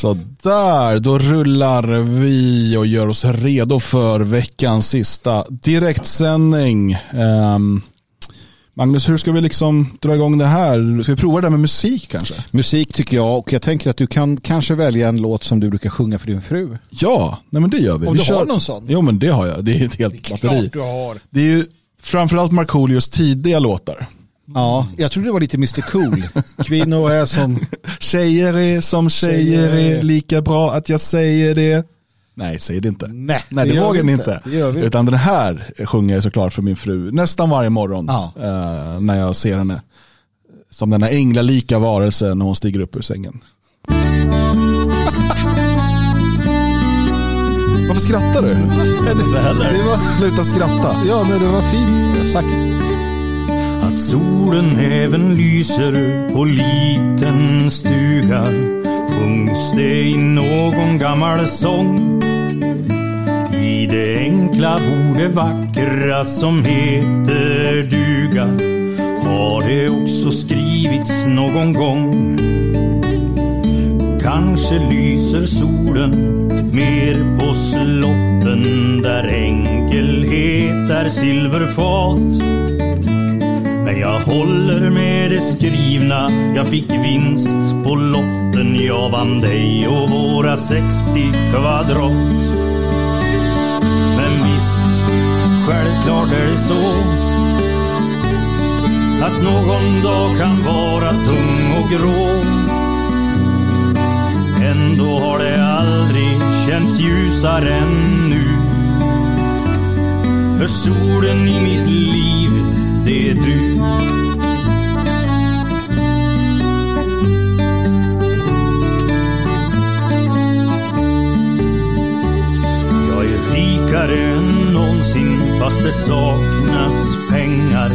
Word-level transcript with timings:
Sådär, 0.00 0.98
då 0.98 1.18
rullar 1.18 1.82
vi 2.02 2.76
och 2.76 2.86
gör 2.86 3.06
oss 3.06 3.24
redo 3.24 3.80
för 3.80 4.20
veckans 4.20 4.88
sista 4.88 5.44
direktsändning. 5.48 6.96
Um, 7.14 7.82
Magnus, 8.74 9.08
hur 9.08 9.16
ska 9.16 9.32
vi 9.32 9.40
liksom 9.40 9.98
dra 10.00 10.14
igång 10.14 10.38
det 10.38 10.46
här? 10.46 11.02
Ska 11.02 11.12
vi 11.12 11.20
prova 11.20 11.40
det 11.40 11.46
där 11.46 11.50
med 11.50 11.60
musik 11.60 12.08
kanske? 12.10 12.34
Musik 12.50 12.92
tycker 12.92 13.16
jag 13.16 13.38
och 13.38 13.52
jag 13.52 13.62
tänker 13.62 13.90
att 13.90 13.96
du 13.96 14.06
kan 14.06 14.36
kanske 14.36 14.74
välja 14.74 15.08
en 15.08 15.22
låt 15.22 15.44
som 15.44 15.60
du 15.60 15.68
brukar 15.68 15.90
sjunga 15.90 16.18
för 16.18 16.26
din 16.26 16.42
fru. 16.42 16.78
Ja, 16.90 17.38
nej 17.50 17.60
men 17.60 17.70
det 17.70 17.78
gör 17.78 17.98
vi. 17.98 18.06
Om 18.06 18.12
vi 18.12 18.18
du 18.18 18.24
kör... 18.24 18.34
har 18.34 18.46
någon 18.46 18.60
sån? 18.60 18.86
Jo 18.88 19.02
men 19.02 19.18
det 19.18 19.28
har 19.28 19.46
jag. 19.46 19.64
Det 19.64 19.72
är 19.72 19.84
ett 19.84 19.94
helt 19.94 20.24
det 20.24 20.30
är 20.30 20.48
batteri. 20.48 20.70
du 20.72 20.80
har. 20.80 21.18
Det 21.30 21.40
är 21.40 21.44
ju 21.44 21.66
framförallt 22.02 22.52
Markoolios 22.52 23.08
tidiga 23.08 23.58
låtar. 23.58 24.08
Ja, 24.54 24.88
jag 24.96 25.10
trodde 25.10 25.28
det 25.28 25.32
var 25.32 25.40
lite 25.40 25.56
Mr 25.56 25.80
Cool. 25.80 26.22
Kvinnor 26.64 27.10
är 27.10 27.24
som... 27.24 27.60
Tjejer 27.98 28.58
är 28.58 28.80
som 28.80 29.10
tjejer, 29.10 29.70
är, 29.70 30.02
lika 30.02 30.42
bra 30.42 30.72
att 30.72 30.88
jag 30.88 31.00
säger 31.00 31.54
det. 31.54 31.86
Nej, 32.34 32.58
säg 32.58 32.80
det 32.80 32.88
inte. 32.88 33.08
Nej, 33.08 33.44
Nej 33.48 33.68
det, 33.68 33.74
det 33.74 33.80
vågar 33.80 34.02
ni 34.02 34.12
inte. 34.12 34.40
inte. 34.44 34.86
Utan 34.86 35.06
den 35.06 35.14
här 35.14 35.72
sjunger 35.84 36.14
jag 36.14 36.22
såklart 36.22 36.52
för 36.52 36.62
min 36.62 36.76
fru 36.76 37.12
nästan 37.12 37.50
varje 37.50 37.70
morgon. 37.70 38.06
Ja. 38.08 38.32
Uh, 38.36 39.00
när 39.00 39.18
jag 39.18 39.36
ser 39.36 39.58
henne. 39.58 39.82
Som 40.70 40.90
den 40.90 41.02
här 41.02 41.10
änglalika 41.10 41.78
varelsen 41.78 42.38
när 42.38 42.44
hon 42.44 42.56
stiger 42.56 42.80
upp 42.80 42.96
ur 42.96 43.00
sängen. 43.00 43.40
Varför 47.88 48.00
skrattar 48.00 48.42
du? 48.42 48.54
Det 49.76 49.82
var... 49.82 49.96
Sluta 49.96 50.44
skratta. 50.44 50.96
Ja, 51.08 51.26
det 51.40 51.46
var 51.46 51.62
fint 51.62 52.28
sagt. 52.28 52.79
Att 53.92 53.98
solen 53.98 54.78
även 54.78 55.34
lyser 55.34 56.28
på 56.34 56.44
liten 56.44 57.70
stuga 57.70 58.44
sjungs 59.10 59.72
det 59.76 60.02
i 60.02 60.16
någon 60.16 60.98
gammal 60.98 61.46
sång. 61.46 62.22
I 63.62 63.86
det 63.86 64.18
enkla 64.18 64.78
borde 64.78 65.28
vackra 65.28 66.24
som 66.24 66.64
heter 66.64 67.82
duga 67.82 68.44
har 69.24 69.68
det 69.68 69.88
också 69.88 70.30
skrivits 70.30 71.26
någon 71.26 71.72
gång. 71.72 72.38
Kanske 74.22 74.78
lyser 74.90 75.46
solen 75.46 76.46
mer 76.72 77.36
på 77.38 77.54
slotten 77.54 78.62
där 79.02 79.28
enkelhet 79.34 80.90
är 80.90 81.08
silverfat 81.08 82.60
men 83.90 84.00
jag 84.00 84.20
håller 84.20 84.90
med 84.90 85.30
det 85.30 85.40
skrivna, 85.40 86.30
jag 86.54 86.68
fick 86.68 86.90
vinst 86.90 87.56
på 87.84 87.94
lotten. 87.94 88.76
Jag 88.80 89.10
vann 89.10 89.40
dig 89.40 89.88
och 89.88 90.10
våra 90.10 90.56
60 90.56 91.32
kvadrat. 91.50 92.42
Men 94.16 94.52
visst, 94.52 95.10
självklart 95.68 96.32
är 96.32 96.50
det 96.50 96.58
så 96.58 96.90
att 99.24 99.42
någon 99.42 100.02
dag 100.02 100.38
kan 100.38 100.64
vara 100.64 101.10
tung 101.10 101.72
och 101.82 101.90
grå. 101.90 102.42
Ändå 104.64 105.18
har 105.18 105.38
det 105.38 105.64
aldrig 105.64 106.38
känts 106.66 107.00
ljusare 107.00 107.72
än 107.72 108.28
nu. 108.30 108.44
För 110.58 110.66
solen 110.66 111.48
i 111.48 111.60
mitt 111.62 111.86
liv 111.86 112.59
det 113.10 113.30
är 113.30 113.34
du. 113.34 113.74
Jag 123.08 123.24
är 123.24 123.54
rikare 123.54 124.16
än 124.16 124.72
någonsin 124.72 125.40
fast 125.58 125.82
det 125.82 125.92
saknas 125.92 127.16
pengar. 127.30 127.90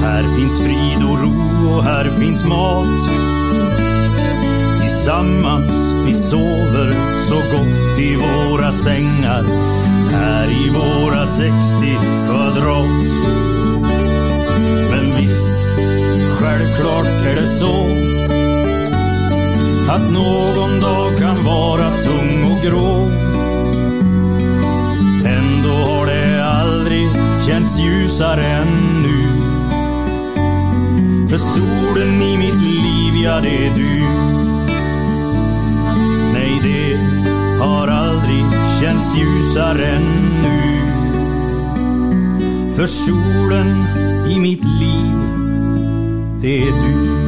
Här 0.00 0.36
finns 0.36 0.60
frid 0.60 1.08
och 1.10 1.18
ro 1.18 1.76
och 1.76 1.84
här 1.84 2.10
finns 2.10 2.44
mat. 2.44 3.00
Tillsammans 4.80 5.94
vi 6.06 6.14
sover 6.14 6.92
så 7.28 7.34
gott 7.34 7.98
i 7.98 8.16
våra 8.16 8.72
sängar. 8.72 9.44
Här 10.10 10.48
i 10.48 10.70
våra 10.70 11.26
60 11.26 11.52
kvadrat. 12.28 13.51
Självklart 16.52 17.06
är 17.06 17.34
det 17.40 17.46
så 17.46 17.86
att 19.92 20.12
någon 20.12 20.80
dag 20.80 21.18
kan 21.18 21.44
vara 21.44 21.90
tung 21.90 22.44
och 22.44 22.62
grå. 22.62 23.08
Ändå 25.26 25.68
har 25.68 26.06
det 26.06 26.44
aldrig 26.44 27.08
känts 27.46 27.78
ljusare 27.80 28.44
än 28.44 29.02
nu. 29.02 29.40
För 31.28 31.36
solen 31.36 32.22
i 32.22 32.38
mitt 32.38 32.62
liv, 32.62 33.14
ja 33.24 33.40
det 33.40 33.66
är 33.66 33.74
du. 33.74 34.00
Nej, 36.32 36.60
det 36.62 36.96
har 37.64 37.88
aldrig 37.88 38.44
känts 38.80 39.16
ljusare 39.16 39.86
än 39.86 40.02
nu. 40.42 40.86
För 42.76 42.86
solen 42.86 43.86
i 44.28 44.40
mitt 44.40 44.64
liv 44.64 45.41
det 46.42 46.62
är 46.62 46.72
du. 46.72 47.22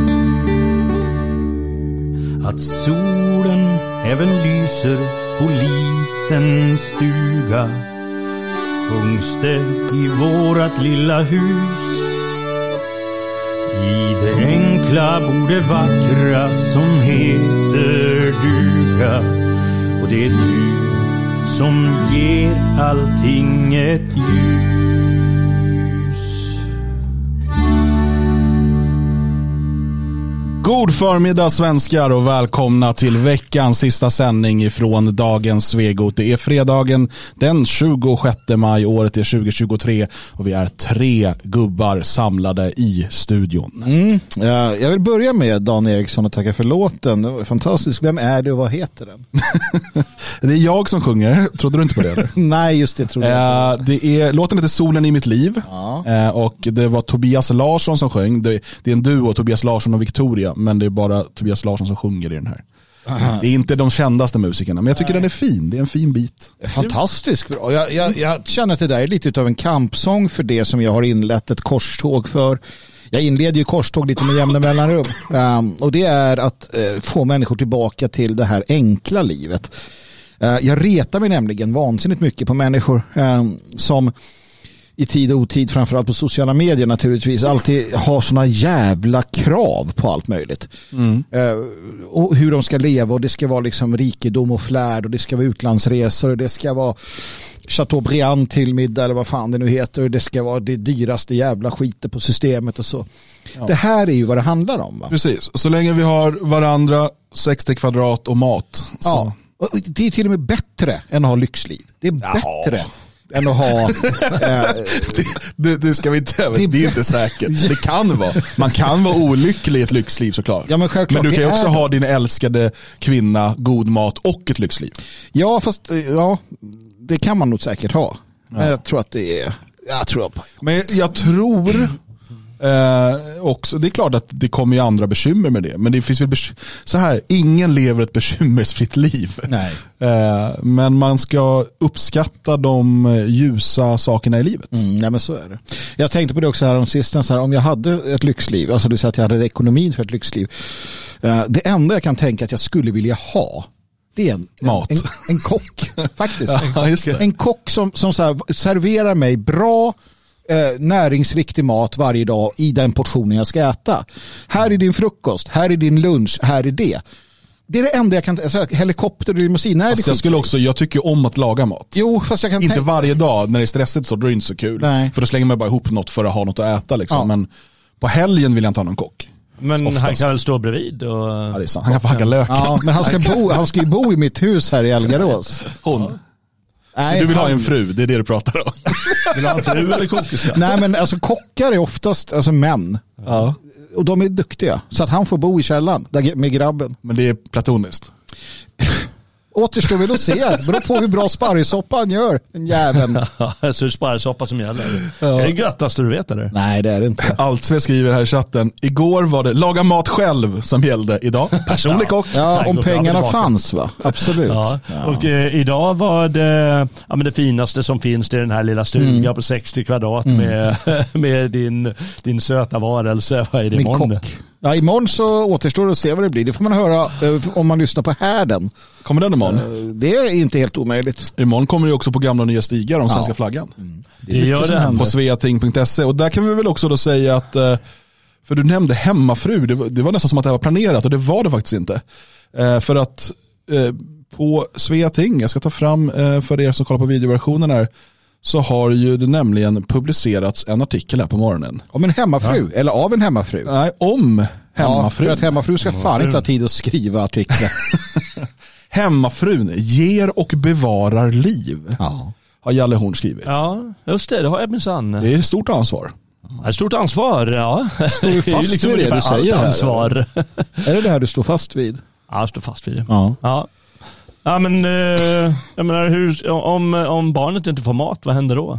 Att 2.48 2.60
solen 2.60 3.78
även 4.04 4.28
lyser 4.28 4.98
på 5.38 5.44
liten 5.44 6.78
stuga 6.78 7.70
sjungs 8.90 9.38
det 9.42 9.62
i 9.96 10.08
vårat 10.20 10.82
lilla 10.82 11.22
hus. 11.22 12.04
I 13.84 14.14
det 14.24 14.46
enkla 14.46 15.20
bor 15.20 15.48
det 15.48 15.60
vackra 15.60 16.50
som 16.50 17.00
heter 17.00 18.34
duga 18.42 19.18
och 20.02 20.08
det 20.08 20.24
är 20.24 20.30
du 20.30 20.74
som 21.46 21.96
ger 22.12 22.80
allting 22.80 23.74
ett 23.74 24.16
ljus. 24.16 24.73
God 30.64 30.94
förmiddag 30.94 31.50
svenskar 31.50 32.10
och 32.10 32.26
välkomna 32.26 32.92
till 32.92 33.16
veckans 33.16 33.78
sista 33.78 34.10
sändning 34.10 34.64
ifrån 34.64 35.16
dagens 35.16 35.68
Svegot. 35.68 36.16
Det 36.16 36.32
är 36.32 36.36
fredagen 36.36 37.08
den 37.34 37.66
26 37.66 38.36
maj, 38.56 38.86
året 38.86 39.16
är 39.16 39.30
2023 39.30 40.06
och 40.32 40.46
vi 40.46 40.52
är 40.52 40.66
tre 40.66 41.34
gubbar 41.42 42.00
samlade 42.00 42.72
i 42.76 43.06
studion. 43.10 43.82
Mm. 43.86 44.20
Jag 44.80 44.90
vill 44.90 45.00
börja 45.00 45.32
med 45.32 45.62
Dan 45.62 45.86
Eriksson 45.86 46.26
och 46.26 46.32
tacka 46.32 46.52
för 46.52 46.64
låten. 46.64 47.22
Det 47.22 47.30
var 47.30 47.44
fantastiskt. 47.44 48.02
Vem 48.02 48.18
är 48.18 48.42
du 48.42 48.52
och 48.52 48.58
vad 48.58 48.70
heter 48.70 49.06
den? 49.06 49.24
det 50.40 50.52
är 50.52 50.64
jag 50.64 50.88
som 50.88 51.00
sjunger, 51.00 51.48
trodde 51.58 51.78
du 51.78 51.82
inte 51.82 51.94
på 51.94 52.02
det? 52.02 52.28
Nej, 52.34 52.78
just 52.78 52.96
det 52.96 53.06
trodde 53.06 53.28
jag. 53.28 53.80
Uh, 53.80 53.84
det 53.84 54.04
är, 54.04 54.32
låten 54.32 54.58
heter 54.58 54.68
Solen 54.68 55.04
i 55.04 55.12
mitt 55.12 55.26
liv 55.26 55.60
ja. 55.70 56.04
uh, 56.08 56.36
och 56.36 56.56
det 56.60 56.88
var 56.88 57.00
Tobias 57.00 57.50
Larsson 57.50 57.98
som 57.98 58.10
sjöng. 58.10 58.42
Det, 58.42 58.60
det 58.82 58.90
är 58.90 58.92
en 58.92 59.02
duo, 59.02 59.32
Tobias 59.32 59.64
Larsson 59.64 59.94
och 59.94 60.02
Victoria 60.02 60.53
men 60.56 60.78
det 60.78 60.86
är 60.86 60.90
bara 60.90 61.24
Tobias 61.24 61.64
Larsson 61.64 61.86
som 61.86 61.96
sjunger 61.96 62.32
i 62.32 62.34
den 62.34 62.46
här. 62.46 62.64
Aha. 63.06 63.38
Det 63.40 63.46
är 63.46 63.54
inte 63.54 63.76
de 63.76 63.90
kändaste 63.90 64.38
musikerna, 64.38 64.82
men 64.82 64.88
jag 64.88 64.96
tycker 64.96 65.12
Nej. 65.12 65.20
den 65.20 65.24
är 65.24 65.28
fin. 65.28 65.70
Det 65.70 65.76
är 65.76 65.80
en 65.80 65.86
fin 65.86 66.12
bit. 66.12 66.50
Fantastiskt 66.66 67.48
bra. 67.48 67.72
Jag, 67.72 67.92
jag, 67.92 68.16
jag, 68.16 68.46
känner 68.46 68.74
att 68.74 68.80
det 68.80 68.86
där 68.86 69.00
är 69.00 69.06
lite 69.06 69.40
av 69.40 69.46
en 69.46 69.54
kampsång 69.54 70.28
för 70.28 70.42
det 70.42 70.64
som 70.64 70.82
jag 70.82 70.92
har 70.92 71.02
inlett 71.02 71.50
ett 71.50 71.60
korståg 71.60 72.28
för. 72.28 72.58
Jag 73.10 73.22
inleder 73.22 73.58
ju 73.58 73.64
korståg 73.64 74.06
lite 74.06 74.24
med 74.24 74.36
jämna 74.36 74.58
mellanrum. 74.58 75.06
Um, 75.30 75.72
och 75.72 75.92
det 75.92 76.02
är 76.02 76.36
att 76.36 76.70
uh, 76.76 77.00
få 77.00 77.24
människor 77.24 77.56
tillbaka 77.56 78.08
till 78.08 78.36
det 78.36 78.44
här 78.44 78.64
enkla 78.68 79.22
livet. 79.22 79.76
Uh, 80.42 80.58
jag 80.60 80.84
retar 80.84 81.20
mig 81.20 81.28
nämligen 81.28 81.72
vansinnigt 81.72 82.20
mycket 82.20 82.48
på 82.48 82.54
människor 82.54 83.02
um, 83.14 83.60
som 83.76 84.12
i 84.96 85.06
tid 85.06 85.32
och 85.32 85.38
otid, 85.38 85.70
framförallt 85.70 86.06
på 86.06 86.14
sociala 86.14 86.54
medier 86.54 86.86
naturligtvis, 86.86 87.44
alltid 87.44 87.94
har 87.94 88.20
sådana 88.20 88.46
jävla 88.46 89.22
krav 89.22 89.92
på 89.96 90.08
allt 90.08 90.28
möjligt. 90.28 90.68
Mm. 90.92 91.24
Uh, 91.34 91.66
och 92.10 92.36
hur 92.36 92.52
de 92.52 92.62
ska 92.62 92.78
leva 92.78 93.14
och 93.14 93.20
det 93.20 93.28
ska 93.28 93.48
vara 93.48 93.60
liksom 93.60 93.96
rikedom 93.96 94.50
och 94.50 94.62
flärd 94.62 95.04
och 95.04 95.10
det 95.10 95.18
ska 95.18 95.36
vara 95.36 95.46
utlandsresor 95.46 96.30
och 96.30 96.36
det 96.36 96.48
ska 96.48 96.74
vara 96.74 96.94
Chateaubriand 97.68 98.50
till 98.50 98.74
middag 98.74 99.04
eller 99.04 99.14
vad 99.14 99.26
fan 99.26 99.50
det 99.50 99.58
nu 99.58 99.68
heter 99.68 100.02
och 100.02 100.10
det 100.10 100.20
ska 100.20 100.42
vara 100.42 100.60
det 100.60 100.76
dyraste 100.76 101.34
jävla 101.34 101.70
skiten 101.70 102.10
på 102.10 102.20
systemet 102.20 102.78
och 102.78 102.86
så. 102.86 103.06
Ja. 103.56 103.66
Det 103.66 103.74
här 103.74 104.06
är 104.06 104.12
ju 104.12 104.24
vad 104.24 104.36
det 104.36 104.42
handlar 104.42 104.78
om. 104.78 104.98
Va? 104.98 105.06
Precis, 105.08 105.50
så 105.54 105.68
länge 105.68 105.92
vi 105.92 106.02
har 106.02 106.32
varandra, 106.32 107.10
60 107.34 107.74
kvadrat 107.74 108.28
och 108.28 108.36
mat. 108.36 108.76
Så. 109.00 109.08
Ja. 109.08 109.32
Och 109.56 109.68
det 109.86 110.06
är 110.06 110.10
till 110.10 110.26
och 110.26 110.30
med 110.30 110.40
bättre 110.40 111.02
än 111.10 111.24
att 111.24 111.28
ha 111.28 111.36
lyxliv. 111.36 111.82
Det 112.00 112.08
är 112.08 112.12
bättre. 112.12 112.84
Än 113.32 113.48
att 113.48 113.56
ha... 113.56 113.90
Eh, 114.40 114.74
det, 115.56 115.76
det 115.76 115.94
ska 115.94 116.10
vi 116.10 116.18
inte, 116.18 116.48
det, 116.50 116.66
Det- 116.66 116.84
är 116.84 116.88
inte 116.88 117.04
säkert. 117.04 117.68
Det 117.68 117.80
kan 117.82 118.18
vara. 118.18 118.32
Man 118.56 118.70
kan 118.70 119.04
vara 119.04 119.16
olycklig 119.16 119.80
i 119.80 119.82
ett 119.82 119.92
lyxliv 119.92 120.32
såklart. 120.32 120.64
Ja, 120.68 120.76
men 120.76 120.88
självklart, 120.88 121.22
du 121.22 121.30
kan 121.30 121.40
ju 121.40 121.50
också 121.50 121.66
ha 121.66 121.88
din 121.88 122.02
älskade 122.02 122.70
kvinna, 122.98 123.54
god 123.58 123.88
mat 123.88 124.18
och 124.18 124.50
ett 124.50 124.58
lyxliv. 124.58 124.94
ja, 125.32 125.60
fast 125.60 125.90
eh, 125.90 125.98
ja, 125.98 126.38
det 127.00 127.16
kan 127.16 127.38
man 127.38 127.50
nog 127.50 127.62
säkert 127.62 127.92
ha. 127.92 128.16
Men 128.48 128.68
jag 128.68 128.84
tror 128.84 129.00
att 129.00 129.10
det 129.10 129.40
är... 129.40 129.52
Jag 129.88 130.06
tror 130.06 130.26
att... 130.26 130.32
Men 130.60 130.82
jag 130.88 131.14
tror 131.14 131.88
eh, 132.64 133.42
också, 133.42 133.78
det 133.78 133.88
är 133.88 133.90
klart 133.90 134.14
att 134.14 134.26
det 134.28 134.48
kommer 134.48 134.76
ju 134.76 134.82
andra 134.82 135.06
bekymmer 135.06 135.50
med 135.50 135.62
det. 135.62 135.78
Men 135.78 135.92
det 135.92 136.02
finns 136.02 136.20
väl 136.20 136.30
så 136.84 136.98
här, 136.98 137.20
ingen 137.28 137.74
lever 137.74 138.02
ett 138.02 138.12
bekymmersfritt 138.12 138.96
liv. 138.96 139.40
Nej. 139.48 139.72
Eh, 139.98 140.48
men 140.62 140.98
man 140.98 141.18
ska 141.18 141.64
uppskatta 141.80 142.56
de 142.56 143.06
eh, 143.06 143.26
ljusa 143.26 143.98
sakerna 143.98 144.40
i 144.40 144.42
livet. 144.42 144.72
Mm, 144.72 144.98
nej 144.98 145.10
men 145.10 145.20
så 145.20 145.34
är 145.34 145.48
det. 145.48 145.58
Jag 145.96 146.10
tänkte 146.10 146.34
på 146.34 146.40
det 146.40 146.46
också 146.46 146.66
här 146.66 146.74
om 146.74 146.86
sistens, 146.86 147.30
här, 147.30 147.38
om 147.38 147.52
jag 147.52 147.60
hade 147.60 148.12
ett 148.12 148.24
lyxliv, 148.24 148.72
alltså 148.72 148.88
du 148.88 148.96
säger 148.96 149.08
att 149.08 149.16
jag 149.16 149.24
hade 149.28 149.46
ekonomin 149.46 149.92
för 149.92 150.02
ett 150.02 150.10
lyxliv. 150.10 150.50
Eh, 151.20 151.44
det 151.48 151.66
enda 151.66 151.94
jag 151.94 152.02
kan 152.02 152.16
tänka 152.16 152.44
att 152.44 152.50
jag 152.50 152.60
skulle 152.60 152.90
vilja 152.90 153.14
ha, 153.34 153.64
det 154.16 154.28
är 154.28 154.34
en, 154.34 154.46
Mat. 154.62 154.90
en, 154.90 154.96
en 155.28 155.38
kock. 155.38 155.90
Faktiskt. 156.16 156.52
Ja, 156.74 156.88
just 156.88 157.04
det. 157.04 157.12
En 157.12 157.32
kock 157.32 157.70
som, 157.70 157.92
som 157.94 158.12
så 158.12 158.22
här, 158.22 158.52
serverar 158.52 159.14
mig 159.14 159.36
bra 159.36 159.94
eh, 160.48 160.80
näringsriktig 160.80 161.64
mat 161.64 161.98
varje 161.98 162.24
dag 162.24 162.52
i 162.56 162.72
den 162.72 162.92
portionen 162.92 163.38
jag 163.38 163.46
ska 163.46 163.68
äta. 163.68 164.04
Här 164.48 164.70
är 164.70 164.76
din 164.76 164.92
frukost, 164.92 165.48
här 165.48 165.70
är 165.70 165.76
din 165.76 166.00
lunch, 166.00 166.38
här 166.42 166.66
är 166.66 166.70
det. 166.70 167.00
Det 167.66 167.78
är 167.78 167.82
det 167.82 167.88
enda 167.88 168.16
jag 168.16 168.24
kan 168.24 168.38
alltså, 168.42 168.66
Helikopter 168.70 169.32
och 169.32 169.38
limousin, 169.38 169.78
nej, 169.78 169.94
det 169.96 170.06
jag 170.06 170.16
skulle 170.16 170.36
också, 170.36 170.58
jag 170.58 170.76
tycker 170.76 171.06
om 171.06 171.26
att 171.26 171.36
laga 171.36 171.66
mat. 171.66 171.86
Jo, 171.94 172.20
fast 172.20 172.42
jag 172.42 172.52
kan 172.52 172.62
Inte 172.62 172.74
tänka... 172.74 172.90
varje 172.90 173.14
dag 173.14 173.50
när 173.50 173.58
det 173.58 173.64
är 173.64 173.66
stressigt 173.66 174.06
så 174.06 174.16
då 174.16 174.26
är 174.26 174.28
det 174.28 174.34
inte 174.34 174.46
så 174.46 174.56
kul. 174.56 174.80
Nej. 174.80 175.10
För 175.10 175.20
då 175.20 175.26
slänger 175.26 175.46
man 175.46 175.58
bara 175.58 175.68
ihop 175.68 175.90
något 175.90 176.10
för 176.10 176.24
att 176.24 176.34
ha 176.34 176.44
något 176.44 176.58
att 176.58 176.84
äta. 176.84 176.96
Liksom. 176.96 177.18
Ja. 177.18 177.24
Men 177.24 177.48
på 178.00 178.06
helgen 178.06 178.54
vill 178.54 178.64
jag 178.64 178.70
inte 178.70 178.80
ha 178.80 178.84
någon 178.84 178.96
kock. 178.96 179.28
Men 179.58 179.86
han 179.86 179.96
Oftast. 179.96 180.20
kan 180.20 180.28
väl 180.28 180.38
stå 180.38 180.58
bredvid 180.58 181.02
och... 181.02 181.28
Ja, 181.28 181.54
det 181.58 181.64
är 181.64 181.66
sant. 181.66 181.84
Han 181.84 181.92
kan 181.94 182.00
få 182.00 182.08
hacka 182.08 182.24
lök. 182.24 182.48
Ja, 182.48 182.78
men 182.84 182.94
han 182.94 183.04
ska, 183.04 183.18
bo, 183.18 183.50
han 183.52 183.66
ska 183.66 183.80
ju 183.80 183.86
bo 183.86 184.12
i 184.12 184.16
mitt 184.16 184.42
hus 184.42 184.72
här 184.72 184.84
i 184.84 184.92
Algarås. 184.92 185.64
Hon. 185.82 186.18
Nej, 186.96 187.20
Du 187.20 187.26
vill 187.26 187.36
ha 187.36 187.42
han- 187.42 187.52
en 187.52 187.58
fru, 187.60 187.92
det 187.92 188.02
är 188.02 188.06
det 188.06 188.16
du 188.16 188.24
pratar 188.24 188.66
om. 188.66 188.72
Vill 189.36 189.46
han 189.46 189.62
fru 189.62 189.92
eller 189.92 190.06
kokis? 190.06 190.50
Nej, 190.56 190.80
men 190.80 190.94
alltså 190.94 191.18
kockar 191.18 191.72
är 191.72 191.78
oftast 191.78 192.32
alltså, 192.32 192.52
män. 192.52 192.98
Ja. 193.26 193.54
Och 193.96 194.04
de 194.04 194.22
är 194.22 194.28
duktiga. 194.28 194.80
Så 194.88 195.04
att 195.04 195.10
han 195.10 195.26
får 195.26 195.38
bo 195.38 195.60
i 195.60 195.62
källaren 195.62 196.06
där, 196.10 196.34
med 196.34 196.52
grabben. 196.52 196.96
Men 197.00 197.16
det 197.16 197.28
är 197.28 197.34
platoniskt. 197.34 198.10
Återstår 199.54 199.96
väl 199.96 200.10
att 200.12 200.20
se. 200.20 200.34
Beror 200.66 200.86
på 200.86 200.94
hur 200.94 201.08
bra 201.08 201.28
sparrissoppa 201.28 201.96
han 201.96 202.10
gör, 202.10 202.40
den 202.52 202.66
jäveln. 202.66 203.18
Ja, 203.38 203.54
så 203.72 203.84
är 203.84 203.88
det 203.88 203.90
sparrsoppa 203.90 204.46
som 204.46 204.60
gäller. 204.60 204.84
Är 205.20 205.42
det 205.46 205.50
göttaste 205.50 206.02
du 206.02 206.08
vet 206.08 206.30
eller? 206.30 206.50
Nej, 206.54 206.82
det 206.82 206.90
är 206.90 207.00
det 207.00 207.06
inte. 207.06 207.24
Altsve 207.38 207.80
skriver 207.80 208.12
här 208.12 208.22
i 208.22 208.26
chatten, 208.26 208.72
igår 208.82 209.22
var 209.22 209.42
det 209.44 209.52
laga 209.52 209.82
mat 209.82 210.08
själv 210.08 210.60
som 210.60 210.82
gällde. 210.82 211.18
Idag 211.22 211.48
personlig 211.68 212.08
kock. 212.08 212.26
Ja, 212.34 212.60
Nej, 212.62 212.70
om 212.70 212.76
pengarna 212.76 213.22
fanns 213.22 213.72
va? 213.72 213.90
Absolut. 214.04 214.48
Ja. 214.48 214.78
Och 215.06 215.24
eh, 215.24 215.54
idag 215.54 215.94
var 215.94 216.28
det, 216.28 216.88
ja, 217.08 217.16
men 217.16 217.24
det 217.24 217.32
finaste 217.32 217.82
som 217.82 218.00
finns 218.00 218.28
det 218.28 218.36
är 218.36 218.40
den 218.40 218.50
här 218.50 218.62
lilla 218.62 218.84
stugan 218.84 219.14
Mm. 219.14 219.34
på 219.34 219.42
60 219.42 219.84
kvadrat 219.84 220.24
med, 220.26 220.76
med 221.12 221.50
din, 221.50 221.94
din 222.22 222.40
söta 222.40 222.78
varelse. 222.78 223.46
Vad 223.50 223.66
är 223.66 223.70
det 223.70 223.76
Min 223.76 223.86
imorgon? 223.86 224.10
kock. 224.10 224.36
Ja, 224.66 224.74
imorgon 224.74 225.08
så 225.08 225.44
återstår 225.44 225.86
det 225.86 225.92
att 225.92 225.98
se 225.98 226.14
vad 226.14 226.24
det 226.24 226.30
blir. 226.30 226.44
Det 226.44 226.52
får 226.52 226.62
man 226.64 226.72
höra 226.72 227.04
eh, 227.28 227.42
om 227.58 227.66
man 227.66 227.78
lyssnar 227.78 228.02
på 228.02 228.14
härden. 228.20 228.70
Kommer 229.02 229.20
den 229.20 229.32
imorgon? 229.34 229.98
Det 229.98 230.16
är 230.16 230.30
inte 230.34 230.58
helt 230.58 230.76
omöjligt. 230.76 231.32
Imorgon 231.36 231.66
kommer 231.66 231.86
det 231.88 231.92
också 231.94 232.12
på 232.12 232.18
gamla 232.18 232.44
nya 232.44 232.62
stigar 232.62 233.00
om 233.00 233.08
svenska 233.08 233.30
Ja. 233.30 233.34
flaggan. 233.34 233.68
Det, 233.76 233.82
Det 234.20 234.32
mycket 234.32 234.48
gör 234.48 234.90
det. 234.92 234.98
På 234.98 235.06
sveating.se. 235.06 236.04
Och 236.04 236.14
där 236.16 236.28
kan 236.28 236.48
vi 236.48 236.54
väl 236.54 236.66
också 236.66 236.88
då 236.88 236.96
säga 236.96 237.36
att, 237.36 237.56
eh, 237.56 237.76
för 238.44 238.54
du 238.54 238.64
nämnde 238.64 238.94
hemmafru, 238.94 239.66
det 239.66 239.74
var, 239.74 239.86
det 239.88 240.02
var 240.02 240.12
nästan 240.12 240.28
som 240.28 240.38
att 240.38 240.42
det 240.44 240.48
här 240.48 240.54
var 240.54 240.58
planerat 240.62 241.04
och 241.04 241.10
det 241.10 241.16
var 241.16 241.44
det 241.44 241.50
faktiskt 241.50 241.72
inte. 241.72 242.00
Eh, 242.58 242.80
För 242.80 242.96
att 242.96 243.30
eh, 243.70 243.94
på 244.36 244.66
Sveating, 244.76 245.40
jag 245.40 245.50
ska 245.50 245.60
ta 245.60 245.70
fram 245.70 246.10
eh, 246.10 246.40
för 246.40 246.60
er 246.60 246.72
som 246.72 246.86
kollar 246.86 246.98
på 246.98 247.06
videoversionen 247.06 247.70
här, 247.70 247.88
så 248.44 248.60
har 248.60 248.90
ju 248.90 249.16
det 249.16 249.26
nämligen 249.26 249.82
publicerats 249.82 250.64
en 250.68 250.82
artikel 250.82 251.20
här 251.20 251.26
på 251.26 251.36
morgonen. 251.36 251.82
Om 251.88 252.04
en 252.04 252.10
hemmafru, 252.10 252.70
eller 252.74 252.92
av 252.92 253.12
en 253.12 253.22
hemmafru. 253.22 253.64
Nej, 253.66 253.90
om 253.98 254.46
Ja, 254.76 254.82
hemmafru. 254.84 255.24
för 255.26 255.32
att 255.32 255.40
hemmafru 255.40 255.78
ska 255.78 255.92
fan 255.92 256.22
inte 256.22 256.36
ha 256.36 256.42
tid 256.42 256.64
att 256.64 256.70
skriva 256.70 257.22
artiklar. 257.24 257.70
Hemmafrun 258.88 259.70
ger 259.76 260.38
och 260.38 260.52
bevarar 260.56 261.32
liv. 261.32 261.96
Ja. 261.98 262.32
Har 262.60 262.72
Jalle 262.72 262.96
Horn 262.96 263.14
skrivit. 263.14 263.44
Ja, 263.46 263.82
just 264.04 264.30
det. 264.30 264.42
Det 264.42 264.48
har 264.48 264.60
jag 264.60 264.70
minsann. 264.70 265.12
Det 265.12 265.28
är 265.28 265.38
ett 265.38 265.44
stort 265.46 265.68
ansvar. 265.68 266.12
Ja, 266.62 266.68
Ett 266.68 266.74
stort 266.74 266.92
ansvar, 266.92 267.46
ja. 267.46 267.88
Står 268.10 268.28
du 268.28 268.34
Det 268.42 268.42
fast 268.42 268.72
vid 268.72 268.80
det 268.90 268.94
ungefär 268.94 269.16
du 269.16 269.22
säger 269.22 269.52
allt 269.54 269.60
här, 269.60 269.66
ansvar. 269.66 270.10
Är 270.74 270.94
det 270.94 271.00
det 271.00 271.10
här 271.10 271.20
du 271.20 271.26
står 271.26 271.42
fast 271.42 271.76
vid? 271.76 271.98
Ja, 272.30 272.40
jag 272.40 272.48
står 272.48 272.60
fast 272.60 272.88
vid 272.88 272.96
det. 272.96 273.04
Ja. 273.08 273.34
Ja. 273.40 273.66
Ja 274.44 274.58
men, 274.58 274.84
eh, 274.84 275.52
jag 275.74 275.86
menar, 275.86 276.08
hur, 276.08 276.50
om, 276.50 276.94
om 276.94 277.32
barnet 277.32 277.66
inte 277.66 277.82
får 277.82 277.92
mat, 277.92 278.20
vad 278.24 278.34
händer 278.34 278.56
då? 278.56 278.78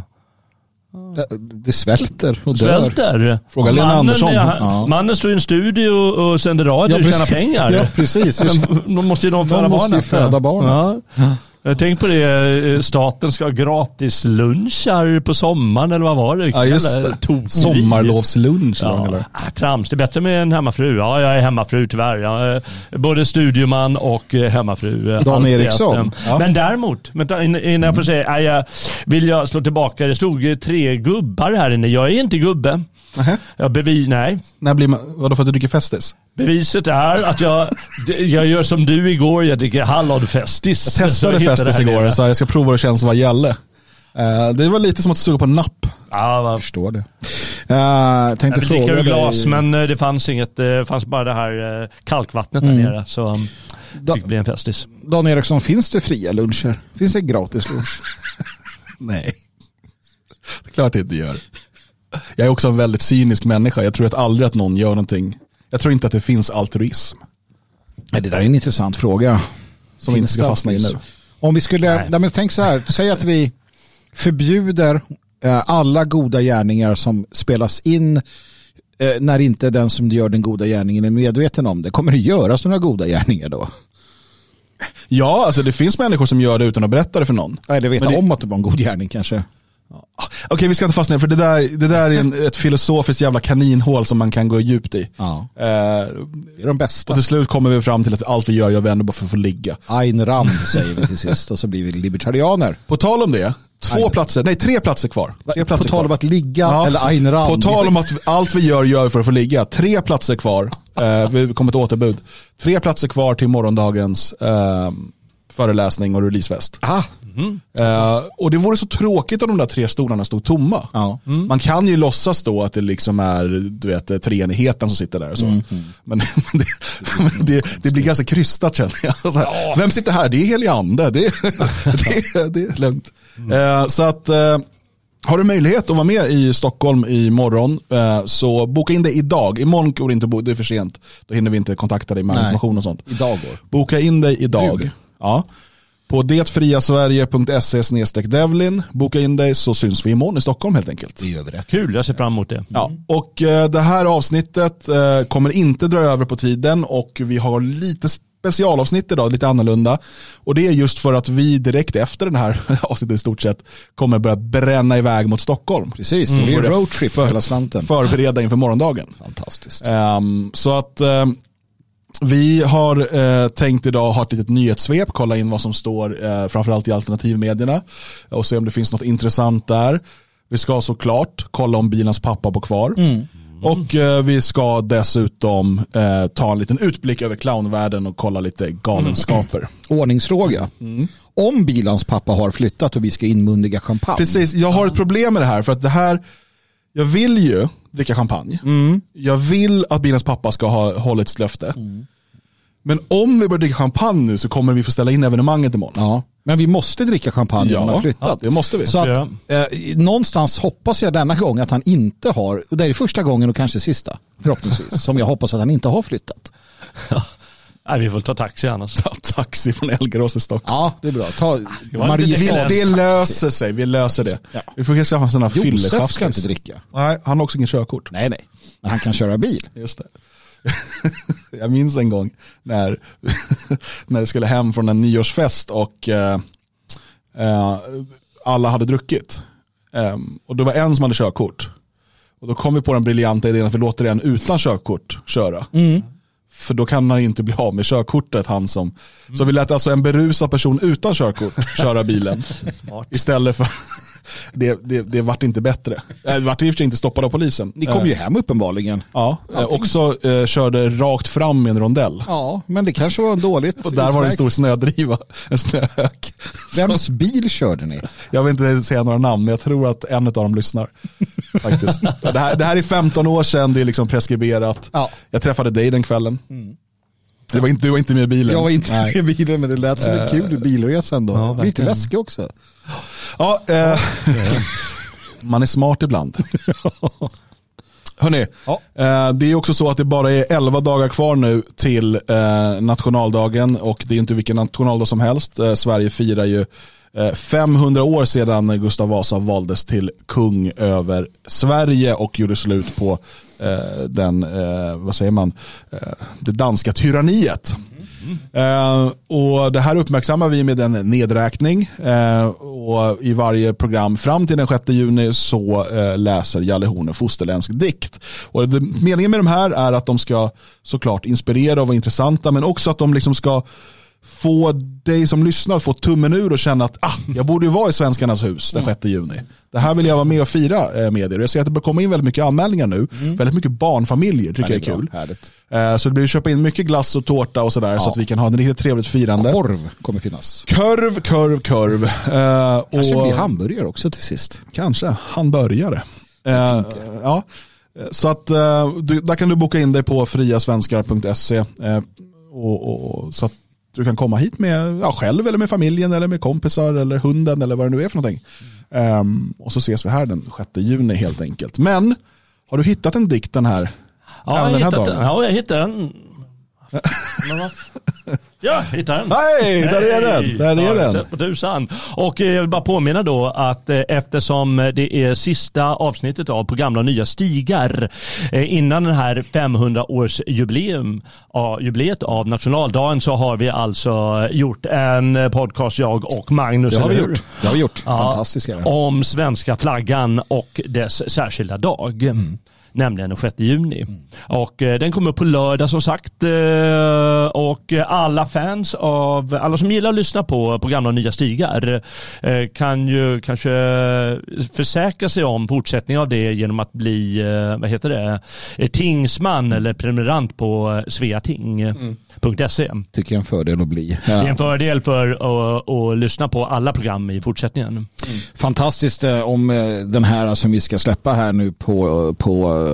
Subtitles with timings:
[1.40, 2.66] Det svälter och dör.
[2.80, 3.38] Svälter?
[3.48, 4.32] Fråga Lena mannen, Andersson.
[4.32, 4.86] ja, Ja.
[4.86, 7.14] Mannen står i en studio och sänder radio och precis.
[7.14, 7.70] tjänar pengar.
[7.70, 8.38] Ja, precis.
[8.86, 10.04] Då måste ju de De föda måste ju barnet.
[10.06, 11.02] föda barnet.
[11.14, 11.36] Ja.
[11.66, 16.36] Jag tänkte på det, eh, staten ska ha gratis lunchar på sommaren eller vad var
[16.36, 16.48] det?
[16.48, 17.16] Ja, just det.
[17.20, 17.48] tokeri.
[17.48, 18.78] Sommarlovslunch.
[18.82, 19.88] Ja, ah, trams.
[19.88, 20.96] Det är bättre med en hemmafru.
[20.96, 22.16] Ja, jag är hemmafru tyvärr.
[22.16, 25.14] Jag är både studioman och eh, hemmafru.
[25.16, 25.96] Eh, Dan Eriksson.
[25.96, 26.04] eh.
[26.26, 26.38] Ja.
[26.38, 28.64] Men däremot, innan jag får säga, nej, jag
[29.06, 30.06] vill jag slå tillbaka.
[30.06, 31.86] Det stod tre gubbar här inne.
[31.86, 32.80] Jag är inte gubbe.
[33.16, 33.38] Nähä.
[33.56, 34.38] Jag bevi, nej.
[34.58, 36.14] När blir man, vadå för att du dricker Festis?
[36.36, 37.68] Beviset är att jag,
[38.18, 40.84] jag gör som du igår, jag dricker hallonfestis.
[40.86, 43.06] Jag Så testade Festis det här igår så jag ska prova hur det känns att
[43.06, 43.48] vara Jalle.
[44.18, 45.86] Eh, Det var lite som att suga på en napp.
[46.10, 46.98] Ja, vad- förstår det.
[47.70, 49.46] Uh, tänkte jag fråga ur glas, dig.
[49.46, 50.56] men eh, det fanns inget.
[50.56, 53.04] Det fanns bara det här kalkvattnet där nere.
[53.06, 53.48] Så um,
[54.00, 54.86] Da, fick bli en festis.
[55.04, 56.80] Dan Eriksson, finns det fria luncher?
[56.94, 58.00] Finns det gratis lunch?
[58.98, 59.32] Nej.
[60.64, 61.36] Det är klart det inte gör.
[62.36, 63.82] Jag är också en väldigt cynisk människa.
[63.82, 65.38] Jag tror att aldrig att någon gör någonting.
[65.70, 67.18] Jag tror inte att det finns altruism.
[68.12, 69.40] Nej, det där är en intressant fråga.
[69.98, 70.98] Som vi inte ska fastna i nu.
[71.40, 72.20] Om vi skulle, Nej.
[72.20, 73.52] men tänk så här, säg att vi
[74.12, 75.00] förbjuder
[75.44, 78.22] eh, alla goda gärningar som spelas in eh,
[79.20, 81.90] när inte den som gör den goda gärningen är medveten om det.
[81.90, 83.68] Kommer det göras några goda gärningar då?
[85.08, 87.56] Ja, alltså det finns människor som gör det utan att berätta det för någon.
[87.68, 89.44] Eller veta det- om att det var en god gärning kanske.
[90.50, 93.40] Okej, vi ska inte fastna för det där, det där är en, ett filosofiskt jävla
[93.40, 95.08] kaninhål som man kan gå djupt i.
[95.16, 95.48] Ja.
[95.56, 97.12] Eh, Det är de bästa.
[97.12, 99.12] och till slut kommer vi fram till att allt vi gör gör vi ändå bara
[99.12, 99.76] för att få ligga.
[99.86, 102.76] Ayn Rand säger vi till sist och så blir vi libertarianer.
[102.86, 104.10] På tal om det, två Aj.
[104.12, 105.34] platser, nej tre platser kvar.
[105.54, 106.86] Tre På platser tal om att ligga Ja.
[106.86, 107.48] eller Ayn Rand.
[107.62, 109.64] På tal om att allt vi gör gör vi för att få ligga.
[109.64, 110.70] Tre platser kvar.
[111.00, 112.16] Eh, vi kommer ett återbud.
[112.62, 114.90] Tre platser kvar till morgondagens eh,
[115.56, 116.78] föreläsning och releasefest.
[116.80, 117.02] Ah,
[117.78, 120.88] Eh, och det vore så tråkigt om de där tre stolarna stod tomma.
[120.92, 121.18] ja.
[121.24, 125.30] Man kan ju låtsas då att det liksom är du vet, treenigheten som sitter där
[125.30, 125.44] och så.
[125.44, 125.62] Men,
[126.04, 126.18] men,
[126.52, 126.66] det,
[127.18, 129.16] men det, det blir ganska krystat känner jag.
[129.16, 130.28] Så här, Vem sitter här?
[130.28, 131.10] Det är helig ande.
[131.10, 131.20] Det,
[131.84, 133.12] det, det är lugnt.
[133.52, 134.58] Eh, så att eh,
[135.24, 137.80] har du möjlighet att vara med i Stockholm imorgon
[138.26, 139.58] så boka in dig idag.
[139.58, 141.00] Imorgon går det inte det är för sent.
[141.26, 142.44] Då hinner vi inte kontakta dig med Nej.
[142.44, 143.02] information och sånt.
[143.06, 143.58] Idag går.
[143.70, 144.80] Boka in dig idag.
[144.84, 144.90] Nu.
[145.18, 145.44] Ja.
[146.08, 148.82] På detfriasverige.se Devlin.
[148.92, 151.16] Boka in dig så syns vi imorgon i Stockholm helt enkelt.
[151.20, 151.66] Det gör vi rätt.
[151.66, 152.64] Kul, jag ser fram emot det.
[152.68, 157.38] Ja, och eh, det här avsnittet eh, kommer inte dra över på tiden och vi
[157.38, 158.08] har lite
[158.46, 159.98] specialavsnitt idag, lite annorlunda.
[160.44, 163.58] Och det är just för att vi direkt efter den här avsnittet i stort sett
[163.94, 165.90] kommer börja bränna iväg mot Stockholm.
[165.90, 167.82] Precis, det blir en roadtrip för hela slanten.
[167.82, 169.06] Förbereda inför morgondagen.
[169.18, 169.86] Fantastiskt.
[169.86, 171.36] Ehm, så att ehm,
[172.20, 176.48] vi har eh, tänkt idag ha ett litet nyhetssvep, kolla in vad som står eh,
[176.48, 177.82] framförallt i alternativmedierna
[178.28, 180.00] och se om det finns något intressant där.
[180.48, 182.94] Vi ska såklart kolla om bilens pappa bor kvar.
[183.62, 188.70] Och eh, vi ska dessutom eh, ta en liten utblick över clownvärlden och kolla lite
[188.82, 189.68] galenskaper.
[189.88, 190.68] Ordningsfråga.
[191.34, 194.16] Om bilans pappa har flyttat och vi ska inmundiga champagne.
[194.16, 196.22] Precis, jag har ett problem med det här för att det här,
[196.92, 198.58] jag vill ju dricka champagne.
[199.12, 201.74] Jag vill att bilens pappa ska ha hållit sitt löfte.
[202.82, 205.94] Men om vi börjar dricka champagne nu så kommer vi få ställa in evenemanget imorgon.
[205.96, 208.40] Ja, men vi måste dricka champagne om han har flyttat.
[208.40, 208.86] det måste vi.
[208.86, 209.64] Så att, eh,
[209.96, 213.56] någonstans hoppas jag denna gång att han inte har, och det är första gången och
[213.56, 216.52] kanske sista, förhoppningsvis, som jag hoppas att han inte har flyttat.
[217.88, 218.94] Nej, vi får ta taxi annars.
[218.94, 220.76] Ta taxi från Elgarås till Stockholm.
[220.76, 221.24] Ja, det är bra.
[221.38, 221.56] Ta
[222.16, 224.38] lite Det, löser sig, vi löser det.
[224.52, 224.60] Ja.
[224.76, 226.44] Vi får kanske ha en sån här Josef ska inte fyllechaffis.
[226.44, 226.80] dricka.
[226.94, 228.10] Nej, han har också ingen körkort.
[228.10, 228.48] Nej, nej.
[228.80, 229.68] Men han kan köra bil.
[229.74, 230.06] Just det.
[231.58, 232.30] Jag minns en gång
[232.62, 233.00] när,
[234.06, 236.40] när det skulle hem från en nyårsfest och eh,
[237.38, 237.78] eh,
[238.44, 239.42] alla hade druckit.
[239.92, 240.16] Eh,
[240.46, 241.70] och det var en som hade körkort.
[242.40, 245.66] Och då kom vi på den briljanta idén att vi låter en utan körkort köra.
[246.58, 248.94] För då kan han inte bli av med körkortet, han som.
[249.38, 252.42] Så vi lät alltså en berusad person utan körkort köra bilen.
[253.10, 253.66] Istället för,
[254.52, 255.94] det, det, det vart inte bättre.
[256.24, 257.72] Eh, Det vart i och för sig inte stoppad av polisen.
[257.74, 259.02] Ni kom ju hem uppenbarligen.
[259.12, 262.22] Ja, eh, också eh, körde rakt fram i en rondell.
[262.26, 263.86] Ja, men det kanske var en dåligt.
[263.86, 265.18] Och där var det en stor snödriva,
[265.50, 266.32] en snöhök.
[266.76, 268.00] Vems bil körde ni?
[268.30, 270.88] Jag vill inte säga några namn, men jag tror att en av dem lyssnar.
[271.60, 272.02] Faktiskt.
[272.22, 274.90] Det, här, det här är 15 år sedan, det är liksom preskriberat.
[274.92, 275.10] Ja.
[275.30, 276.38] Jag träffade dig den kvällen.
[277.52, 278.52] Det var inte, du var inte med i bilen.
[278.54, 279.22] Jag var inte Nej.
[279.22, 281.34] med i bilen, men det lät som en kul bilresa ändå.
[281.34, 282.48] Ja, Lite läskig också.
[283.38, 283.98] Ja, eh,
[285.40, 286.36] man är smart ibland.
[288.18, 288.80] Hörrni, Ja.
[288.94, 292.80] eh, det är också så att det bara är 11 dagar kvar nu till eh,
[292.80, 295.58] nationaldagen och det är inte vilken nationaldag som helst.
[295.58, 296.64] Eh, Sverige firar ju
[297.16, 303.18] eh, 500 år sedan Gustav Vasa valdes till kung över Sverige och gjorde slut på
[303.58, 305.52] eh, den, eh, vad säger man,
[305.90, 305.98] eh,
[306.40, 307.74] det danska tyranniet.
[308.52, 311.90] Eh, och det här uppmärksammar vi med en nedräkning.
[312.04, 317.08] Eh, och I varje program fram till den 6 juni så eh, läser Jalle Horn
[317.08, 318.20] en fosterländsk dikt.
[318.52, 320.50] Och det, meningen med de här är att de ska
[320.82, 323.62] såklart inspirera och vara intressanta men också att de liksom ska
[324.26, 324.72] få
[325.04, 327.88] dig som lyssnar att få tummen ur och känna att ah, jag borde ju vara
[327.88, 329.40] i Svenskarnas hus den 6 juni.
[329.72, 331.38] Det här vill jag vara med och fira eh, med er.
[331.40, 333.06] Jag ser att det börjar komma in väldigt mycket anmälningar nu.
[333.10, 335.10] Väldigt mycket barnfamiljer tycker jag är kul.
[335.12, 335.50] Härligt.
[335.70, 338.10] Eh, Så det blir att köpa in mycket glass och tårta och sådär så Ja.
[338.10, 339.52] att vi kan ha ett riktigt trevligt firande.
[339.52, 340.64] Korv kommer finnas.
[340.68, 342.04] Korv, korv, korv.
[342.04, 344.60] Eh, Kanske och blir hamburgare också till sist.
[344.72, 345.16] Kanske.
[346.44, 346.82] Eh,
[347.22, 347.42] ja.
[348.10, 348.46] Så att
[349.02, 351.64] du, där kan du boka in dig på friasvenskar.se
[352.52, 353.52] och, och, och, så att
[353.96, 357.62] du kan komma hit med ja, själv eller med familjen eller med kompisar eller hunden
[357.62, 358.40] eller vad det nu är för någonting.
[358.90, 361.78] Ehm, och så ses vi här den 6 juni helt enkelt.
[361.78, 362.14] Men
[362.70, 363.90] har du hittat en dikt den här?
[364.46, 365.14] Ja, jag den här hittat den.
[365.14, 365.26] dagen?
[365.26, 366.12] Ja, jag hittade den.
[367.48, 367.70] Ja,
[368.60, 369.28] jag hittade den.
[369.28, 370.58] Nej, där är den.
[370.58, 371.12] Där är den.
[371.12, 371.88] sett På tusan.
[372.16, 376.64] Och eh, jag vill bara påminna då att eh, eftersom det är sista avsnittet av
[376.64, 378.10] på gamla och nya stigar
[378.52, 381.22] eh, innan den här 500-årsjubileum
[381.52, 386.94] ja, jubileet av nationaldagen så har vi alltså gjort en podcast jag och Magnus.
[386.94, 387.42] Det har vi gjort.
[387.60, 388.02] Det har vi gjort.
[388.06, 388.68] Ja, Fantastiskt.
[388.84, 392.22] Om svenska flaggan och dess särskilda dag.
[392.22, 392.58] Mm.
[392.96, 394.06] Nämligen den 6 juni.
[394.48, 396.42] Och eh, den kommer på lördag som sagt.
[396.42, 401.32] Eh, och alla fans av, alla som gillar att lyssna på, på gamla och nya
[401.32, 402.02] stigar
[402.42, 403.70] eh, kan ju kanske
[404.72, 408.40] försäkra sig om fortsättning av det genom att bli, eh, vad heter det,
[408.76, 412.90] eh, tingsman eller prenumerant på sveating.se.
[413.12, 414.18] Tycker jag är en fördel att bli.
[414.26, 414.48] Det är Ja.
[414.48, 418.06] en fördel för att, att lyssna på alla program i fortsättningen.
[418.54, 419.76] Fantastiskt eh, om eh,
[420.06, 422.85] den här som vi ska släppa här nu på, på eh,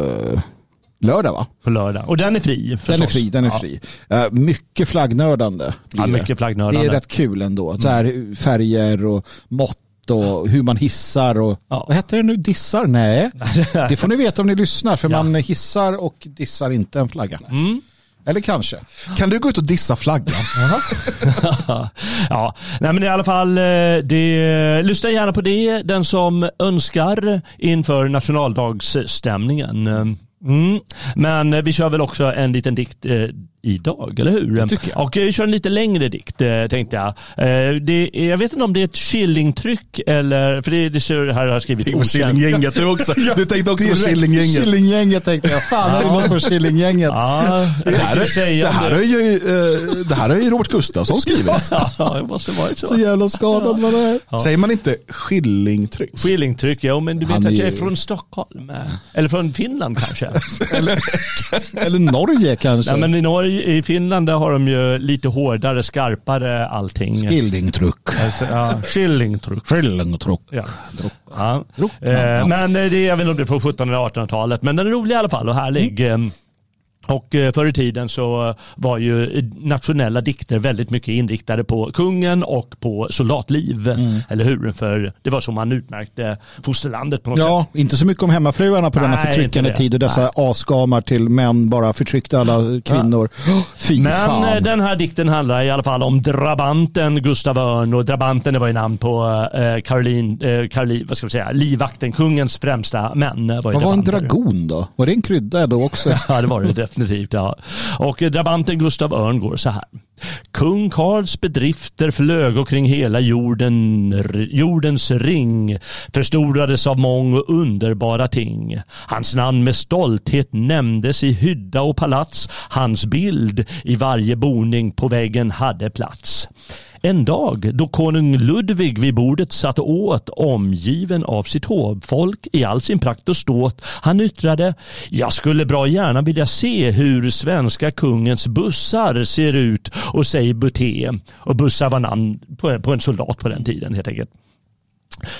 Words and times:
lördag 1.00 1.32
va? 1.32 1.46
På 1.64 1.70
lördag. 1.70 2.08
Och 2.08 2.16
den 2.16 2.36
är 2.36 2.40
fri 2.40 2.62
Den 2.62 2.72
är 2.72 2.76
förstås. 2.76 3.12
fri, 3.12 3.30
den 3.30 3.44
är 3.44 3.48
Ja. 3.48 3.58
fri. 3.58 3.80
Eh, 4.08 4.24
mycket 4.30 4.88
flaggnördande. 4.88 5.74
Ja, 5.92 6.02
det. 6.06 6.12
mycket 6.12 6.38
flaggnördande. 6.38 6.80
Det 6.80 6.86
är 6.86 6.92
rätt 6.94 7.08
kul 7.08 7.42
ändå. 7.42 7.78
Så 7.78 7.88
här, 7.88 8.34
färger 8.34 9.06
och 9.06 9.26
mått 9.48 9.78
och 10.10 10.48
hur 10.48 10.62
man 10.62 10.76
hissar 10.76 11.40
och 11.40 11.58
Ja. 11.68 11.84
vad 11.88 11.96
heter 11.96 12.16
det 12.16 12.22
nu? 12.22 12.36
Dissar? 12.36 12.86
Nej, 12.86 13.30
det 13.88 13.96
får 13.96 14.08
ni 14.08 14.16
veta 14.16 14.42
om 14.42 14.46
ni 14.48 14.54
lyssnar 14.54 14.96
för 14.96 15.10
Ja. 15.10 15.22
man 15.22 15.34
hissar 15.34 15.92
och 16.00 16.14
dissar 16.24 16.70
inte 16.70 17.00
en 17.00 17.08
flagga. 17.08 17.38
Mm. 17.50 17.80
Eller 18.26 18.40
kanske. 18.40 18.76
Kan 19.16 19.30
du 19.30 19.38
gå 19.38 19.48
ut 19.48 19.58
och 19.58 19.66
dissa 19.66 19.96
flaggan? 19.96 20.34
ja, 22.30 22.54
nej 22.80 22.92
men 22.92 23.02
i 23.02 23.08
alla 23.08 23.24
fall, 23.24 23.58
eh, 23.58 23.64
det, 24.04 24.82
lyssna 24.82 25.10
gärna 25.10 25.32
på 25.32 25.40
det, 25.40 25.82
den 25.82 26.04
som 26.04 26.50
önskar 26.58 27.40
inför 27.58 28.08
nationaldagsstämningen. 28.08 29.86
Mm. 30.44 30.80
Men 31.14 31.64
vi 31.64 31.72
kör 31.72 31.88
väl 31.88 32.00
också 32.00 32.24
en 32.24 32.52
liten 32.52 32.74
dikt 32.74 33.04
eh, 33.04 33.28
idag, 33.64 34.20
eller 34.20 34.30
hur? 34.30 34.56
jag. 34.90 35.00
Och 35.04 35.16
vi 35.16 35.32
kör 35.32 35.44
en 35.44 35.50
lite 35.50 35.68
längre 35.68 36.08
dikt 36.08 36.40
eh, 36.40 36.48
tänkte 36.70 36.96
jag. 36.96 37.06
Eh, 37.08 37.74
det, 37.80 38.10
är- 38.12 38.28
jag 38.30 38.38
vet 38.38 38.52
inte 38.52 38.64
om 38.64 38.72
det 38.72 38.80
är 38.80 38.84
ett 38.84 38.92
Killing-tryck 38.96 40.00
eller, 40.06 40.62
för 40.62 40.70
det, 40.70 40.88
det 40.88 41.00
ser 41.00 41.26
här 41.26 41.46
har 41.46 41.46
jag 41.46 41.62
skrivit 41.62 41.86
okänt. 41.94 42.10
Killinggänget 42.12 42.74
du 42.74 42.84
också. 42.86 43.14
Du 43.36 43.44
tänkte 43.46 43.70
också 43.70 43.88
på 43.88 43.94
Killinggänget. 43.96 44.64
Killinggänget 44.64 45.24
tänkte 45.24 45.48
jag. 45.48 45.62
Fan, 45.68 45.90
är 45.90 46.00
det 46.00 46.06
något 46.12 46.28
på 46.28 46.38
Killinggänget? 46.48 47.10
Ja, 47.14 47.66
Det 47.84 47.96
här, 47.96 48.16
jag 48.36 48.48
är, 48.48 48.62
det, 48.62 48.68
om 48.68 48.68
här 48.68 48.90
är 48.90 49.02
ju, 49.02 49.34
eh, 49.36 50.04
det 50.08 50.14
här 50.14 50.28
har 50.28 50.36
ju 50.36 50.50
Robert 50.50 50.68
Gustafsson 50.68 51.20
skrivit. 51.20 51.46
Ja, 51.98 52.16
det 52.20 52.22
måste 52.26 52.52
varit 52.52 52.78
så. 52.78 52.86
Så 52.86 52.96
jävla 52.98 53.28
skadad 53.28 53.78
man 53.78 53.94
är. 53.94 54.38
Säger 54.42 54.56
man 54.56 54.70
inte 54.70 54.96
skillingtryck? 55.08 56.18
Skillingtryck, 56.18 56.84
ja 56.84 57.00
men 57.00 57.18
du 57.18 57.26
vet 57.26 57.34
Han 57.34 57.46
är 57.46 57.48
att 57.50 57.54
jag 57.58 57.66
är 57.68 57.72
från 57.72 57.96
Stockholm. 57.96 58.72
Eller 59.14 59.28
från 59.28 59.52
Finland 59.52 59.98
kanske. 59.98 60.26
Eller 61.76 61.98
Norge 61.98 62.56
kanske. 62.56 62.92
Nej, 62.92 63.00
men 63.00 63.14
i, 63.14 63.20
Norge, 63.20 63.51
I 63.52 63.82
Finland 63.82 64.26
där 64.26 64.34
har 64.34 64.52
de 64.52 64.68
ju 64.68 64.98
lite 64.98 65.28
hårdare, 65.28 65.82
skarpare 65.82 66.66
allting. 66.66 67.28
Skillingtruck. 67.28 68.20
Alltså, 68.24 68.44
ja, 68.44 68.82
Skillingtryck. 68.84 69.66
Skillingtruck. 69.66 70.40
Ja. 70.50 70.64
Ja. 71.36 71.64
Druck. 71.76 71.92
Eh, 72.00 72.12
Ja. 72.12 72.46
Men 72.46 72.76
eh, 72.76 72.90
det, 72.90 73.02
jag 73.04 73.16
vet 73.16 73.20
inte 73.24 73.30
om 73.30 73.36
det 73.36 73.42
är 73.42 73.46
från 73.46 73.58
1700 73.58 73.96
eller 73.96 74.08
1800-talet. 74.08 74.62
Men 74.62 74.76
den 74.76 74.86
är 74.86 74.90
rolig 74.90 75.14
i 75.14 75.18
alla 75.18 75.28
fall 75.28 75.48
och 75.48 75.54
härlig. 75.54 76.00
Mm. 76.00 76.30
Eh, 77.08 77.14
Och 77.14 77.34
eh, 77.34 77.52
förr 77.52 77.66
i 77.66 77.72
tiden 77.72 78.08
så 78.08 78.54
var 78.76 78.98
ju 78.98 79.38
eh, 79.38 79.44
nationella 79.56 80.20
dikter 80.20 80.58
väldigt 80.58 80.90
mycket 80.90 81.08
inriktade 81.08 81.64
på 81.64 81.90
kungen 81.94 82.42
och 82.44 82.74
på 82.80 83.08
soldatliv. 83.10 83.88
Mm. 83.88 84.18
Eller 84.28 84.44
hur? 84.44 84.72
För 84.72 85.12
det 85.22 85.30
var 85.30 85.40
så 85.40 85.52
man 85.52 85.72
utmärkte 85.72 86.36
fosterlandet 86.62 87.22
på 87.22 87.30
något 87.30 87.38
sätt. 87.38 87.46
Ja, 87.48 87.66
inte 87.74 87.96
så 87.96 88.06
mycket 88.06 88.22
om 88.22 88.30
hemmafruarna 88.30 88.90
på 88.90 88.98
denna 89.00 89.14
Nej, 89.14 89.24
förtryckande 89.26 89.68
inte 89.68 89.70
det. 89.70 89.76
tid 89.84 89.94
och 89.94 90.00
dessa 90.00 90.30
asgamar 90.36 91.00
till 91.00 91.28
män 91.28 91.68
bara 91.68 91.92
förtryckte 91.92 92.40
alla 92.40 92.80
kvinnor. 92.84 93.28
Fy 93.76 94.00
Men 94.00 94.12
fan. 94.12 94.44
eh, 94.44 94.62
den 94.62 94.80
här 94.80 94.96
dikten 94.96 95.28
handlar 95.28 95.62
i 95.62 95.70
alla 95.70 95.82
fall 95.82 96.02
om 96.02 96.22
drabanten 96.22 97.22
Gustav 97.22 97.58
Örn 97.58 97.94
och 97.94 98.04
drabanten 98.04 98.54
det 98.54 98.60
var 98.60 98.66
ju 98.66 98.72
namn 98.72 98.98
på 98.98 99.48
eh, 99.54 99.80
Caroline, 99.82 100.38
eh, 100.42 100.68
Caroline, 100.68 101.06
vad 101.08 101.18
ska 101.18 101.26
vi 101.26 101.30
säga, 101.30 101.50
livvakten, 101.52 102.12
kungens 102.12 102.58
främsta 102.58 103.14
män. 103.14 103.50
eh, 103.50 103.62
Var 103.62 103.72
Vad 103.72 103.82
var 103.82 103.92
en 103.92 104.04
dragon 104.04 104.68
då? 104.68 104.88
Var 104.96 105.06
det 105.06 105.12
en 105.12 105.22
krydda 105.22 105.66
då 105.66 105.84
också? 105.84 106.10
Ja, 106.28 106.40
det 106.40 106.46
var 106.46 106.62
det 106.62 106.68
definitivt. 107.00 107.32
Ja. 107.32 107.56
Och 107.98 108.22
eh, 108.22 108.30
drabanten 108.30 108.78
Gustav 108.78 109.14
Örn 109.14 109.40
går 109.40 109.56
så 109.56 109.70
här. 109.70 109.84
Kung 110.50 110.90
Karls 110.90 111.40
bedrifter 111.40 112.10
flög 112.10 112.68
kring 112.68 112.84
hela 112.84 113.20
jorden, 113.20 114.14
jordens 114.50 115.10
ring, 115.10 115.78
förstorades 116.14 116.86
av 116.86 116.98
mång 116.98 117.34
och 117.34 117.50
underbara 117.50 118.28
ting. 118.28 118.80
Hans 118.88 119.34
namn 119.34 119.64
med 119.64 119.76
stolthet 119.76 120.48
nämndes 120.52 121.24
i 121.24 121.32
hydda 121.32 121.82
och 121.82 121.96
palats, 121.96 122.48
hans 122.70 123.06
bild 123.06 123.64
i 123.84 123.96
varje 123.96 124.36
boning 124.36 124.92
på 124.92 125.08
väggen 125.08 125.50
hade 125.50 125.90
plats. 125.90 126.48
En 127.04 127.24
dag 127.24 127.70
då 127.74 127.88
konung 127.88 128.36
Ludvig 128.38 128.98
vid 128.98 129.14
bordet 129.14 129.52
satt 129.52 129.78
och 129.78 129.90
åt 129.90 130.28
omgiven 130.28 131.24
av 131.24 131.42
sitt 131.42 131.64
hovfolk 131.64 132.48
i 132.52 132.64
all 132.64 132.80
sin 132.80 132.98
prakt 132.98 133.28
och 133.28 133.36
ståt. 133.36 133.84
Han 133.84 134.20
yttrade 134.20 134.74
Jag 135.08 135.32
skulle 135.32 135.66
bra 135.66 135.86
gärna 135.86 136.22
vilja 136.22 136.46
se 136.46 136.90
hur 136.90 137.30
svenska 137.30 137.90
kungens 137.90 138.46
bussar 138.46 139.24
ser 139.24 139.52
ut 139.52 139.90
och 140.12 140.26
sig 140.26 140.54
buté. 140.54 141.10
Och 141.32 141.56
bussar 141.56 141.90
var 141.90 142.00
namn 142.00 142.40
på 142.82 142.92
en 142.92 143.00
soldat 143.00 143.38
på 143.38 143.48
den 143.48 143.64
tiden 143.64 143.94
helt 143.94 144.08
enkelt. 144.08 144.30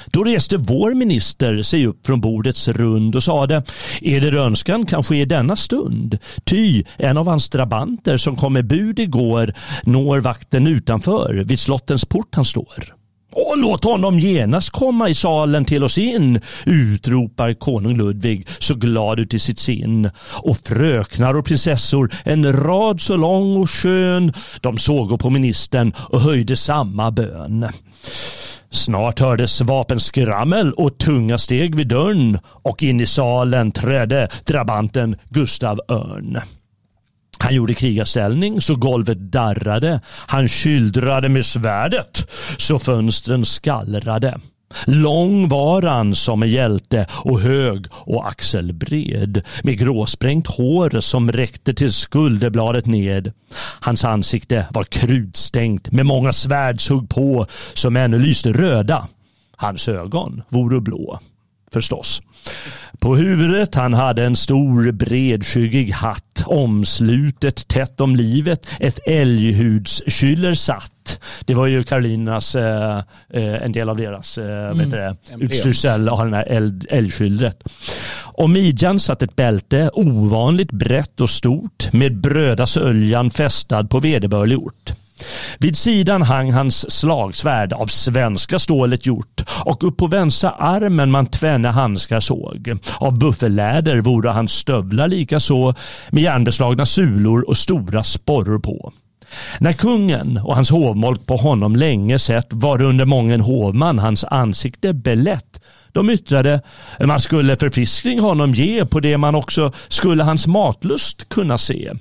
Då 0.07 0.25
reste 0.25 0.57
vår 0.57 0.95
minister 0.95 1.63
sig 1.63 1.87
upp 1.87 2.07
från 2.07 2.21
bordets 2.21 2.69
rund 2.69 3.17
och 3.17 3.23
sade 3.23 3.63
Är 4.01 4.21
det 4.21 4.39
önskan 4.41 4.87
kan 4.87 5.03
ske 5.03 5.25
denna 5.25 5.57
stund. 5.57 6.19
Ty 6.45 6.85
en 6.97 7.19
av 7.19 7.27
hans 7.27 7.49
drabanter 7.49 8.17
som 8.17 8.37
kom 8.37 8.53
med 8.53 8.67
bud 8.67 8.99
igår 8.99 9.55
når 9.83 10.21
vakten 10.21 10.67
utanför 10.67 11.45
vid 11.47 11.59
slottens 11.59 12.05
port 12.05 12.35
han 12.35 12.45
står. 12.45 12.95
Och 13.35 13.59
låt 13.59 13.85
honom 13.85 14.19
genast 14.19 14.71
komma 14.71 15.09
i 15.09 15.15
salen 15.15 15.65
till 15.65 15.85
oss 15.85 15.99
in, 15.99 16.41
utropar 16.65 17.55
konung 17.55 17.97
Ludvig 17.97 18.47
så 18.59 18.75
glad 18.75 19.21
ut 19.21 19.35
i 19.35 19.39
sitt 19.39 19.59
sinn 19.59 20.11
Och 20.43 20.57
fröknar 20.57 21.35
och 21.35 21.45
prinsessor, 21.45 22.15
en 22.25 22.53
rad 22.53 23.01
så 23.01 23.17
lång 23.17 23.57
och 23.57 23.71
skön, 23.71 24.33
de 24.61 24.79
såg 24.79 25.21
på 25.21 25.31
ministern 25.31 25.93
och 25.97 26.21
höjde 26.21 26.57
samma 26.57 27.11
bön. 27.11 27.67
Snart 28.73 29.21
hördes 29.21 29.61
vapenskrammel 29.61 30.73
och 30.73 30.99
tunga 30.99 31.39
steg 31.39 31.75
vid 31.75 31.89
dörren 31.89 32.39
och 32.45 32.83
in 32.83 33.01
i 33.01 33.07
salen 33.07 33.73
trädde 33.73 34.29
drabanten 34.45 35.17
Gustav 35.29 35.81
Örn. 35.89 36.39
Han 37.39 37.55
gjorde 37.55 37.75
krigarställning 37.75 38.61
så 38.61 38.77
golvet 38.77 39.33
darrade. 39.33 40.01
Han 40.27 40.49
kyldrade 40.49 41.29
med 41.29 41.47
svärdet 41.47 42.31
så 42.59 42.79
fönstren 42.79 43.45
skallrade. 43.45 44.39
Lång 44.87 45.49
var 45.49 45.83
han 45.83 46.15
som 46.15 46.43
en 46.43 46.51
hjälte 46.51 47.07
och 47.11 47.41
hög 47.41 47.87
och 47.93 48.29
axelbred 48.29 49.43
med 49.63 49.79
gråsprängt 49.79 50.47
hår 50.47 51.01
som 51.01 51.33
räckte 51.33 51.75
till 51.75 51.93
skulderbladet 51.93 52.87
ned. 52.87 53.33
Hans 53.81 54.05
ansikte 54.05 54.67
var 54.71 54.85
krutstänkt 54.85 55.93
med 55.93 56.07
många 56.07 56.33
svärdshugg 56.33 57.09
på 57.09 57.47
som 57.75 57.97
ännu 57.97 58.19
lyste 58.19 58.53
röda. 58.53 59.09
Hans 59.57 59.89
ögon 59.89 60.43
voro 60.49 60.81
blå 60.81 61.19
förstås. 61.73 62.23
På 63.03 63.17
huvudet 63.17 63.75
han 63.75 63.95
hade 63.95 64.25
en 64.25 64.37
stor 64.37 64.93
bredskyggig 64.93 65.91
hatt 65.91 66.43
omslutet 66.47 67.69
tätt 67.69 68.01
om 68.01 68.17
livet 68.17 68.67
ett 68.81 68.99
älghudskyller 69.07 70.55
satt. 70.55 71.19
Det 71.45 71.55
var 71.55 71.67
ju 71.67 71.83
Karolinas, 71.83 72.55
eh, 72.55 72.99
eh, 73.31 73.63
en 73.63 73.73
del 73.73 73.89
av 73.89 73.97
deras 73.97 74.39
eh, 74.39 74.77
det, 74.77 75.17
utstyrsel 75.41 76.09
ha 76.09 76.25
den 76.25 76.35
här 76.35 76.47
älg, 76.49 76.87
älgskyllet. 76.89 77.63
Om 78.23 78.53
midjan 78.53 79.01
satt 79.01 79.23
ett 79.23 79.37
bälte 79.37 79.91
ovanligt 79.95 80.73
brett 80.73 81.21
och 81.21 81.31
stort 81.31 81.93
med 81.93 82.21
bröda 82.21 82.67
söljan 82.67 83.31
fästad 83.31 83.85
på 83.85 84.01
vederbörlig 84.01 84.59
ort. 84.59 84.93
Vid 85.59 85.77
sidan 85.77 86.23
hang 86.23 86.53
hans 86.53 86.91
slagsvärd 86.91 87.73
av 87.73 87.87
svenska 87.87 88.59
stålet 88.59 89.07
gjort 89.07 89.45
och 89.65 89.85
upp 89.85 89.97
på 89.97 90.07
vänstra 90.07 90.51
armen 90.51 91.11
man 91.11 91.27
tvenne 91.27 91.69
handskar 91.69 92.21
såg. 92.21 92.79
Av 92.99 93.19
buffelläder 93.19 94.01
vore 94.01 94.29
hans 94.29 94.53
stövlar 94.53 95.09
likaså 95.09 95.75
med 96.11 96.23
järnbeslagna 96.23 96.87
sulor 96.87 97.49
och 97.49 97.57
stora 97.57 98.03
sporror 98.03 98.59
på. 98.59 98.93
När 99.59 99.73
kungen 99.73 100.41
och 100.45 100.55
hans 100.55 100.71
hovmolk 100.71 101.27
på 101.27 101.37
honom 101.37 101.77
länge 101.77 102.19
sett 102.19 102.47
var 102.51 102.83
under 102.83 103.05
mången 103.05 103.41
hovman 103.41 103.99
hans 103.99 104.25
ansikte 104.25 104.93
belätt. 104.93 105.61
De 105.93 106.11
yttrade 106.11 106.61
man 107.05 107.21
skulle 107.21 107.57
förfriskning 107.57 108.21
honom 108.21 108.55
ge 108.55 108.87
på 108.87 109.01
det 109.01 109.19
man 109.19 109.35
också 109.35 109.73
skulle 109.89 110.23
hans 110.23 110.47
matlust 110.47 111.29
kunna 111.29 111.59
se. 111.59 111.93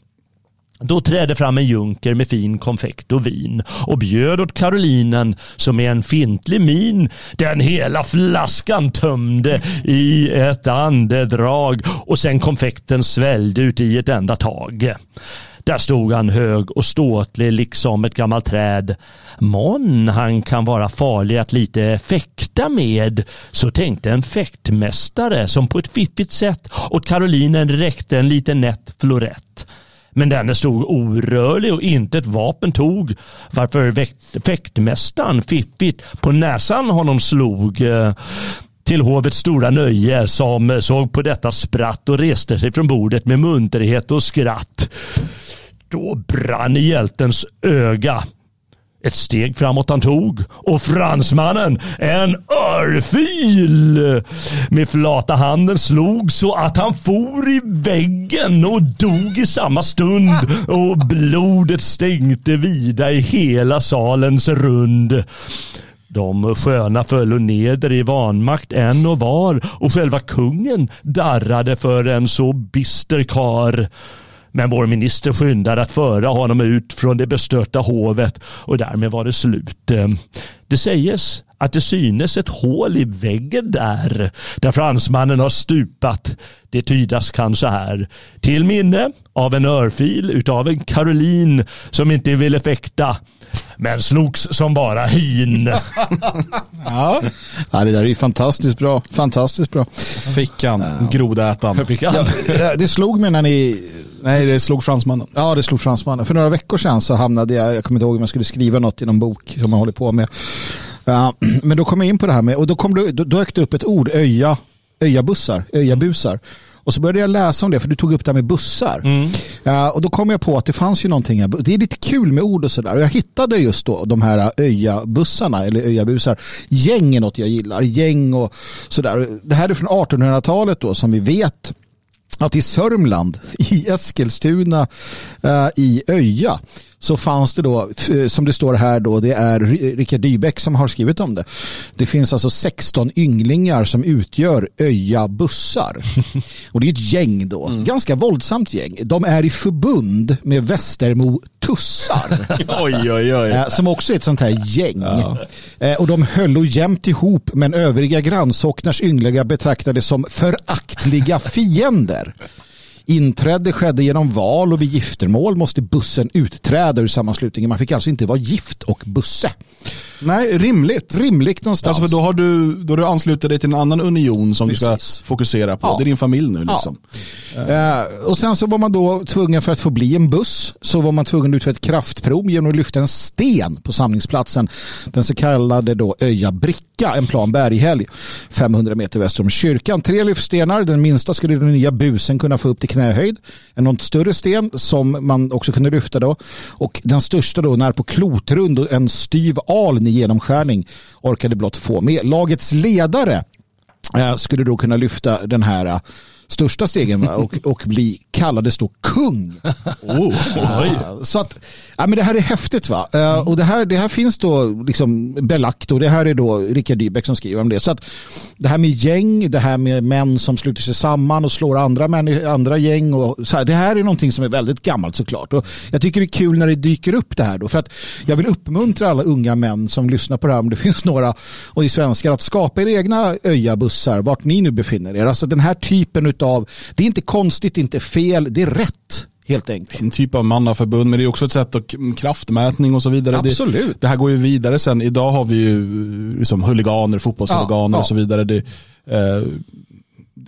Då 0.82 1.02
trädde 1.02 1.36
fram 1.36 1.58
en 1.58 1.66
junker 1.66 2.14
med 2.14 2.28
fin 2.28 2.58
konfekt 2.58 3.12
och 3.12 3.26
vin 3.26 3.64
och 3.88 3.98
bjöd 3.98 4.42
åt 4.42 4.54
Karolinen 4.54 5.36
som 5.56 5.76
med 5.76 5.92
en 5.92 6.04
fintlig 6.04 6.62
min 6.62 7.10
den 7.38 7.60
hela 7.60 8.04
flaskan 8.04 8.92
tömde 8.92 9.62
i 9.84 10.30
ett 10.30 10.68
andedrag 10.68 11.82
och 12.06 12.20
sen 12.20 12.40
konfekten 12.40 13.04
sväljde 13.04 13.62
ut 13.62 13.82
i 13.82 13.98
ett 13.98 14.10
enda 14.10 14.36
tag. 14.36 14.94
Där 15.64 15.78
stod 15.78 16.14
han 16.14 16.30
hög 16.30 16.72
och 16.72 16.86
ståtlig 16.86 17.54
liksom 17.54 18.06
ett 18.06 18.16
gammalt 18.16 18.46
träd. 18.46 18.96
Mån 19.40 20.08
han 20.08 20.42
kan 20.42 20.66
vara 20.66 20.90
farlig 20.90 21.38
att 21.38 21.54
lite 21.54 22.00
fäkta 22.04 22.70
med, 22.70 23.24
så 23.52 23.72
tänkte 23.72 24.12
en 24.12 24.24
fäktmästare 24.24 25.48
som 25.48 25.68
på 25.68 25.80
ett 25.80 25.92
fiffigt 25.92 26.32
sätt 26.32 26.70
åt 26.90 27.06
Karolinen 27.06 27.70
räckte 27.70 28.20
en 28.20 28.30
liten 28.30 28.62
nätt 28.62 28.96
florett. 29.00 29.68
Men 30.12 30.30
denne 30.30 30.56
stod 30.56 30.84
orörlig 30.84 31.74
och 31.74 31.82
inte 31.82 32.18
ett 32.18 32.26
vapen 32.26 32.72
tog, 32.72 33.16
varför 33.52 34.08
fäktmästaren 34.46 35.42
fiffigt 35.42 36.22
på 36.22 36.32
näsan 36.32 36.90
honom 36.90 37.20
slog. 37.20 37.82
Eh, 37.82 38.14
till 38.84 39.02
hovets 39.02 39.38
stora 39.38 39.70
nöje 39.70 40.28
som 40.28 40.70
eh, 40.70 40.80
såg 40.80 41.14
på 41.14 41.22
detta 41.22 41.52
spratt 41.52 42.10
och 42.10 42.20
reste 42.20 42.60
sig 42.60 42.72
från 42.72 42.88
bordet 42.88 43.26
med 43.26 43.40
munterhet 43.40 44.12
och 44.12 44.24
skratt. 44.24 44.90
Då 45.88 46.16
brann 46.16 46.76
hjältens 46.76 47.46
öga 47.62 48.24
ett 49.04 49.16
steg 49.16 49.58
framåt 49.58 49.90
han 49.90 50.02
tog 50.02 50.44
och 50.50 50.82
fransmannen 50.82 51.80
en 52.00 52.36
örfil 52.80 54.22
med 54.70 54.90
flata 54.90 55.36
handen 55.36 55.78
slog 55.78 56.32
så 56.32 56.54
att 56.54 56.78
han 56.78 56.94
for 56.94 57.50
i 57.50 57.62
väggen 57.64 58.66
och 58.66 58.82
dog 58.82 59.38
i 59.38 59.46
samma 59.46 59.84
stund 59.84 60.36
och 60.68 60.98
blodet 60.98 61.82
stänkte 61.82 62.56
vida 62.56 63.12
i 63.12 63.20
hela 63.20 63.80
salens 63.80 64.50
rund. 64.50 65.24
De 66.08 66.56
sköna 66.56 67.04
föll 67.04 67.42
neder 67.42 67.92
i 67.92 68.02
vanmakt 68.02 68.74
en 68.74 69.06
och 69.06 69.20
var 69.20 69.62
och 69.80 69.94
själva 69.94 70.20
kungen 70.20 70.90
darrade 71.02 71.76
för 71.76 72.06
en 72.06 72.28
så 72.28 72.54
bister 72.54 73.24
kar. 73.24 73.90
Men 74.52 74.70
vår 74.70 74.86
minister 74.88 75.34
skyndade 75.34 75.82
att 75.82 75.92
föra 75.92 76.28
honom 76.28 76.62
ut 76.62 76.94
från 76.94 77.18
det 77.18 77.28
bestörta 77.28 77.80
hovet 77.80 78.40
och 78.44 78.78
därmed 78.78 79.12
var 79.12 79.26
det 79.26 79.34
slut. 79.34 79.92
Det 80.68 80.78
sägs 80.78 81.44
att 81.58 81.74
det 81.74 81.82
synes 81.82 82.38
ett 82.38 82.50
hål 82.50 82.98
i 82.98 83.04
väggen 83.04 83.72
där, 83.72 84.32
där 84.56 84.72
fransmannen 84.72 85.40
har 85.40 85.50
stupat. 85.50 86.36
Det 86.70 86.82
tydas 86.82 87.32
kanske 87.32 87.68
här. 87.68 88.10
Till 88.40 88.64
minne 88.64 89.12
av 89.34 89.56
en 89.56 89.66
örfil 89.66 90.30
utav 90.30 90.68
en 90.68 90.80
Caroline 90.80 91.66
som 91.90 92.12
inte 92.12 92.36
ville 92.36 92.60
fäkta 92.60 93.18
men 93.78 94.02
slogs 94.02 94.48
som 94.52 94.74
bara 94.74 95.06
hin. 95.06 95.66
ja. 96.86 97.22
ja, 97.72 97.84
det 97.84 97.92
där 97.92 98.02
är 98.02 98.06
ju 98.06 98.16
fantastiskt 98.16 98.78
bra. 98.78 99.02
Fantastiskt 99.12 99.72
bra. 99.72 99.86
Fick 100.36 100.64
han, 100.64 100.82
ja. 100.82 101.08
grodätaren. 101.12 101.86
Fick 101.86 102.04
han. 102.04 102.16
Ja, 102.48 102.76
det 102.76 102.88
slog 102.88 103.20
mig 103.20 103.32
när 103.32 103.42
ni... 103.42 103.90
Nej, 104.24 104.46
det 104.46 104.60
slog 104.60 104.84
fransmannen. 104.84 105.28
Ja, 105.36 105.56
det 105.56 105.64
slog 105.64 105.82
fransmannen. 105.82 106.26
För 106.26 106.34
några 106.34 106.50
veckor 106.50 106.78
sedan 106.78 107.02
så 107.02 107.16
hamnade 107.16 107.54
jag, 107.54 107.76
jag 107.76 107.84
kommer 107.84 108.00
inte 108.00 108.06
ihåg 108.06 108.16
om 108.16 108.22
jag 108.22 108.30
skulle 108.30 108.46
skriva 108.46 108.80
något 108.80 109.02
i 109.02 109.06
någon 109.06 109.20
bok 109.20 109.58
som 109.62 109.72
jag 109.72 109.80
håller 109.80 109.92
på 109.92 110.12
med. 110.12 110.30
Uh, 111.08 111.32
men 111.64 111.78
då 111.78 111.86
kom 111.86 112.02
jag 112.02 112.10
in 112.10 112.18
på 112.18 112.26
det 112.28 112.34
här 112.34 112.42
med, 112.42 112.56
och 112.56 112.68
då, 112.68 112.76
kom 112.76 112.96
det, 112.96 113.12
då 113.12 113.24
dök 113.24 113.56
det 113.56 113.62
upp 113.62 113.74
ett 113.74 113.86
ord, 113.86 114.10
öja, 114.14 114.58
öjabussar, 115.00 115.64
öjabusar. 115.74 116.40
Och 116.84 116.94
så 116.94 117.02
började 117.02 117.20
jag 117.20 117.30
läsa 117.30 117.66
om 117.66 117.72
det, 117.72 117.80
för 117.80 117.88
du 117.88 117.96
tog 117.96 118.14
upp 118.14 118.26
det 118.26 118.32
här 118.32 118.34
med 118.34 118.44
bussar. 118.44 119.00
Mm. 119.00 119.28
Uh, 119.68 119.88
och 119.88 120.02
då 120.02 120.10
kom 120.10 120.30
jag 120.30 120.42
på 120.42 120.58
att 120.58 120.66
det 120.66 120.74
fanns 120.74 121.06
ju 121.06 121.10
någonting, 121.10 121.50
det 121.60 121.74
är 121.74 121.78
lite 121.78 121.98
kul 121.98 122.32
med 122.32 122.44
ord 122.44 122.66
och 122.66 122.72
sådär. 122.72 122.94
Och 122.94 123.02
jag 123.02 123.08
hittade 123.08 123.58
just 123.58 123.86
då 123.86 124.06
de 124.06 124.22
här 124.22 124.52
öjabussarna, 124.58 125.66
eller 125.66 125.82
öjabusar. 125.82 126.40
Gäng 126.70 127.16
är 127.16 127.20
något 127.20 127.38
jag 127.38 127.50
gillar, 127.50 127.82
gäng 127.82 128.34
och 128.34 128.54
sådär. 128.90 129.28
Det 129.44 129.56
här 129.56 129.70
är 129.70 129.74
från 129.74 129.90
1800-talet 129.90 130.80
då, 130.80 130.94
som 130.94 131.12
vi 131.12 131.20
vet 131.20 131.74
att 132.42 132.56
i 132.56 132.62
Sörmland, 132.62 133.40
i 133.60 133.88
Eskilstuna, 133.90 134.88
eh, 135.42 135.68
i 135.76 136.04
Öja, 136.08 136.60
så 137.04 137.18
fanns 137.18 137.54
det 137.54 137.62
då, 137.62 137.90
som 138.28 138.46
det 138.46 138.54
står 138.54 138.74
här 138.74 139.00
då, 139.00 139.20
det 139.20 139.34
är 139.34 139.60
Rickard 139.96 140.22
Dybeck 140.22 140.60
som 140.60 140.76
har 140.76 140.88
skrivit 140.88 141.20
om 141.20 141.36
det. 141.36 141.44
Det 141.96 142.06
finns 142.06 142.34
alltså 142.34 142.50
16 142.50 143.12
ynglingar 143.16 143.84
som 143.84 144.04
utgör 144.04 144.70
Öja 144.80 145.28
bussar. 145.28 145.98
Och 146.72 146.82
det 146.82 146.88
är 146.88 146.92
ett 146.92 147.14
gäng 147.14 147.50
då, 147.50 147.68
mm. 147.68 147.84
ganska 147.84 148.16
våldsamt 148.16 148.74
gäng. 148.74 148.96
De 149.04 149.26
är 149.26 149.46
i 149.46 149.50
förbund 149.50 150.38
med 150.44 150.68
Västermo 150.68 151.42
tussar. 151.60 152.48
oj, 152.82 153.12
oj, 153.12 153.36
oj. 153.36 153.52
Eh, 153.52 153.68
som 153.68 153.88
också 153.88 154.14
är 154.14 154.18
ett 154.18 154.24
sånt 154.24 154.40
här 154.40 154.58
gäng. 154.66 155.02
Ja. 155.02 155.38
Eh, 155.80 155.96
och 155.96 156.08
de 156.08 156.24
höll 156.24 156.76
jämt 156.76 157.08
ihop 157.08 157.50
men 157.54 157.74
övriga 157.74 158.22
grannsocknars 158.22 159.02
ynglingar 159.02 159.44
betraktades 159.44 160.06
som 160.06 160.26
föraktliga 160.30 161.40
fiender. 161.40 162.34
Inträde 163.06 163.72
skedde 163.72 164.04
genom 164.04 164.32
val 164.32 164.74
och 164.74 164.82
vid 164.82 164.90
giftermål 164.90 165.56
måste 165.56 165.82
bussen 165.82 166.30
utträda 166.34 167.02
ur 167.02 167.08
sammanslutningen. 167.08 167.70
Man 167.70 167.78
fick 167.78 167.92
alltså 167.92 168.10
inte 168.10 168.26
vara 168.26 168.38
gift 168.38 168.84
och 168.84 169.04
busse. 169.06 169.52
Nej, 170.22 170.58
rimligt. 170.58 171.16
Rimligt 171.16 171.66
någonstans. 171.66 171.98
Alltså 171.98 172.10
för 172.10 172.18
då 172.18 172.24
har 172.24 172.34
du, 172.34 172.76
då 172.76 172.94
har 172.94 172.98
du 172.98 173.06
anslutit 173.06 173.50
dig 173.50 173.60
till 173.60 173.70
en 173.70 173.80
annan 173.80 174.02
union 174.02 174.56
som 174.56 174.70
Precis. 174.70 174.88
du 174.88 174.98
ska 175.00 175.26
fokusera 175.26 175.78
på. 175.78 175.88
Ja. 175.88 175.96
Det 175.98 176.04
är 176.04 176.06
din 176.06 176.18
familj 176.18 176.50
nu 176.52 176.60
liksom. 176.60 176.98
Ja. 177.56 178.04
Uh, 178.04 178.26
och 178.26 178.38
sen 178.38 178.56
så 178.56 178.66
var 178.66 178.78
man 178.78 178.92
då 178.92 179.26
tvungen 179.26 179.62
för 179.62 179.72
att 179.72 179.80
få 179.80 179.90
bli 179.90 180.16
en 180.16 180.30
buss 180.30 180.74
så 180.82 181.02
var 181.02 181.12
man 181.12 181.26
tvungen 181.26 181.54
att 181.54 181.56
utföra 181.56 181.72
ett 181.72 181.82
kraftprov 181.82 182.50
genom 182.50 182.70
att 182.70 182.76
lyfta 182.76 183.00
en 183.00 183.08
sten 183.08 183.76
på 183.76 183.92
samlingsplatsen. 183.92 184.68
Den 185.06 185.24
så 185.24 185.36
kallade 185.36 185.96
då 185.96 186.16
Öja 186.20 186.52
bricka, 186.52 187.16
en 187.16 187.28
plan 187.28 187.52
berghelg 187.52 188.06
500 188.50 188.96
meter 188.96 189.20
väster 189.20 189.44
om 189.44 189.50
kyrkan. 189.50 190.02
Tre 190.02 190.24
lyftstenar, 190.24 190.84
den 190.84 191.02
minsta 191.02 191.34
skulle 191.34 191.56
den 191.56 191.72
nya 191.72 191.92
busen 191.92 192.40
kunna 192.40 192.58
få 192.58 192.70
upp 192.70 192.80
till 192.80 192.90
knähöjd. 192.92 193.38
En 193.74 193.84
något 193.84 194.02
större 194.02 194.34
sten 194.34 194.72
som 194.74 195.28
man 195.28 195.52
också 195.52 195.72
kunde 195.72 195.90
lyfta 195.90 196.20
då. 196.20 196.36
Och 196.70 197.02
den 197.04 197.22
största 197.22 197.62
då 197.62 197.76
när 197.76 197.92
på 197.92 198.04
klotrund 198.04 198.80
och 198.80 198.92
en 198.92 199.10
styv 199.10 199.58
aln 199.68 200.08
i 200.08 200.10
genomskärning 200.10 200.88
orkade 201.22 201.56
blott 201.56 201.78
få 201.78 202.02
med. 202.02 202.26
Lagets 202.26 202.72
ledare 202.72 203.44
eh, 204.18 204.36
skulle 204.36 204.64
då 204.64 204.78
kunna 204.78 204.98
lyfta 204.98 205.48
den 205.48 205.64
här 205.64 205.86
eh, 205.86 206.00
största 206.52 206.88
stegen 206.88 207.28
och, 207.30 207.58
och 207.64 207.84
bli 207.86 208.22
kallades 208.32 208.78
då 208.78 208.92
kung. 209.02 209.54
Oh, 210.02 210.36
så 211.24 211.40
att, 211.40 211.66
ja, 211.98 212.08
men 212.08 212.18
det 212.18 212.24
här 212.24 212.36
är 212.36 212.40
häftigt 212.40 212.90
va. 212.90 213.08
Uh, 213.16 213.48
och 213.48 213.58
det 213.58 213.64
här, 213.64 213.86
det 213.86 213.98
här 213.98 214.08
finns 214.08 214.38
då 214.38 214.66
liksom 214.88 215.34
belagt 215.34 215.92
och 215.92 216.00
det 216.00 216.10
här 216.10 216.26
är 216.26 216.34
då 216.34 216.58
Rickard 216.58 216.98
Dybeck 216.98 217.26
som 217.26 217.36
skriver 217.36 217.62
om 217.62 217.70
det. 217.70 217.80
Så 217.80 217.92
att 217.92 218.06
det 218.58 218.68
här 218.68 218.78
med 218.78 218.90
gäng, 218.90 219.52
det 219.52 219.60
här 219.60 219.78
med 219.78 220.04
män 220.04 220.40
som 220.40 220.58
sluter 220.58 220.82
sig 220.82 220.94
samman 220.94 221.46
och 221.46 221.52
slår 221.52 221.78
andra, 221.78 222.08
män, 222.08 222.48
andra 222.48 222.78
gäng 222.78 223.14
och 223.14 223.48
så 223.48 223.58
här, 223.58 223.66
det 223.66 223.74
här 223.74 223.96
är 223.96 224.04
någonting 224.04 224.32
som 224.32 224.46
är 224.46 224.50
väldigt 224.50 224.82
gammalt 224.82 225.16
såklart. 225.16 225.54
Och 225.54 225.68
jag 225.92 226.02
tycker 226.02 226.22
det 226.22 226.26
är 226.26 226.28
kul 226.28 226.58
när 226.58 226.68
det 226.68 226.76
dyker 226.76 227.14
upp 227.14 227.38
det 227.38 227.44
här 227.44 227.58
då 227.58 227.68
för 227.68 227.80
att 227.80 227.90
jag 228.26 228.36
vill 228.36 228.46
uppmuntra 228.48 229.10
alla 229.10 229.24
unga 229.24 229.56
män 229.56 229.88
som 229.88 230.10
lyssnar 230.10 230.38
på 230.38 230.48
det 230.48 230.54
här 230.54 230.60
om 230.60 230.70
det 230.70 230.76
finns 230.86 231.06
några 231.06 231.34
och 231.68 231.86
i 231.86 231.90
svenskar 231.90 232.32
att 232.32 232.42
skapa 232.42 232.82
era 232.82 232.92
egna 232.92 233.36
öjabussar 233.44 234.22
vart 234.22 234.44
ni 234.44 234.62
nu 234.62 234.72
befinner 234.72 235.16
er. 235.16 235.26
Alltså 235.26 235.46
den 235.46 235.60
här 235.60 235.74
typen 235.74 236.26
av, 236.42 236.70
det 236.96 237.04
är 237.04 237.08
inte 237.08 237.22
konstigt, 237.22 237.78
inte 237.78 238.00
fel, 238.00 238.48
det 238.50 238.62
är 238.62 238.68
rätt 238.70 239.28
helt 239.46 239.70
enkelt. 239.70 240.02
En 240.02 240.10
typ 240.12 240.36
av 240.36 240.46
mannaförbund, 240.46 241.10
men 241.10 241.20
det 241.20 241.26
är 241.26 241.28
också 241.28 241.46
ett 241.46 241.52
sätt 241.52 241.76
att 241.76 241.94
kraftmätning 242.18 242.96
och 242.96 243.04
så 243.04 243.10
vidare. 243.10 243.38
Absolut. 243.38 243.88
Det, 243.88 243.94
det 244.00 244.08
här 244.08 244.16
går 244.16 244.32
ju 244.32 244.38
vidare 244.38 244.80
sen. 244.80 245.02
Idag 245.02 245.32
har 245.32 245.46
vi 245.46 245.56
ju 245.56 246.40
liksom 246.40 246.64
huliganer, 246.64 247.20
fotbollshuliganer 247.20 247.98
ja, 247.98 248.00
och 248.00 248.08
så 248.08 248.16
vidare. 248.16 248.44
Det, 248.44 248.58
eh, 249.06 249.44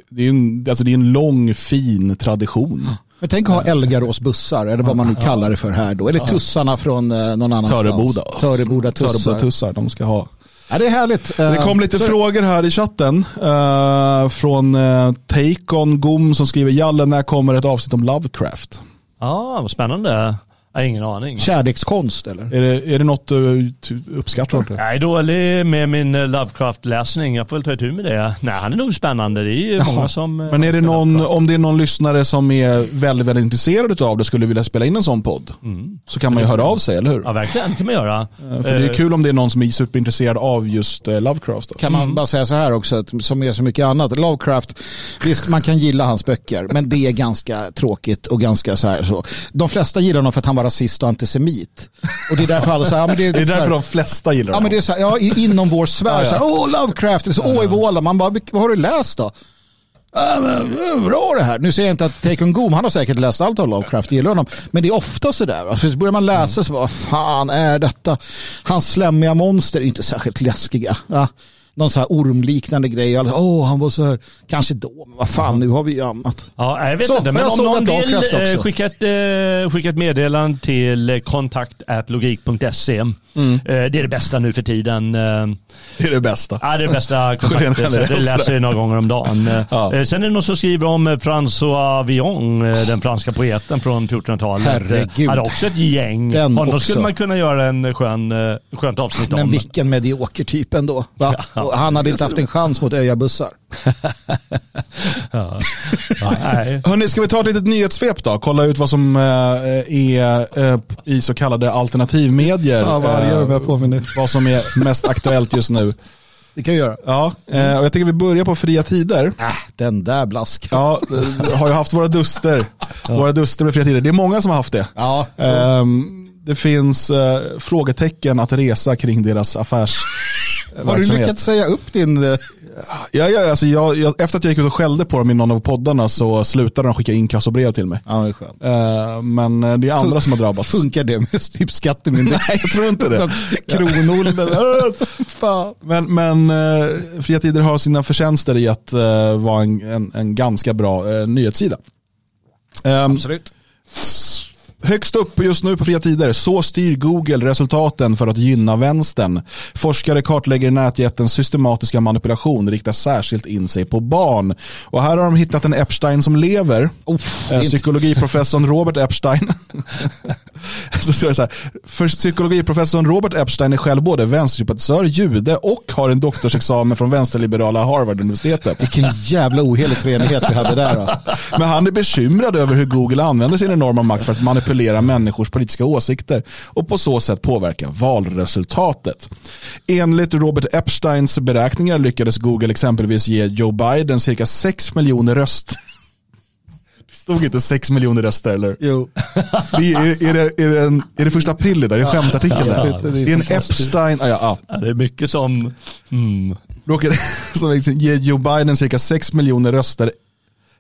det, 0.10 0.26
är 0.26 0.30
en, 0.30 0.66
alltså 0.70 0.84
det 0.84 0.92
är 0.92 0.94
en 0.94 1.12
lång 1.12 1.54
fin 1.54 2.16
tradition. 2.16 2.90
Men 3.20 3.30
tänk 3.30 3.50
att 3.50 3.56
ha 3.56 3.62
Elgarås 3.62 4.22
bussar, 4.22 4.66
eller 4.66 4.84
vad 4.84 4.96
man 4.96 5.08
nu 5.08 5.16
kallar 5.16 5.50
det 5.50 5.58
för 5.58 5.72
här 5.72 5.96
då. 5.96 6.10
Eller 6.10 6.20
tussarna 6.20 6.78
från 6.78 7.12
eh, 7.12 7.18
någon 7.18 7.54
annanstans. 7.54 7.82
Töreboda. 7.82 8.22
Töreboda 8.40 8.92
tussar. 8.92 9.20
Töreboda 9.20 9.40
tussar, 9.40 9.74
de 9.74 9.90
ska 9.90 10.04
ha. 10.04 10.28
Ja, 10.70 10.78
det 10.78 10.86
är 10.86 10.90
härligt. 10.90 11.38
Det 11.38 11.60
kom 11.64 11.80
lite 11.80 12.00
För... 12.00 12.06
frågor 12.06 12.42
här 12.42 12.66
i 12.66 12.72
chatten. 12.72 13.26
Uh, 13.44 14.30
från 14.30 14.76
uh, 14.76 15.14
Take 15.28 15.56
Gom 15.98 16.36
som 16.36 16.48
skriver 16.48 16.72
Jalle, 16.72 17.06
när 17.06 17.24
kommer 17.24 17.54
ett 17.54 17.66
avsnitt 17.66 17.94
om 17.94 18.04
Lovecraft? 18.04 18.82
Ja, 19.20 19.28
ah, 19.28 19.62
vad 19.62 19.72
spännande. 19.72 20.36
Jag 20.74 20.80
har 20.80 20.86
ingen 20.86 21.04
aning. 21.04 21.40
Kärlekskonst 21.40 22.28
eller? 22.28 22.44
Är 22.44 22.62
det, 22.62 22.94
är 22.94 23.00
det 23.00 23.06
något 23.06 23.28
du 23.28 23.74
uppskattar? 24.16 24.66
Jag 24.70 24.96
är 24.96 25.00
dålig 25.00 25.66
med 25.66 25.90
min 25.90 26.16
eh, 26.16 26.28
Lovecraft-läsning. 26.28 27.36
Jag 27.36 27.50
får 27.50 27.56
väl 27.56 27.64
ta 27.64 27.74
itu 27.74 27.92
med 27.92 28.06
det. 28.06 28.36
Nej, 28.40 28.54
han 28.54 28.74
är 28.74 28.78
nog 28.78 28.96
spännande. 28.96 29.44
Det 29.44 29.52
är 29.52 29.74
ju 29.74 29.84
många 29.84 30.08
som... 30.08 30.42
Eh, 30.42 30.52
Men 30.52 30.64
är 30.64 30.74
det 30.74 30.82
någon, 30.82 31.26
om 31.26 31.48
det 31.48 31.54
är 31.54 31.58
någon 31.58 31.78
lyssnare 31.78 32.26
som 32.26 32.52
är 32.52 32.88
väldigt, 32.92 33.28
väldigt 33.28 33.44
intresserad 33.44 34.02
av 34.02 34.18
det 34.18 34.24
skulle 34.24 34.46
vilja 34.46 34.64
spela 34.64 34.86
in 34.86 34.96
en 34.96 35.04
sån 35.04 35.22
podd 35.22 35.52
mm. 35.64 36.00
så 36.08 36.20
kan 36.20 36.34
man 36.34 36.44
ju 36.44 36.50
höra 36.50 36.64
av 36.64 36.78
sig, 36.78 36.98
eller 36.98 37.12
hur? 37.12 37.22
Ja, 37.26 37.32
verkligen. 37.32 37.70
Det 37.70 37.76
kan 37.76 37.86
man 37.86 37.96
göra. 37.96 38.22
Eh, 38.22 38.62
för 38.62 38.74
det 38.74 38.86
är 38.86 38.94
kul 38.94 39.14
om 39.14 39.24
det 39.24 39.30
är 39.30 39.34
någon 39.34 39.50
som 39.50 39.62
är 39.62 39.68
superintresserad 39.68 40.38
av 40.38 40.68
just 40.68 41.08
Lovecraft. 41.08 41.70
Då. 41.70 41.76
Kan 41.76 41.92
man 41.92 42.02
mm. 42.02 42.16
bara 42.16 42.28
säga 42.28 42.46
så 42.46 42.56
här 42.56 42.74
också, 42.74 43.04
som 43.20 43.44
är 43.44 43.54
så 43.54 43.64
mycket 43.64 43.86
annat. 43.86 44.18
Lovecraft, 44.18 44.80
visst 45.26 45.48
man 45.48 45.62
kan 45.62 45.78
gilla 45.78 46.06
hans 46.06 46.26
böcker, 46.26 46.68
men 46.72 46.90
det 46.90 47.08
är 47.08 47.12
ganska 47.12 47.72
tråkigt 47.72 48.28
och 48.28 48.42
ganska 48.42 48.76
så 48.76 48.88
här 48.88 49.04
så. 49.04 49.24
De 49.52 49.70
flesta 49.70 50.00
gillar 50.00 50.20
honom 50.20 50.32
för 50.32 50.40
att 50.40 50.46
han 50.46 50.56
var 50.56 50.63
rasist 50.64 51.04
och 51.04 51.10
antisemit. 51.10 51.90
Och 52.32 52.38
det 52.38 52.44
är 52.44 52.48
därför 52.48 52.72
alla 52.72 52.86
så 52.86 52.96
här, 52.96 53.02
ja, 53.02 53.08
men 53.08 53.18
det, 53.18 53.26
är, 53.26 53.34
det 53.34 53.42
är 53.42 53.46
därför 53.46 53.70
de 53.70 53.84
flesta 53.84 54.34
gillar 54.34 54.54
ja, 54.54 54.60
men 54.60 54.72
det 54.72 54.78
är 54.78 54.82
så 54.82 54.92
här, 54.92 55.00
ja, 55.00 55.18
inom 55.18 55.70
vår 55.70 55.86
sfär, 55.86 56.24
ja, 56.24 56.30
ja. 56.32 56.40
åh 56.42 56.70
Lovecraft, 56.72 57.26
eller 57.26 57.34
så, 57.34 57.44
åh 57.46 57.64
Evola, 57.64 58.02
man 58.02 58.18
bara, 58.18 58.34
vad 58.52 58.62
har 58.62 58.70
du 58.70 58.76
läst 58.76 59.18
då? 59.18 59.32
Men, 60.42 61.04
bra 61.06 61.34
det 61.38 61.44
här. 61.44 61.60
Nu 61.60 61.72
säger 61.72 61.90
jag 61.90 61.94
inte 61.94 62.06
att 62.06 62.22
Take 62.22 62.46
Goom, 62.46 62.74
han 62.74 62.84
har 62.84 62.90
säkert 62.90 63.20
läst 63.20 63.42
allt 63.42 63.60
av 63.60 63.68
Lovecraft, 63.68 64.12
gillar 64.12 64.30
honom. 64.30 64.46
Men 64.72 64.84
det 64.84 64.90
är 64.90 64.96
ofta 64.96 65.34
sådär. 65.34 65.70
Alltså, 65.70 65.92
så 65.92 65.98
börjar 65.98 66.12
man 66.12 66.26
läsa 66.26 66.64
så 66.64 66.74
vad 66.74 66.92
fan 66.92 67.50
är 67.50 67.80
detta? 67.80 68.18
Hans 68.64 68.92
slämmiga 68.92 69.34
monster 69.34 69.82
är 69.82 69.86
inte 69.86 70.04
särskilt 70.04 70.42
läskiga. 70.42 70.98
Ja. 71.08 71.28
Någon 71.76 71.90
så 71.90 72.00
här 72.00 72.08
ormliknande 72.10 72.88
grej. 72.88 73.20
Åh, 73.20 73.26
oh, 73.42 73.66
han 73.66 73.80
var 73.80 73.90
så 73.90 74.04
här. 74.04 74.20
Kanske 74.48 74.74
då, 74.74 74.92
men 75.08 75.18
vad 75.18 75.30
fan, 75.30 75.60
nu 75.60 75.68
har 75.70 75.84
vi 75.84 75.94
ju 75.94 76.02
annat. 76.02 76.46
Ja, 76.56 76.90
jag 76.90 76.98
vet 76.98 77.08
Så, 77.08 77.14
inte, 77.18 77.32
men 77.32 77.34
men 77.34 77.52
om 77.52 77.66
någon 77.66 77.86
vill 77.86 78.14
eh, 78.14 78.62
skicka 78.62 78.86
ett, 78.86 79.02
eh, 79.04 79.72
skicka 79.72 79.90
ett 79.90 79.98
meddelande 79.98 80.60
till 80.60 81.10
eh, 81.10 81.20
kontakt.logik.se. 81.20 83.04
Mm. 83.36 83.54
Eh, 83.54 83.60
det 83.66 83.74
är 83.76 83.90
det 83.90 84.08
bästa 84.08 84.40
nu 84.40 84.54
för 84.54 84.62
tiden. 84.62 85.16
Eh, 85.16 85.22
Det 85.98 86.08
är 86.08 86.12
det 86.12 86.22
bästa. 86.22 86.60
Ja, 86.62 86.78
det 86.78 86.84
är 86.84 86.88
det 86.88 86.94
bästa 86.94 87.36
kontaktet. 87.42 87.92
Det 87.92 88.20
läser 88.20 88.54
jag 88.54 88.62
några 88.62 88.76
gånger 88.76 88.98
om 88.98 89.08
dagen. 89.08 89.50
Ja. 89.70 89.94
Eh, 89.94 90.04
Sen 90.04 90.24
är 90.24 90.28
det 90.28 90.34
någon 90.34 90.44
som 90.44 90.58
skriver 90.58 90.88
om 90.88 91.08
François 91.08 92.04
Villon, 92.06 92.60
den 92.60 93.02
franska 93.02 93.32
poeten 93.32 93.80
från 93.80 94.08
1400-talet. 94.08 94.68
Herregud. 94.68 95.30
Hade 95.30 95.42
också 95.42 95.66
ett 95.68 95.78
gäng. 95.78 96.32
Den 96.32 96.58
Honom 96.58 96.76
också. 96.76 96.90
skulle 96.90 97.04
man 97.04 97.14
kunna 97.16 97.38
göra 97.38 97.66
en 97.66 97.94
skön, 97.94 98.34
skönt 98.74 99.00
avsnitt 99.00 99.30
Men 99.32 99.40
om. 99.44 99.52
vilken 99.52 99.90
medioker 99.90 100.44
typ 100.44 100.74
ändå. 100.74 101.06
Va? 101.16 101.36
Och 101.64 101.78
han 101.78 101.96
hade 101.96 102.10
inte 102.10 102.24
haft 102.24 102.38
en 102.38 102.48
chans 102.48 102.82
mot 102.82 102.94
öjabussar. 102.94 103.50
Nej. 106.22 106.82
Hörni, 106.86 107.10
ska 107.10 107.22
vi 107.22 107.28
ta 107.28 107.40
ett 107.40 107.46
litet 107.46 107.68
nyhetssvep 107.68 108.24
då? 108.24 108.38
Kolla 108.40 108.64
ut 108.66 108.78
vad 108.78 108.90
som 108.90 109.16
eh, 109.16 109.22
är 110.16 110.60
eh, 110.74 110.80
i 111.06 111.22
så 111.22 111.34
kallade 111.34 111.72
alternativmedier. 111.72 112.82
Ja, 112.82 113.00
vad 113.00 113.12
arg 113.12 113.28
jag 113.52 113.66
på 113.66 113.78
mig 113.78 113.90
nu. 113.90 114.04
vad 114.18 114.30
som 114.30 114.48
är 114.48 114.84
mest 114.84 115.08
aktuellt 115.08 115.56
just 115.56 115.70
nu. 115.70 115.94
Det 116.56 116.64
kan 116.64 116.74
vi 116.74 116.80
göra. 116.80 116.96
Ja, 117.06 117.34
eh, 117.52 117.78
och 117.78 117.86
jag 117.86 117.94
tänker 117.94 118.06
vi 118.06 118.14
börjar 118.14 118.46
på 118.46 118.56
fria 118.56 118.84
tider. 118.84 119.34
Äh, 119.40 119.46
den 119.76 120.04
där 120.04 120.26
blaskan. 120.26 120.80
Ja, 120.80 121.02
har 121.54 121.68
ju 121.68 121.74
haft 121.74 121.94
våra 121.94 122.08
duster. 122.08 122.66
Våra 123.08 123.32
duster 123.32 123.66
med 123.66 123.74
fria 123.74 123.84
tider. 123.84 124.02
Det 124.02 124.10
är 124.10 124.14
många 124.14 124.42
som 124.42 124.50
har 124.50 124.56
haft 124.56 124.74
det. 124.74 124.88
Ja, 124.96 125.28
Ehm, 125.38 126.23
det 126.46 126.56
finns 126.56 127.10
eh, 127.10 127.42
frågetecken 127.60 128.40
att 128.40 128.54
resa 128.54 128.96
kring 128.96 129.22
deras 129.24 129.56
affärs 129.56 129.98
har 130.86 130.98
du 130.98 131.04
lyckats 131.04 131.44
säga 131.44 131.66
upp 131.66 131.94
din... 131.94 132.24
eh, 132.24 132.38
Ja, 133.12 133.30
ja, 133.30 133.50
alltså 133.50 133.66
jag, 133.66 133.98
jag, 133.98 134.22
efter 134.22 134.38
att 134.38 134.44
jag 134.44 134.52
gick 134.52 134.60
ut 134.60 134.66
och 134.66 134.74
skällde 134.74 135.06
på 135.06 135.18
dem 135.18 135.32
i 135.32 135.34
någon 135.34 135.52
av 135.52 135.60
poddarna 135.60 136.10
så 136.10 136.44
slutade 136.44 136.88
de 136.88 136.94
skicka 136.94 137.14
inkassobrev 137.14 137.72
till 137.72 137.86
mig. 137.86 138.00
Ja, 138.08 138.14
det 138.14 138.30
är 138.30 138.34
skönt. 138.34 138.64
Eh, 138.64 139.22
men 139.22 139.64
eh, 139.64 139.78
det 139.78 139.90
är 139.90 139.94
andra 139.94 140.22
som 140.22 140.32
har 140.32 140.40
drabbats. 140.40 140.70
Funkar 140.70 141.04
det 141.04 141.20
med 141.20 141.52
typ 141.52 141.72
skattemyndigheten? 141.72 142.46
Nej, 142.50 142.60
jag 142.62 142.72
tror 142.72 142.86
inte 142.90 143.10
det. 143.10 143.18
Som 143.18 143.30
Kronolden. 143.68 144.50
Men, 145.82 146.14
men 146.14 146.50
eh, 146.50 147.22
Fria 147.22 147.40
Tider 147.40 147.62
har 147.62 147.78
sina 147.78 148.04
förtjänster 148.04 148.58
i 148.58 148.68
att 148.68 148.94
eh, 148.94 149.38
vara 149.38 149.64
en, 149.64 149.82
en, 149.82 150.12
en 150.16 150.36
ganska 150.36 150.74
bra 150.74 151.12
eh, 151.14 151.28
nyhetssida. 151.28 151.78
Ehm, 152.84 153.12
Absolut. 153.12 153.54
Högst 154.86 155.16
upp 155.16 155.40
just 155.40 155.64
nu 155.64 155.78
på 155.78 155.86
fria 155.86 156.00
tider, 156.00 156.34
så 156.34 156.62
styr 156.62 156.96
Google 156.96 157.46
resultaten 157.46 158.18
för 158.18 158.28
att 158.28 158.38
gynna 158.38 158.76
vänstern. 158.76 159.42
Forskare 159.74 160.22
kartlägger 160.22 160.72
nätjättens 160.72 161.34
systematiska 161.34 162.02
manipulation, 162.02 162.72
riktar 162.72 162.92
särskilt 162.92 163.46
in 163.46 163.68
sig 163.68 163.86
på 163.86 164.00
barn. 164.00 164.56
Och 164.86 165.02
här 165.02 165.18
har 165.18 165.26
de 165.26 165.36
hittat 165.36 165.66
en 165.66 165.74
Epstein 165.74 166.24
som 166.24 166.36
lever. 166.36 166.90
Oh, 167.06 167.18
Psykologiprofessorn 167.62 168.66
Robert 168.66 168.98
Epstein. 168.98 169.50
så 171.02 171.14
står 171.14 171.28
det 171.28 171.36
så 171.36 171.42
här, 171.42 171.52
för 171.84 172.08
psykologiprofessorn 172.08 173.06
Robert 173.06 173.34
Epstein 173.34 173.74
är 173.74 173.78
själv 173.78 174.02
både 174.02 174.26
vänstersympatisör, 174.26 175.04
jude 175.04 175.56
och 175.56 175.92
har 175.92 176.10
en 176.10 176.20
doktorsexamen 176.20 176.98
från 176.98 177.10
vänsterliberala 177.10 177.84
Harvard-universitetet. 177.84 178.82
Vilken 178.82 179.12
jävla 179.24 179.62
ohelig 179.62 180.00
treenighet 180.00 180.44
vi 180.50 180.54
hade 180.54 180.76
där. 180.76 180.96
Då. 180.96 181.34
Men 181.58 181.70
han 181.70 181.88
är 181.88 181.92
bekymrad 181.92 182.56
över 182.56 182.76
hur 182.76 182.86
Google 182.86 183.24
använder 183.24 183.58
sin 183.58 183.72
enorma 183.72 184.04
makt 184.04 184.24
för 184.24 184.32
att 184.32 184.44
manipulera 184.44 185.02
människors 185.02 185.50
politiska 185.50 185.86
åsikter 185.86 186.44
och 186.68 186.88
på 186.88 186.98
så 186.98 187.20
sätt 187.20 187.42
påverka 187.42 187.90
valresultatet. 187.90 189.30
Enligt 189.88 190.34
Robert 190.34 190.66
Epsteins 190.74 191.40
beräkningar 191.40 191.98
lyckades 191.98 192.38
Google 192.38 192.72
exempelvis 192.72 193.28
ge 193.28 193.46
Joe 193.46 193.72
Biden 193.72 194.20
cirka 194.20 194.46
6 194.46 194.96
miljoner 194.96 195.36
röster. 195.36 195.93
Det 197.24 197.34
stod 197.34 197.44
inte 197.44 197.62
6 197.62 197.92
miljoner 197.92 198.22
röster 198.22 198.50
eller? 198.50 198.78
Jo. 198.80 199.10
Det 199.78 199.94
är, 199.94 200.24
är, 200.24 200.34
det, 200.34 200.64
är, 200.64 200.70
det 200.70 200.82
en, 200.82 201.04
är 201.18 201.26
det 201.26 201.32
första 201.32 201.52
april 201.52 201.80
där? 201.80 201.90
Är 201.90 201.98
det 201.98 202.06
skämtartikel 202.06 202.68
Ja, 202.68 202.84
där? 202.84 203.00
det 203.04 203.26
Det 203.26 203.32
är 203.32 203.34
en 203.34 203.58
Epstein, 203.58 204.22
ah, 204.22 204.28
ja, 204.28 204.38
ja. 204.42 204.58
Ja, 204.68 204.78
det 204.78 204.90
är 204.90 204.94
mycket 204.94 205.30
som... 205.32 205.74
Mm. 206.12 206.58
råkade 206.86 207.18
som 207.54 207.72
liksom 207.72 207.94
ge 207.94 208.16
Joe 208.16 208.38
Biden 208.38 208.78
cirka 208.78 209.00
6 209.00 209.34
miljoner 209.34 209.72
röster 209.72 210.12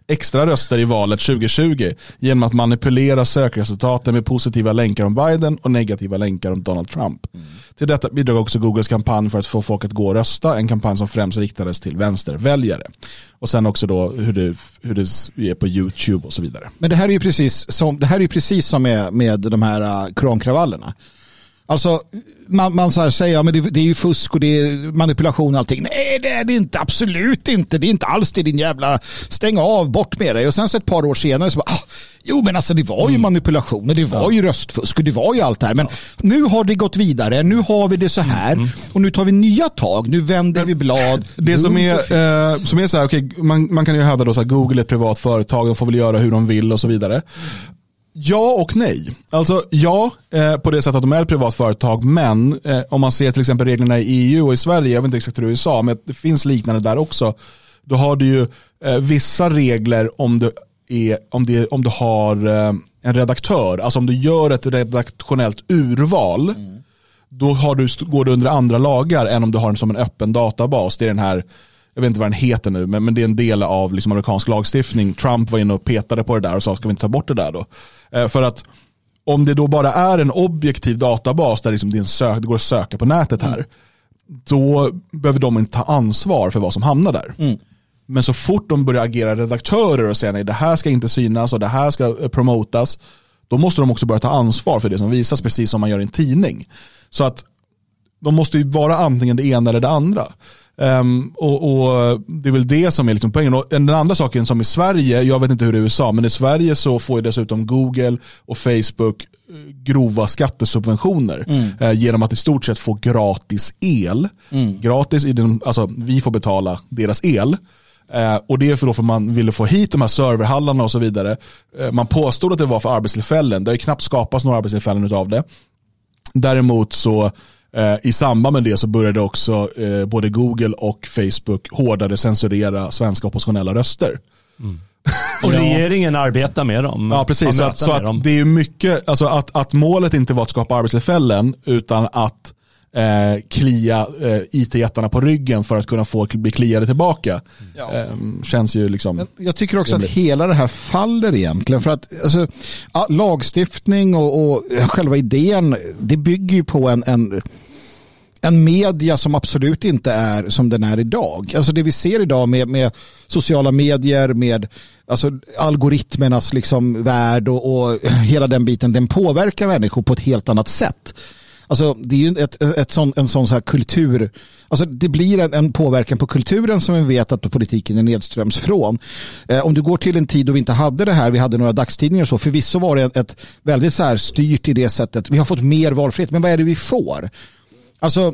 extra 0.08 0.46
röster 0.46 0.78
i 0.78 0.86
valet 0.86 1.20
2020 1.20 1.92
genom 2.20 2.44
att 2.44 2.54
manipulera 2.54 3.26
sökresultaten 3.26 4.13
med 4.13 4.26
positiva 4.26 4.74
länkar 4.74 5.06
om 5.06 5.16
Biden 5.16 5.58
och 5.58 5.72
negativa 5.72 6.18
länkar 6.18 6.52
om 6.52 6.63
Donald 6.63 6.89
Trump. 6.89 7.28
Till 7.78 7.88
detta 7.88 8.10
bidrog 8.10 8.42
också 8.42 8.60
Googles 8.60 8.88
kampanj 8.88 9.30
för 9.30 9.39
att 9.39 9.48
få 9.48 9.62
folk 9.62 9.86
att 9.86 9.92
gå 9.92 10.08
och 10.08 10.13
rösta, 10.13 10.58
en 10.58 10.68
kampanj 10.68 10.98
som 10.98 11.08
främst 11.08 11.38
riktades 11.38 11.80
till 11.80 11.98
vänsterväljare. 11.98 12.84
Och 13.32 13.50
sen 13.50 13.66
också 13.66 13.88
då 13.88 14.10
hur 14.10 14.34
det, 14.34 14.56
hur 14.82 14.96
det 14.96 15.50
är 15.50 15.56
på 15.56 15.68
YouTube 15.68 16.28
och 16.28 16.34
så 16.34 16.42
vidare. 16.42 16.70
Men 16.78 16.89
det 16.89 16.96
här 16.96 17.10
är 17.10 17.13
ju 17.13 17.20
precis 17.20 17.72
som, 17.72 18.00
det 18.00 18.06
här 18.06 18.20
är 18.20 18.28
precis 18.28 18.68
som 18.68 18.84
med, 18.84 19.13
med 19.13 19.39
de 19.39 19.62
här 19.62 19.82
uh. 19.82 20.13
Alltså, 21.65 22.02
man, 22.47 22.76
man 22.76 22.91
så 22.91 23.02
här 23.02 23.10
säger, 23.10 23.34
ja, 23.34 23.43
men 23.43 23.54
det, 23.54 23.62
det 23.62 23.80
är 23.80 23.84
ju 23.84 23.93
fusk 23.93 24.34
och 24.34 24.39
det 24.39 24.60
är 24.60 24.91
manipulation 24.91 25.56
och 25.56 25.60
allting. 25.60 25.84
Nej, 25.84 26.19
det 26.21 26.30
är 26.30 26.43
det 26.43 26.54
inte. 26.54 26.80
Absolut 26.80 27.47
inte. 27.47 27.78
Det 27.78 27.88
är 27.88 27.89
inte 27.89 28.06
alls 28.06 28.32
det 28.32 28.43
din 28.43 28.58
jävla, 28.58 28.99
stäng 29.30 29.58
av, 29.58 29.89
bort 29.91 30.19
med 30.19 30.36
dig. 30.36 30.47
Och 30.47 30.54
sen 30.54 30.69
så 30.69 30.78
ett 30.78 30.86
par 30.86 31.06
år 31.06 31.13
senare 31.13 31.52
så 31.52 31.58
bara, 31.58 31.73
ah, 31.73 31.84
jo 32.23 32.41
men 32.45 32.56
alltså 32.56 32.73
det 32.73 32.84
var 32.84 33.10
ju 33.10 33.17
manipulation 33.17 33.89
och 33.89 33.95
det 33.95 34.06
var 34.06 34.32
ju 34.32 34.41
röstfusk 34.41 34.97
och 34.97 35.04
det 35.04 35.12
var 35.12 35.36
ju 35.36 35.41
allt 35.41 35.60
det 35.60 35.65
här. 35.65 35.73
Men 35.73 35.88
nu 36.17 36.41
har 36.41 36.63
det 36.63 36.76
gått 36.76 36.97
vidare, 36.97 37.43
nu 37.43 37.56
har 37.56 37.88
vi 37.88 37.97
det 37.97 38.10
så 38.10 38.21
här 38.21 38.69
och 38.93 39.02
nu 39.02 39.12
tar 39.12 39.26
vi 39.26 39.32
nya 39.32 39.69
tag, 39.69 40.08
nu 40.08 40.19
vänder 40.21 40.65
vi 40.65 40.76
blad. 40.76 41.26
Det 41.36 41.58
som 41.58 41.78
är, 41.78 41.93
eh, 41.93 42.58
som 42.58 42.80
är 42.80 42.88
så 42.88 42.97
här, 42.97 43.06
okay, 43.06 43.30
man, 43.38 43.73
man 43.73 43.86
kan 43.86 43.95
ju 43.95 44.02
hävda 44.02 44.26
då 44.26 44.34
så 44.34 44.41
att 44.41 44.47
Google 44.47 44.80
är 44.80 44.82
ett 44.82 44.88
privat 44.88 45.19
företag 45.19 45.69
och 45.69 45.78
får 45.78 45.86
väl 45.86 45.95
göra 45.95 46.17
hur 46.17 46.32
de 46.32 46.47
vill 46.47 46.73
och 46.73 46.80
så 46.80 46.88
vidare. 46.88 47.21
Ja 48.13 48.52
och 48.62 48.76
nej. 48.76 49.15
Alltså 49.30 49.63
ja, 49.69 50.12
eh, 50.34 50.58
på 50.58 50.71
det 50.71 50.82
sättet 50.82 50.95
att 50.95 51.02
de 51.02 51.13
är 51.13 51.21
ett 51.21 51.28
privat 51.28 51.56
företag, 51.56 52.04
men 52.04 52.60
eh, 52.63 52.82
om 52.89 53.02
man 53.02 53.12
ser 53.12 53.32
till 53.32 53.41
exempel 53.41 53.67
reglerna 53.67 53.99
i 53.99 54.04
EU 54.04 54.47
och 54.47 54.54
i 54.54 54.58
Sverige, 54.58 54.93
jag 54.93 55.02
vet 55.02 55.06
inte 55.06 55.17
exakt 55.17 55.38
hur 55.38 55.41
det 55.41 55.47
är 55.47 55.49
i 55.49 55.52
USA, 55.52 55.82
men 55.82 55.97
det 56.06 56.13
finns 56.13 56.45
liknande 56.45 56.82
där 56.82 56.97
också. 56.97 57.34
Då 57.84 57.95
har 57.95 58.15
du 58.15 58.26
ju 58.26 58.41
eh, 58.86 58.97
vissa 58.97 59.49
regler 59.49 60.21
om 60.21 60.39
du, 60.39 60.52
är, 60.89 61.17
om 61.32 61.45
det, 61.45 61.67
om 61.67 61.84
du 61.84 61.89
har 61.89 62.47
eh, 62.47 62.73
en 63.02 63.13
redaktör, 63.13 63.78
alltså 63.78 63.99
om 63.99 64.06
du 64.06 64.15
gör 64.15 64.49
ett 64.49 64.65
redaktionellt 64.65 65.63
urval, 65.67 66.54
då 67.30 67.54
har 67.54 67.76
du, 67.76 67.88
går 67.99 68.26
du 68.26 68.32
under 68.32 68.49
andra 68.49 68.78
lagar 68.78 69.26
än 69.26 69.43
om 69.43 69.52
du 69.52 69.58
har 69.58 69.67
den 69.67 69.78
som 69.78 69.89
en 69.89 69.95
öppen 69.95 70.34
databas. 70.34 70.97
Det 70.97 71.06
är 71.06 71.10
den 71.10 71.19
här, 71.19 71.43
jag 71.93 72.01
vet 72.01 72.08
inte 72.08 72.19
vad 72.19 72.25
den 72.25 72.34
heter 72.34 72.71
nu, 72.71 72.88
men, 72.88 73.03
men 73.06 73.13
det 73.13 73.21
är 73.21 73.25
en 73.25 73.36
del 73.36 73.63
av 73.63 73.93
liksom 73.93 74.12
amerikansk 74.12 74.47
lagstiftning. 74.47 75.13
Trump 75.13 75.51
var 75.51 75.60
inne 75.60 75.73
och 75.73 75.84
petade 75.84 76.23
på 76.23 76.36
det 76.39 76.47
där 76.47 76.56
och 76.56 76.63
sa, 76.63 76.75
ska 76.75 76.88
vi 76.88 76.91
inte 76.91 77.01
ta 77.01 77.08
bort 77.08 77.27
det 77.27 77.34
där 77.34 77.51
då? 77.51 77.65
Eh, 78.12 78.27
för 78.27 78.43
att 78.43 78.63
om 79.25 79.45
det 79.45 79.53
då 79.53 79.67
bara 79.67 79.93
är 79.93 80.19
en 80.19 80.32
objektiv 80.32 80.97
databas 80.97 81.62
där 81.62 81.71
liksom 81.71 81.89
det, 81.89 81.97
är 81.97 82.03
sök, 82.03 82.41
det 82.41 82.47
går 82.47 82.56
att 82.56 82.62
söka 82.62 82.97
på 82.97 83.06
nätet 83.06 83.41
här, 83.41 83.65
då 84.27 84.91
behöver 85.12 85.39
de 85.39 85.58
inte 85.58 85.71
ta 85.71 85.84
ansvar 85.84 86.49
för 86.49 86.60
vad 86.60 86.73
som 86.73 86.84
hamnar 86.84 87.13
där. 87.13 87.34
Men 88.06 88.23
så 88.23 88.34
fort 88.34 88.69
de 88.69 88.86
börjar 88.86 89.03
agera 89.03 89.36
redaktörer 89.36 90.10
och 90.10 90.17
säga 90.17 90.32
nej 90.32 90.43
det 90.43 90.53
här 90.53 90.75
ska 90.75 90.89
inte 90.89 91.10
synas 91.10 91.53
och 91.53 91.60
det 91.60 91.67
här 91.67 91.91
ska 91.91 92.21
eh, 92.21 92.27
promotas, 92.27 92.99
då 93.47 93.58
måste 93.58 93.82
de 93.82 93.91
också 93.91 94.06
börja 94.06 94.19
ta 94.19 94.29
ansvar 94.29 94.79
för 94.79 94.89
det 94.89 94.97
som 94.97 95.12
visas 95.12 95.41
precis 95.41 95.69
som 95.69 95.82
man 95.82 95.89
gör 95.89 95.99
i 95.99 96.03
en 96.03 96.10
tidning. 96.10 96.67
Så 97.10 97.23
att 97.23 97.45
de 98.19 98.36
måste 98.36 98.58
ju 98.58 98.63
vara 98.63 98.97
antingen 98.97 99.36
det 99.36 99.43
ena 99.43 99.69
eller 99.69 99.82
det 99.82 99.89
andra. 99.89 100.27
Ehm, 100.78 101.32
och, 101.36 101.56
och 101.56 102.22
Det 102.28 102.50
är 102.50 102.54
väl 102.54 102.68
det 102.68 102.92
som 102.92 103.10
är 103.10 103.14
liksom 103.14 103.32
poängen. 103.32 103.54
Och 103.54 103.66
den 103.70 103.90
andra 103.90 104.16
saken 104.16 104.46
som 104.46 104.62
i 104.62 104.64
Sverige, 104.64 105.22
jag 105.22 105.40
vet 105.40 105.52
inte 105.52 105.66
hur 105.66 105.72
det 105.72 105.78
är 105.78 105.82
i 105.82 105.84
USA, 105.84 106.12
men 106.12 106.26
i 106.26 106.30
Sverige 106.30 106.76
så 106.76 107.00
får 107.00 107.18
ju 107.18 107.22
dessutom 107.22 107.68
Google 107.68 108.18
och 108.46 108.58
Facebook 108.58 109.28
eh, 109.50 109.56
grova 109.84 110.28
skattesubventioner 110.28 111.46
eh, 111.80 111.92
genom 111.92 112.24
att 112.24 112.34
i 112.34 112.36
stort 112.36 112.66
sett 112.66 112.80
få 112.80 112.94
gratis 112.94 113.74
el. 113.80 114.28
Gratis, 114.82 115.26
i 115.26 115.34
den, 115.34 115.62
alltså 115.66 115.90
vi 115.98 116.22
får 116.22 116.32
betala 116.32 116.80
deras 116.90 117.24
el. 117.24 117.58
Eh, 118.14 118.36
och 118.48 118.60
det 118.60 118.72
är 118.72 118.76
för 118.76 118.88
då 118.88 118.94
för 118.94 119.04
man 119.04 119.34
ville 119.34 119.52
få 119.52 119.66
hit 119.66 119.92
de 119.92 120.02
här 120.02 120.08
serverhallarna 120.08 120.84
och 120.84 120.92
så 120.92 121.00
vidare. 121.00 121.38
Eh, 121.80 121.92
man 121.92 122.08
påstod 122.08 122.54
att 122.54 122.60
det 122.60 122.66
var 122.66 122.80
för 122.80 122.96
arbetstillfällen. 122.96 123.64
Det 123.64 123.72
har 123.72 123.74
ju 123.74 123.80
knappt 123.80 124.02
skapats 124.02 124.46
några 124.46 124.58
arbetstillfällen 124.58 125.14
av 125.14 125.30
det. 125.30 125.44
Däremot 126.34 126.94
så 126.94 127.32
i 128.04 128.14
samband 128.14 128.54
med 128.54 128.64
det 128.64 128.78
så 128.78 128.88
började 128.88 129.22
också 129.22 129.70
eh, 129.78 130.06
både 130.06 130.30
Google 130.30 130.74
och 130.78 131.08
Facebook 131.08 131.68
hårdare 131.72 132.18
censurera 132.18 132.92
svenska 132.92 133.28
oppositionella 133.28 133.76
röster. 133.76 134.20
Och 135.44 135.52
regeringen 135.52 136.16
arbetar 136.16 136.64
med 136.64 136.84
dem. 136.84 137.12
Ja, 137.12 137.26
precis. 137.26 137.58
Så, 137.58 137.64
att, 137.64 137.78
så 137.78 137.92
att 137.92 138.24
det 138.24 138.40
är 138.40 138.46
mycket, 138.46 139.10
alltså 139.10 139.26
att, 139.26 139.56
att 139.56 139.74
målet 139.74 140.14
inte 140.14 140.34
var 140.34 140.44
att 140.44 140.50
skapa 140.50 140.76
arbetstillfällen 140.76 141.56
utan 141.66 142.08
att 142.14 142.54
eh, 142.95 143.41
klia 143.47 144.08
eh, 144.21 144.41
it-jättarna 144.51 145.10
på 145.10 145.21
ryggen 145.21 145.63
för 145.63 145.77
att 145.77 145.88
kunna 145.88 146.06
få 146.06 146.27
bli 146.34 146.51
kliade 146.51 146.86
tillbaka. 146.86 147.41
Ja. 147.77 147.93
Eh, 147.93 148.06
känns 148.43 148.75
ju 148.75 148.89
liksom... 148.89 149.15
Men 149.15 149.27
jag 149.38 149.56
tycker 149.56 149.79
också 149.79 149.95
rimligt. 149.95 150.12
att 150.12 150.17
hela 150.17 150.47
det 150.47 150.53
här 150.53 150.67
faller 150.67 151.36
egentligen. 151.36 151.82
För 151.82 151.91
att 151.91 152.13
alltså, 152.23 152.47
lagstiftning 153.10 154.15
och, 154.15 154.51
och 154.51 154.63
själva 154.88 155.17
idén, 155.17 155.75
det 155.99 156.17
bygger 156.17 156.56
ju 156.56 156.63
på 156.63 156.89
en, 156.89 157.03
en 157.08 157.41
en 158.45 158.63
media 158.63 159.17
som 159.17 159.36
absolut 159.36 159.86
inte 159.86 160.12
är 160.12 160.49
som 160.49 160.69
den 160.69 160.84
är 160.84 160.99
idag. 160.99 161.53
Alltså 161.56 161.71
det 161.71 161.84
vi 161.84 161.91
ser 161.91 162.21
idag 162.21 162.49
med, 162.49 162.67
med 162.67 162.91
sociala 163.27 163.71
medier, 163.71 164.34
med 164.34 164.67
alltså 165.08 165.32
algoritmernas 165.58 166.53
liksom 166.53 167.03
värld 167.03 167.47
och, 167.47 167.73
och 167.73 167.99
hela 168.10 168.47
den 168.47 168.65
biten, 168.65 168.93
den 168.93 169.08
påverkar 169.08 169.67
människor 169.67 170.01
på 170.01 170.13
ett 170.13 170.19
helt 170.19 170.49
annat 170.49 170.67
sätt. 170.67 171.13
Alltså 171.74 171.94
det 171.94 172.16
är 172.16 172.20
ju 172.20 172.44
ett, 172.44 172.64
ett 172.64 172.92
sån, 172.92 173.14
en 173.16 173.28
sån 173.28 173.48
så 173.48 173.54
här 173.54 173.62
kultur, 173.62 174.32
alltså 174.68 174.86
det 174.86 175.10
blir 175.10 175.40
en, 175.40 175.54
en, 175.54 175.74
påverkan 175.74 176.18
på 176.18 176.28
kulturen 176.28 176.82
som 176.82 176.96
vi 176.96 177.16
vet 177.16 177.32
att 177.32 177.52
politiken 177.52 177.98
är 177.98 178.04
nedströms 178.04 178.58
från. 178.58 179.00
Eh, 179.48 179.66
om 179.66 179.74
du 179.74 179.82
går 179.82 179.98
till 179.98 180.18
en 180.18 180.28
tid 180.28 180.46
då 180.46 180.54
vi 180.54 180.60
inte 180.60 180.74
hade 180.74 181.06
det 181.06 181.14
här, 181.14 181.32
vi 181.32 181.40
hade 181.40 181.58
några 181.58 181.72
dagstidningar 181.72 182.24
och 182.24 182.28
så, 182.28 182.38
förvisso 182.38 182.80
var 182.80 182.96
det 182.96 183.16
ett 183.16 183.38
väldigt 183.64 183.94
så 183.94 184.04
här 184.04 184.18
styrt 184.18 184.68
i 184.68 184.74
det 184.74 184.90
sättet, 184.90 185.30
vi 185.30 185.38
har 185.38 185.46
fått 185.46 185.62
mer 185.62 185.92
valfrihet, 185.92 186.32
men 186.32 186.42
vad 186.42 186.52
är 186.52 186.58
det 186.58 186.64
vi 186.64 186.76
får? 186.76 187.30
Alltså 188.00 188.34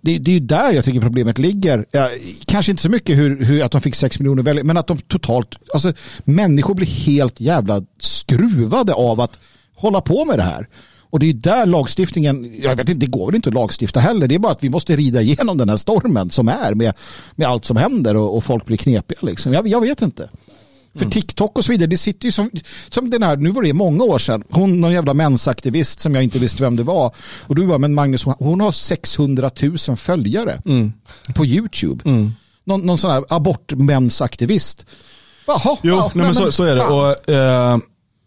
det, 0.00 0.18
det 0.18 0.30
är 0.30 0.34
ju 0.34 0.40
där 0.40 0.72
jag 0.72 0.84
tycker 0.84 1.00
problemet 1.00 1.38
ligger. 1.38 1.86
Ja, 1.90 2.10
kanske 2.46 2.72
inte 2.72 2.82
så 2.82 2.90
mycket 2.90 3.18
hur, 3.18 3.44
hur 3.44 3.64
att 3.64 3.72
de 3.72 3.80
fick 3.80 3.94
6 3.94 4.18
miljoner 4.18 4.42
väljare, 4.42 4.64
men 4.64 4.76
att 4.76 4.86
de 4.86 4.98
totalt, 4.98 5.54
alltså 5.74 5.92
människor 6.24 6.74
blir 6.74 6.86
helt 6.86 7.40
jävla 7.40 7.82
skruvade 8.00 8.94
av 8.94 9.20
att 9.20 9.38
hålla 9.74 10.00
på 10.00 10.24
med 10.24 10.38
det 10.38 10.42
här. 10.42 10.68
Och 11.10 11.18
det 11.18 11.28
är 11.28 11.32
där 11.32 11.66
lagstiftningen, 11.66 12.60
jag 12.62 12.76
vet 12.76 12.88
inte, 12.88 13.06
det 13.06 13.10
går 13.10 13.26
väl 13.26 13.34
inte 13.34 13.48
att 13.48 13.54
lagstifta 13.54 14.00
heller. 14.00 14.28
Det 14.28 14.34
är 14.34 14.38
bara 14.38 14.52
att 14.52 14.64
vi 14.64 14.70
måste 14.70 14.96
rida 14.96 15.22
igenom 15.22 15.58
den 15.58 15.68
här 15.68 15.76
stormen 15.76 16.30
som 16.30 16.48
är 16.48 16.74
med, 16.74 16.94
med 17.36 17.48
allt 17.48 17.64
som 17.64 17.76
händer 17.76 18.16
och, 18.16 18.36
och 18.36 18.44
folk 18.44 18.66
blir 18.66 18.76
knepiga. 18.76 19.18
Liksom. 19.22 19.52
Jag, 19.52 19.68
jag 19.68 19.80
vet 19.80 20.02
inte. 20.02 20.30
För 20.92 21.04
mm. 21.04 21.10
TikTok 21.10 21.58
och 21.58 21.64
så 21.64 21.72
vidare, 21.72 21.86
det 21.86 21.96
sitter 21.96 22.26
ju 22.26 22.32
som, 22.32 22.50
som 22.88 23.10
den 23.10 23.22
här, 23.22 23.36
nu 23.36 23.50
var 23.50 23.62
det 23.62 23.72
många 23.72 24.04
år 24.04 24.18
sedan, 24.18 24.44
hon 24.50 24.80
någon 24.80 24.92
jävla 24.92 25.14
mensaktivist 25.14 26.00
som 26.00 26.14
jag 26.14 26.24
inte 26.24 26.38
visste 26.38 26.62
vem 26.62 26.76
det 26.76 26.82
var. 26.82 27.14
Och 27.20 27.54
du 27.54 27.66
bara, 27.66 27.78
men 27.78 27.94
Magnus, 27.94 28.24
hon 28.24 28.60
har 28.60 28.72
600 28.72 29.50
000 29.62 29.96
följare 29.96 30.62
mm. 30.64 30.92
på 31.34 31.46
YouTube. 31.46 32.10
Mm. 32.10 32.32
Någon, 32.64 32.80
någon 32.80 32.98
sån 32.98 33.10
här 33.10 33.24
abortmensaktivist. 33.28 34.86
Jaha, 35.46 35.76
jo, 35.82 35.94
ja, 35.94 36.10
nej, 36.14 36.24
men 36.24 36.34
så, 36.34 36.52
så, 36.52 36.64
är 36.64 36.76
det. 36.76 36.84
Och, 36.84 37.30
eh, 37.30 37.78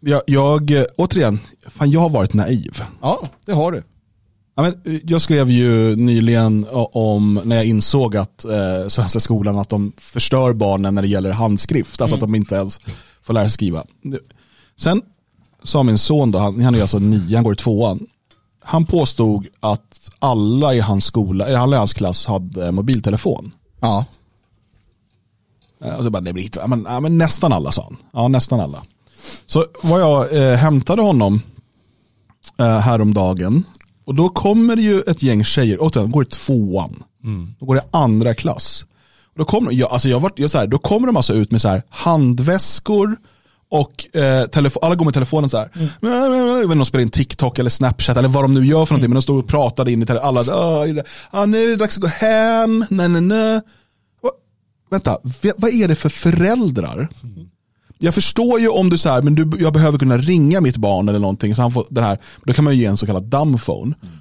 jag, 0.02 0.22
jag, 0.26 0.86
återigen, 0.98 1.40
fan 1.68 1.92
jag 1.92 2.00
har 2.00 2.10
varit 2.10 2.34
naiv. 2.34 2.84
Ja, 3.02 3.22
det 3.46 3.54
har 3.54 3.72
du. 3.72 3.84
Men 4.56 5.02
jag 5.04 5.22
skrev 5.22 5.50
ju 5.50 5.96
nyligen 5.96 6.68
om 6.72 7.42
när 7.44 7.56
jag 7.56 7.66
insåg 7.66 8.18
att 8.18 8.46
eh, 8.46 8.88
Svenska 8.88 9.20
skolan 9.20 9.58
att 9.58 9.70
de 9.70 9.94
förstör 9.98 10.54
barnen 10.54 10.96
när 10.96 11.02
det 11.02 11.08
gäller 11.08 11.32
handskrift. 11.32 12.02
Alltså 12.02 12.16
mm. 12.16 12.24
att 12.24 12.30
de 12.30 12.36
inte 12.36 12.56
ens 12.56 12.80
får 13.22 13.34
lära 13.34 13.44
sig 13.44 13.52
skriva. 13.52 13.86
Sen 14.78 15.02
sa 15.64 15.84
min 15.84 15.98
son, 15.98 16.32
då, 16.32 16.40
han, 16.40 16.64
han 16.64 16.76
är 16.76 16.82
alltså 16.82 17.00
nio, 17.00 17.36
han 17.36 17.44
går 17.44 17.54
i 17.54 17.56
tvåan. 17.56 18.08
Han 18.64 18.86
påstod 18.86 19.48
att 19.60 20.10
alla 20.20 20.76
i 20.76 20.80
hans 20.80 21.06
skola, 21.06 21.60
alla 21.60 21.76
i 21.76 21.80
hans 21.80 21.94
klass 21.94 22.26
hade 22.26 22.72
mobiltelefon. 22.72 23.52
Ja. 23.80 24.06
Eh, 25.84 25.96
och 25.96 26.04
så 26.04 26.10
bara, 26.10 26.20
nej, 26.20 26.50
men, 26.68 26.82
men 26.82 27.18
nästan 27.18 27.54
alla 27.54 27.72
sa 27.72 27.84
han. 27.84 27.98
Ja, 28.14 28.28
nästan 28.28 28.60
alla. 28.60 28.84
Så 29.46 29.66
var 29.84 30.00
jag 30.00 30.34
eh, 30.38 30.56
hämtade 30.56 31.02
honom 31.02 31.42
eh, 32.60 32.80
häromdagen 32.80 33.64
och 34.06 34.16
då 34.16 34.30
kommer 34.30 34.76
det 34.76 34.82
ju 34.82 35.02
ett 35.02 35.24
gäng 35.24 35.44
tjejer, 35.44 35.82
och 35.82 35.92
de 35.92 36.12
går 36.12 36.24
i 36.24 36.26
tvåan. 36.26 37.04
Mm. 37.24 37.54
Då 37.60 37.66
går 37.66 37.76
det 37.76 37.86
andra 37.92 38.36
klass. 38.36 38.86
Då 39.36 39.46
kommer, 39.46 39.72
jag, 39.72 39.92
alltså 39.92 40.10
jag 40.10 40.20
var, 40.20 40.32
jag 40.36 40.52
så 40.52 40.58
här, 40.58 40.68
då 40.68 40.78
kommer 40.78 41.08
de 41.08 41.18
alltså 41.18 41.34
ut 41.34 41.52
med 41.52 41.62
så 41.62 41.70
här 41.70 41.84
handväskor 41.90 43.18
och 43.70 44.16
eh, 44.16 44.46
telefon, 44.46 44.84
alla 44.84 44.96
går 44.96 45.06
med 45.06 45.14
telefonen 45.14 45.50
så 45.50 45.58
här. 45.58 45.70
Mm. 46.02 46.78
De 46.78 46.86
spelar 46.86 47.02
in 47.02 47.10
TikTok 47.10 47.60
eller 47.60 47.70
Snapchat 47.70 48.18
eller 48.18 48.30
vad 48.30 48.44
de 48.44 48.54
nu 48.54 48.66
gör 48.66 48.86
för 48.86 48.94
någonting. 48.94 49.06
Mm. 49.06 49.10
Men 49.10 49.16
de 49.16 49.22
står 49.22 49.40
och 49.40 49.48
pratar 49.48 49.90
in 49.90 50.04
i 50.04 50.06
telefonen. 50.06 50.38
Alla, 50.38 51.02
ah, 51.32 51.46
nu 51.46 51.64
är 51.64 51.68
det 51.68 51.76
dags 51.76 51.98
att 51.98 52.02
gå 52.02 52.08
hem. 52.08 52.86
Nej, 52.90 53.10
nej, 53.10 53.22
nej. 53.22 53.62
Vänta, 54.90 55.18
vad 55.58 55.74
är 55.74 55.88
det 55.88 55.96
för 55.96 56.10
föräldrar 56.10 57.10
mm 57.24 57.48
jag 58.04 58.14
förstår 58.14 58.60
ju 58.60 58.68
om 58.68 58.90
du 58.90 58.98
säger 58.98 59.22
men 59.22 59.36
du, 59.36 59.58
jag 59.60 59.74
behöver 59.74 60.00
kunna 60.00 60.18
ringa 60.18 60.62
mitt 60.62 60.78
barn 60.78 61.10
eller 61.10 61.20
någonting. 61.20 61.56
Så 61.56 61.62
han 61.62 61.72
får 61.72 61.86
den 61.90 62.04
här, 62.04 62.18
då 62.46 62.54
kan 62.54 62.64
man 62.64 62.74
ju 62.76 62.80
ge 62.80 62.86
en 62.86 62.98
så 62.98 63.06
kallad 63.06 63.24
dumbphone. 63.24 63.96
Mm. 64.02 64.16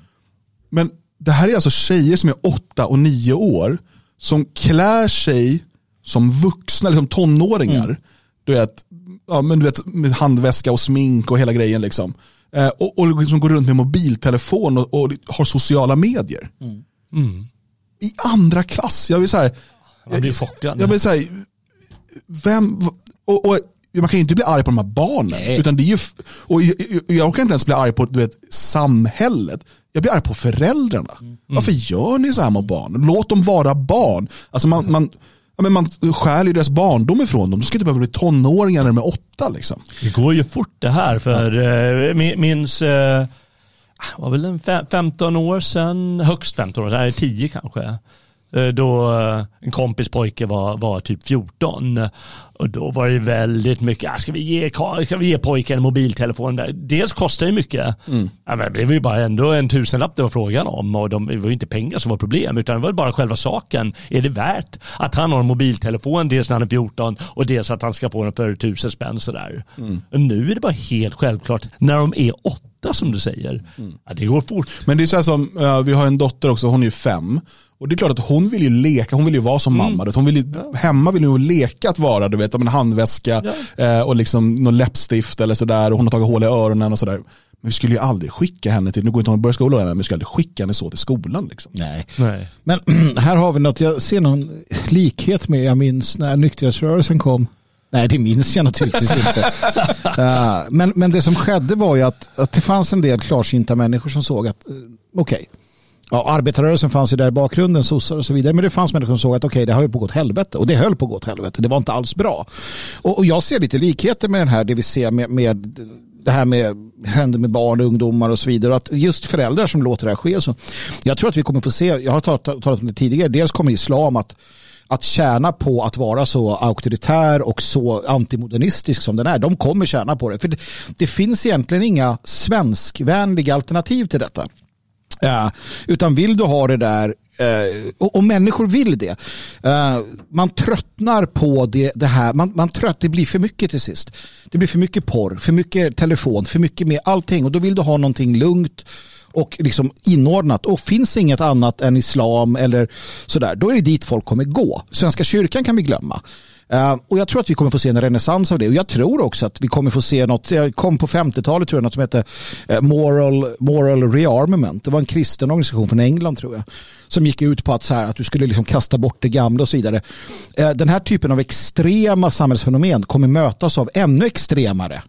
Men 0.68 0.90
det 1.18 1.30
här 1.30 1.48
är 1.48 1.54
alltså 1.54 1.70
tjejer 1.70 2.16
som 2.16 2.28
är 2.28 2.36
åtta 2.42 2.86
och 2.86 2.98
nio 2.98 3.32
år 3.32 3.78
som 4.18 4.44
klär 4.44 5.08
sig 5.08 5.64
som 6.02 6.30
vuxna, 6.30 6.88
eller 6.88 6.96
som 6.96 7.06
tonåringar. 7.06 7.84
Mm. 7.84 7.96
Du 8.44 8.52
vet, 8.52 8.84
ja, 9.28 9.42
men 9.42 9.58
du 9.58 9.64
vet, 9.64 9.86
med 9.86 10.12
handväska 10.12 10.72
och 10.72 10.80
smink 10.80 11.30
och 11.30 11.38
hela 11.38 11.52
grejen. 11.52 11.80
Liksom. 11.80 12.14
Eh, 12.52 12.68
och, 12.68 12.98
och 12.98 13.20
liksom 13.20 13.40
går 13.40 13.48
runt 13.48 13.66
med 13.66 13.76
mobiltelefon 13.76 14.78
och, 14.78 14.94
och 14.94 15.12
har 15.26 15.44
sociala 15.44 15.96
medier. 15.96 16.50
Mm. 16.60 16.82
Mm. 17.12 17.44
I 18.00 18.12
andra 18.16 18.62
klass. 18.62 19.10
Jag 19.10 19.18
vill 19.18 19.28
så 19.28 19.36
här, 19.36 19.56
Man 20.10 20.20
blir 20.20 20.32
chockad. 20.32 20.80
Jag 20.80 20.88
vill 20.88 21.00
säga, 21.00 21.28
vem, 22.26 22.80
och, 23.24 23.46
och, 23.46 23.58
man 23.92 24.08
kan 24.08 24.18
ju 24.18 24.22
inte 24.22 24.34
bli 24.34 24.44
arg 24.44 24.64
på 24.64 24.70
de 24.70 24.78
här 24.78 24.84
barnen. 24.84 25.30
Nej. 25.30 25.58
Utan 25.58 25.76
det 25.76 25.82
är 25.82 25.84
ju, 25.84 25.98
och 26.24 26.62
jag, 26.62 26.74
jag 27.06 27.34
kan 27.34 27.42
inte 27.42 27.52
ens 27.52 27.66
bli 27.66 27.74
arg 27.74 27.92
på 27.92 28.04
du 28.04 28.18
vet, 28.18 28.32
samhället. 28.50 29.64
Jag 29.92 30.02
blir 30.02 30.12
arg 30.12 30.22
på 30.22 30.34
föräldrarna. 30.34 31.14
Mm. 31.20 31.38
Varför 31.46 31.72
gör 31.72 32.18
ni 32.18 32.32
så 32.32 32.42
här 32.42 32.50
mot 32.50 32.64
barn? 32.64 32.92
Låt 33.06 33.28
dem 33.28 33.42
vara 33.42 33.74
barn. 33.74 34.28
Alltså 34.50 34.68
man, 34.68 34.90
man, 34.92 35.10
ja, 35.56 35.62
men 35.62 35.72
man 35.72 35.88
stjäl 36.12 36.46
ju 36.46 36.52
deras 36.52 36.70
barndom 36.70 37.20
ifrån 37.20 37.50
dem. 37.50 37.60
De 37.60 37.66
ska 37.66 37.76
inte 37.76 37.84
behöva 37.84 37.98
bli 37.98 38.08
tonåringar 38.08 38.82
när 38.82 38.88
de 38.88 38.98
är 38.98 39.06
åtta. 39.06 39.48
Liksom. 39.48 39.82
Det 40.02 40.12
går 40.12 40.34
ju 40.34 40.44
fort 40.44 40.74
det 40.78 40.90
här. 40.90 41.18
För 41.18 41.52
ja. 41.52 42.08
eh, 42.08 42.36
minns, 42.36 42.82
eh, 42.82 43.26
var 44.16 44.30
väl 44.30 44.44
en 44.44 44.86
15 44.90 45.36
år 45.36 45.60
sedan, 45.60 46.20
högst 46.20 46.56
15 46.56 46.84
år 46.84 46.90
sedan, 46.90 47.12
10 47.12 47.48
kanske. 47.48 47.98
Eh, 48.52 48.66
då 48.66 49.18
eh, 49.20 49.44
en 49.60 49.70
kompis 49.70 50.08
pojke 50.08 50.46
var, 50.46 50.76
var 50.76 51.00
typ 51.00 51.26
14. 51.26 52.00
Och 52.60 52.70
då 52.70 52.90
var 52.90 53.08
det 53.08 53.18
väldigt 53.18 53.80
mycket, 53.80 54.12
ah, 54.12 54.18
ska, 54.18 54.32
vi 54.32 54.42
ge, 54.42 54.70
ska 55.06 55.16
vi 55.16 55.26
ge 55.26 55.38
pojken 55.38 55.76
en 55.76 55.82
mobiltelefon? 55.82 56.60
Dels 56.74 57.12
kostar 57.12 57.46
det 57.46 57.52
mycket, 57.52 58.08
mm. 58.08 58.30
ja, 58.46 58.56
men 58.56 58.72
det 58.72 58.84
var 58.84 58.92
ju 58.92 59.00
bara 59.00 59.16
ändå 59.16 59.52
en 59.52 59.68
tusenlapp 59.68 60.16
det 60.16 60.22
var 60.22 60.28
frågan 60.28 60.66
om 60.66 60.96
och 60.96 61.08
de, 61.08 61.26
det 61.26 61.36
var 61.36 61.46
ju 61.46 61.52
inte 61.52 61.66
pengar 61.66 61.98
som 61.98 62.10
var 62.10 62.16
problem 62.16 62.58
utan 62.58 62.76
det 62.76 62.82
var 62.82 62.92
bara 62.92 63.12
själva 63.12 63.36
saken. 63.36 63.94
Är 64.08 64.22
det 64.22 64.28
värt 64.28 64.78
att 64.98 65.14
han 65.14 65.32
har 65.32 65.40
en 65.40 65.46
mobiltelefon 65.46 66.28
dels 66.28 66.50
när 66.50 66.54
han 66.54 66.62
är 66.62 66.66
14 66.66 67.16
och 67.34 67.46
dels 67.46 67.70
att 67.70 67.82
han 67.82 67.94
ska 67.94 68.10
få 68.10 68.24
den 68.24 68.32
för 68.32 68.54
tusen 68.54 68.90
spänn 68.90 69.20
sådär. 69.20 69.64
Mm. 69.78 70.00
Nu 70.10 70.50
är 70.50 70.54
det 70.54 70.60
bara 70.60 70.72
helt 70.72 71.14
självklart 71.14 71.68
när 71.78 71.96
de 71.96 72.14
är 72.16 72.32
åtta 72.80 72.94
som 72.94 73.12
du 73.12 73.18
säger. 73.18 73.62
Mm. 73.78 73.92
Ja, 74.06 74.14
det 74.14 74.26
går 74.26 74.40
fort. 74.40 74.68
Men 74.86 74.96
det 74.96 75.04
är 75.04 75.06
så 75.06 75.16
här 75.16 75.22
som, 75.22 75.58
uh, 75.58 75.80
vi 75.82 75.92
har 75.92 76.06
en 76.06 76.18
dotter 76.18 76.50
också, 76.50 76.66
hon 76.66 76.80
är 76.80 76.84
ju 76.84 76.90
fem. 76.90 77.40
Och 77.78 77.88
det 77.88 77.94
är 77.94 77.96
klart 77.96 78.10
att 78.10 78.28
hon 78.28 78.48
vill 78.48 78.62
ju 78.62 78.70
leka, 78.70 79.16
hon 79.16 79.24
vill 79.24 79.34
ju 79.34 79.40
vara 79.40 79.58
som 79.58 79.80
mm. 79.80 79.96
mamma. 79.96 80.12
Hon 80.14 80.24
vill 80.24 80.36
ju, 80.36 80.44
ja. 80.54 80.72
Hemma 80.74 81.10
vill 81.10 81.24
hon 81.24 81.46
leka 81.46 81.90
att 81.90 81.98
vara, 81.98 82.28
du 82.28 82.36
vet, 82.36 82.54
en 82.54 82.68
handväska 82.68 83.42
ja. 83.76 83.84
eh, 83.84 84.00
och 84.00 84.16
liksom 84.16 84.54
någon 84.54 84.76
läppstift 84.76 85.40
eller 85.40 85.54
sådär. 85.54 85.90
Och 85.90 85.96
hon 85.96 86.06
har 86.06 86.10
tagit 86.10 86.26
hål 86.26 86.42
i 86.42 86.46
öronen 86.46 86.92
och 86.92 86.98
sådär. 86.98 87.20
Men 87.62 87.68
vi 87.68 87.72
skulle 87.72 87.94
ju 87.94 87.98
aldrig 87.98 88.30
skicka 88.30 88.70
henne 88.70 88.92
till, 88.92 89.04
nu 89.04 89.10
går 89.10 89.20
inte 89.20 89.30
hon 89.30 89.38
att 89.38 89.42
börja 89.42 89.54
skolan 89.54 89.86
men 89.86 89.98
vi 89.98 90.04
skulle 90.04 90.14
aldrig 90.14 90.28
skicka 90.28 90.62
henne 90.62 90.74
så 90.74 90.90
till 90.90 90.98
skolan. 90.98 91.46
Liksom. 91.50 91.72
Nej. 91.74 92.06
Nej. 92.18 92.48
Men 92.64 92.80
här 93.16 93.36
har 93.36 93.52
vi 93.52 93.60
något, 93.60 93.80
jag 93.80 94.02
ser 94.02 94.20
någon 94.20 94.50
likhet 94.88 95.48
med, 95.48 95.64
jag 95.64 95.78
minns 95.78 96.18
när 96.18 96.36
nykterhetsrörelsen 96.36 97.18
kom. 97.18 97.46
Nej, 97.92 98.08
det 98.08 98.18
minns 98.18 98.56
jag 98.56 98.64
naturligtvis 98.64 99.10
inte. 99.16 99.40
uh, 100.18 100.62
men, 100.70 100.92
men 100.96 101.10
det 101.10 101.22
som 101.22 101.34
skedde 101.34 101.74
var 101.74 101.96
ju 101.96 102.02
att, 102.02 102.28
att 102.34 102.52
det 102.52 102.60
fanns 102.60 102.92
en 102.92 103.00
del 103.00 103.20
klarsynta 103.20 103.76
människor 103.76 104.10
som 104.10 104.22
såg 104.22 104.48
att, 104.48 104.56
uh, 104.68 104.74
okej, 105.16 105.36
okay, 105.36 105.46
Ja, 106.12 106.30
arbetarrörelsen 106.30 106.90
fanns 106.90 107.12
ju 107.12 107.16
där 107.16 107.28
i 107.28 107.30
bakgrunden, 107.30 107.84
sossar 107.84 108.16
och 108.16 108.26
så 108.26 108.32
vidare. 108.32 108.52
Men 108.52 108.64
det 108.64 108.70
fanns 108.70 108.92
människor 108.92 109.12
som 109.12 109.18
såg 109.18 109.36
att 109.36 109.44
okej, 109.44 109.58
okay, 109.58 109.64
det 109.64 109.72
har 109.72 109.82
ju 109.82 109.88
på 109.88 109.98
gått 109.98 110.10
helvete. 110.10 110.58
Och 110.58 110.66
det 110.66 110.74
höll 110.74 110.96
på 110.96 111.04
att 111.04 111.10
gå 111.10 111.16
åt 111.16 111.24
helvete. 111.24 111.62
Det 111.62 111.68
var 111.68 111.76
inte 111.76 111.92
alls 111.92 112.14
bra. 112.14 112.46
Och, 112.94 113.18
och 113.18 113.26
jag 113.26 113.42
ser 113.42 113.60
lite 113.60 113.78
likheter 113.78 114.28
med 114.28 114.40
den 114.40 114.48
här, 114.48 114.64
det 114.64 114.74
vi 114.74 114.82
ser 114.82 115.10
med, 115.10 115.30
med 115.30 115.56
det 116.24 116.30
här 116.30 116.44
med 116.44 116.92
händer 117.04 117.38
med 117.38 117.50
barn 117.50 117.80
och 117.80 117.86
ungdomar 117.86 118.30
och 118.30 118.38
så 118.38 118.50
vidare. 118.50 118.76
Att 118.76 118.88
just 118.92 119.26
föräldrar 119.26 119.66
som 119.66 119.82
låter 119.82 120.06
det 120.06 120.10
här 120.10 120.16
ske. 120.16 120.40
Så 120.40 120.54
jag 121.02 121.18
tror 121.18 121.28
att 121.28 121.36
vi 121.36 121.42
kommer 121.42 121.60
få 121.60 121.70
se, 121.70 121.86
jag 121.86 122.12
har 122.12 122.20
talat, 122.20 122.44
talat 122.44 122.80
om 122.80 122.86
det 122.86 122.92
tidigare, 122.92 123.28
dels 123.28 123.50
kommer 123.50 123.72
islam 123.72 124.16
att 124.16 124.36
att 124.90 125.02
tjäna 125.02 125.52
på 125.52 125.82
att 125.84 125.96
vara 125.96 126.26
så 126.26 126.56
auktoritär 126.56 127.42
och 127.42 127.62
så 127.62 128.06
antimodernistisk 128.06 129.02
som 129.02 129.16
den 129.16 129.26
är. 129.26 129.38
De 129.38 129.56
kommer 129.56 129.86
tjäna 129.86 130.16
på 130.16 130.30
det. 130.30 130.38
För 130.38 130.48
det, 130.48 130.60
det 130.88 131.06
finns 131.06 131.46
egentligen 131.46 131.82
inga 131.82 132.18
svenskvänliga 132.24 133.54
alternativ 133.54 134.06
till 134.06 134.20
detta. 134.20 134.48
Ja, 135.20 135.50
utan 135.86 136.14
vill 136.14 136.36
du 136.36 136.44
ha 136.44 136.66
det 136.66 136.76
där 136.76 137.14
eh, 137.36 137.92
och, 137.98 138.16
och, 138.16 138.24
människor 138.24 138.66
vill 138.66 138.98
det. 138.98 139.16
Uh, 139.66 139.98
man 140.28 140.50
tröttnar 140.50 141.26
på 141.26 141.66
det, 141.66 141.92
det 141.94 142.06
här. 142.06 142.32
Man, 142.32 142.52
man 142.54 142.68
trött, 142.68 143.00
det 143.00 143.08
blir 143.08 143.26
för 143.26 143.38
mycket 143.38 143.70
till 143.70 143.80
sist. 143.80 144.10
Det 144.50 144.58
blir 144.58 144.68
för 144.68 144.78
mycket 144.78 145.06
porr, 145.06 145.36
för 145.36 145.52
mycket 145.52 145.96
telefon, 145.96 146.44
för 146.44 146.58
mycket 146.58 146.86
med 146.86 147.00
allting. 147.04 147.44
Och 147.44 147.52
då 147.52 147.58
vill 147.58 147.74
du 147.74 147.82
ha 147.82 147.96
någonting 147.96 148.36
lugnt 148.36 148.84
och 149.32 149.56
liksom 149.58 149.90
inordnat. 150.04 150.66
Och 150.66 150.80
finns 150.80 151.16
inget 151.16 151.40
annat 151.40 151.80
än 151.80 151.96
islam 151.96 152.56
eller 152.56 152.88
sådär, 153.26 153.56
då 153.56 153.70
är 153.70 153.74
det 153.74 153.80
dit 153.80 154.04
folk 154.04 154.24
kommer 154.24 154.44
gå. 154.44 154.82
Svenska 154.90 155.24
kyrkan 155.24 155.64
kan 155.64 155.76
vi 155.76 155.82
glömma. 155.82 156.22
Uh, 156.74 156.96
och 157.08 157.18
jag 157.18 157.28
tror 157.28 157.40
att 157.40 157.50
vi 157.50 157.54
kommer 157.54 157.70
få 157.70 157.78
se 157.78 157.88
en 157.88 158.00
renässans 158.00 158.52
av 158.52 158.58
det. 158.58 158.68
Och 158.68 158.74
jag 158.74 158.88
tror 158.88 159.20
också 159.20 159.46
att 159.46 159.60
vi 159.60 159.68
kommer 159.68 159.90
få 159.90 160.02
se 160.02 160.26
något, 160.26 160.50
jag 160.50 160.74
kom 160.74 160.98
på 160.98 161.06
50-talet 161.06 161.68
tror 161.68 161.76
jag, 161.76 161.82
något 161.82 161.92
som 161.92 162.00
hette 162.00 162.24
eh, 162.68 162.80
Moral, 162.80 163.46
Moral 163.60 164.12
Rearmament. 164.12 164.84
Det 164.84 164.90
var 164.90 165.00
en 165.00 165.06
kristen 165.06 165.50
organisation 165.50 165.88
från 165.88 166.00
England 166.00 166.38
tror 166.38 166.54
jag. 166.54 166.62
Som 167.08 167.26
gick 167.26 167.42
ut 167.42 167.64
på 167.64 167.72
att, 167.72 167.82
så 167.82 167.94
här, 167.94 168.04
att 168.04 168.16
du 168.16 168.24
skulle 168.24 168.46
liksom 168.46 168.64
kasta 168.64 168.98
bort 168.98 169.16
det 169.20 169.28
gamla 169.28 169.62
och 169.62 169.68
så 169.68 169.76
vidare. 169.76 170.00
Uh, 170.60 170.70
den 170.70 170.88
här 170.88 171.00
typen 171.00 171.32
av 171.32 171.40
extrema 171.40 172.30
samhällsfenomen 172.30 173.02
kommer 173.02 173.28
mötas 173.28 173.78
av 173.78 173.90
ännu 173.94 174.26
extremare 174.26 175.02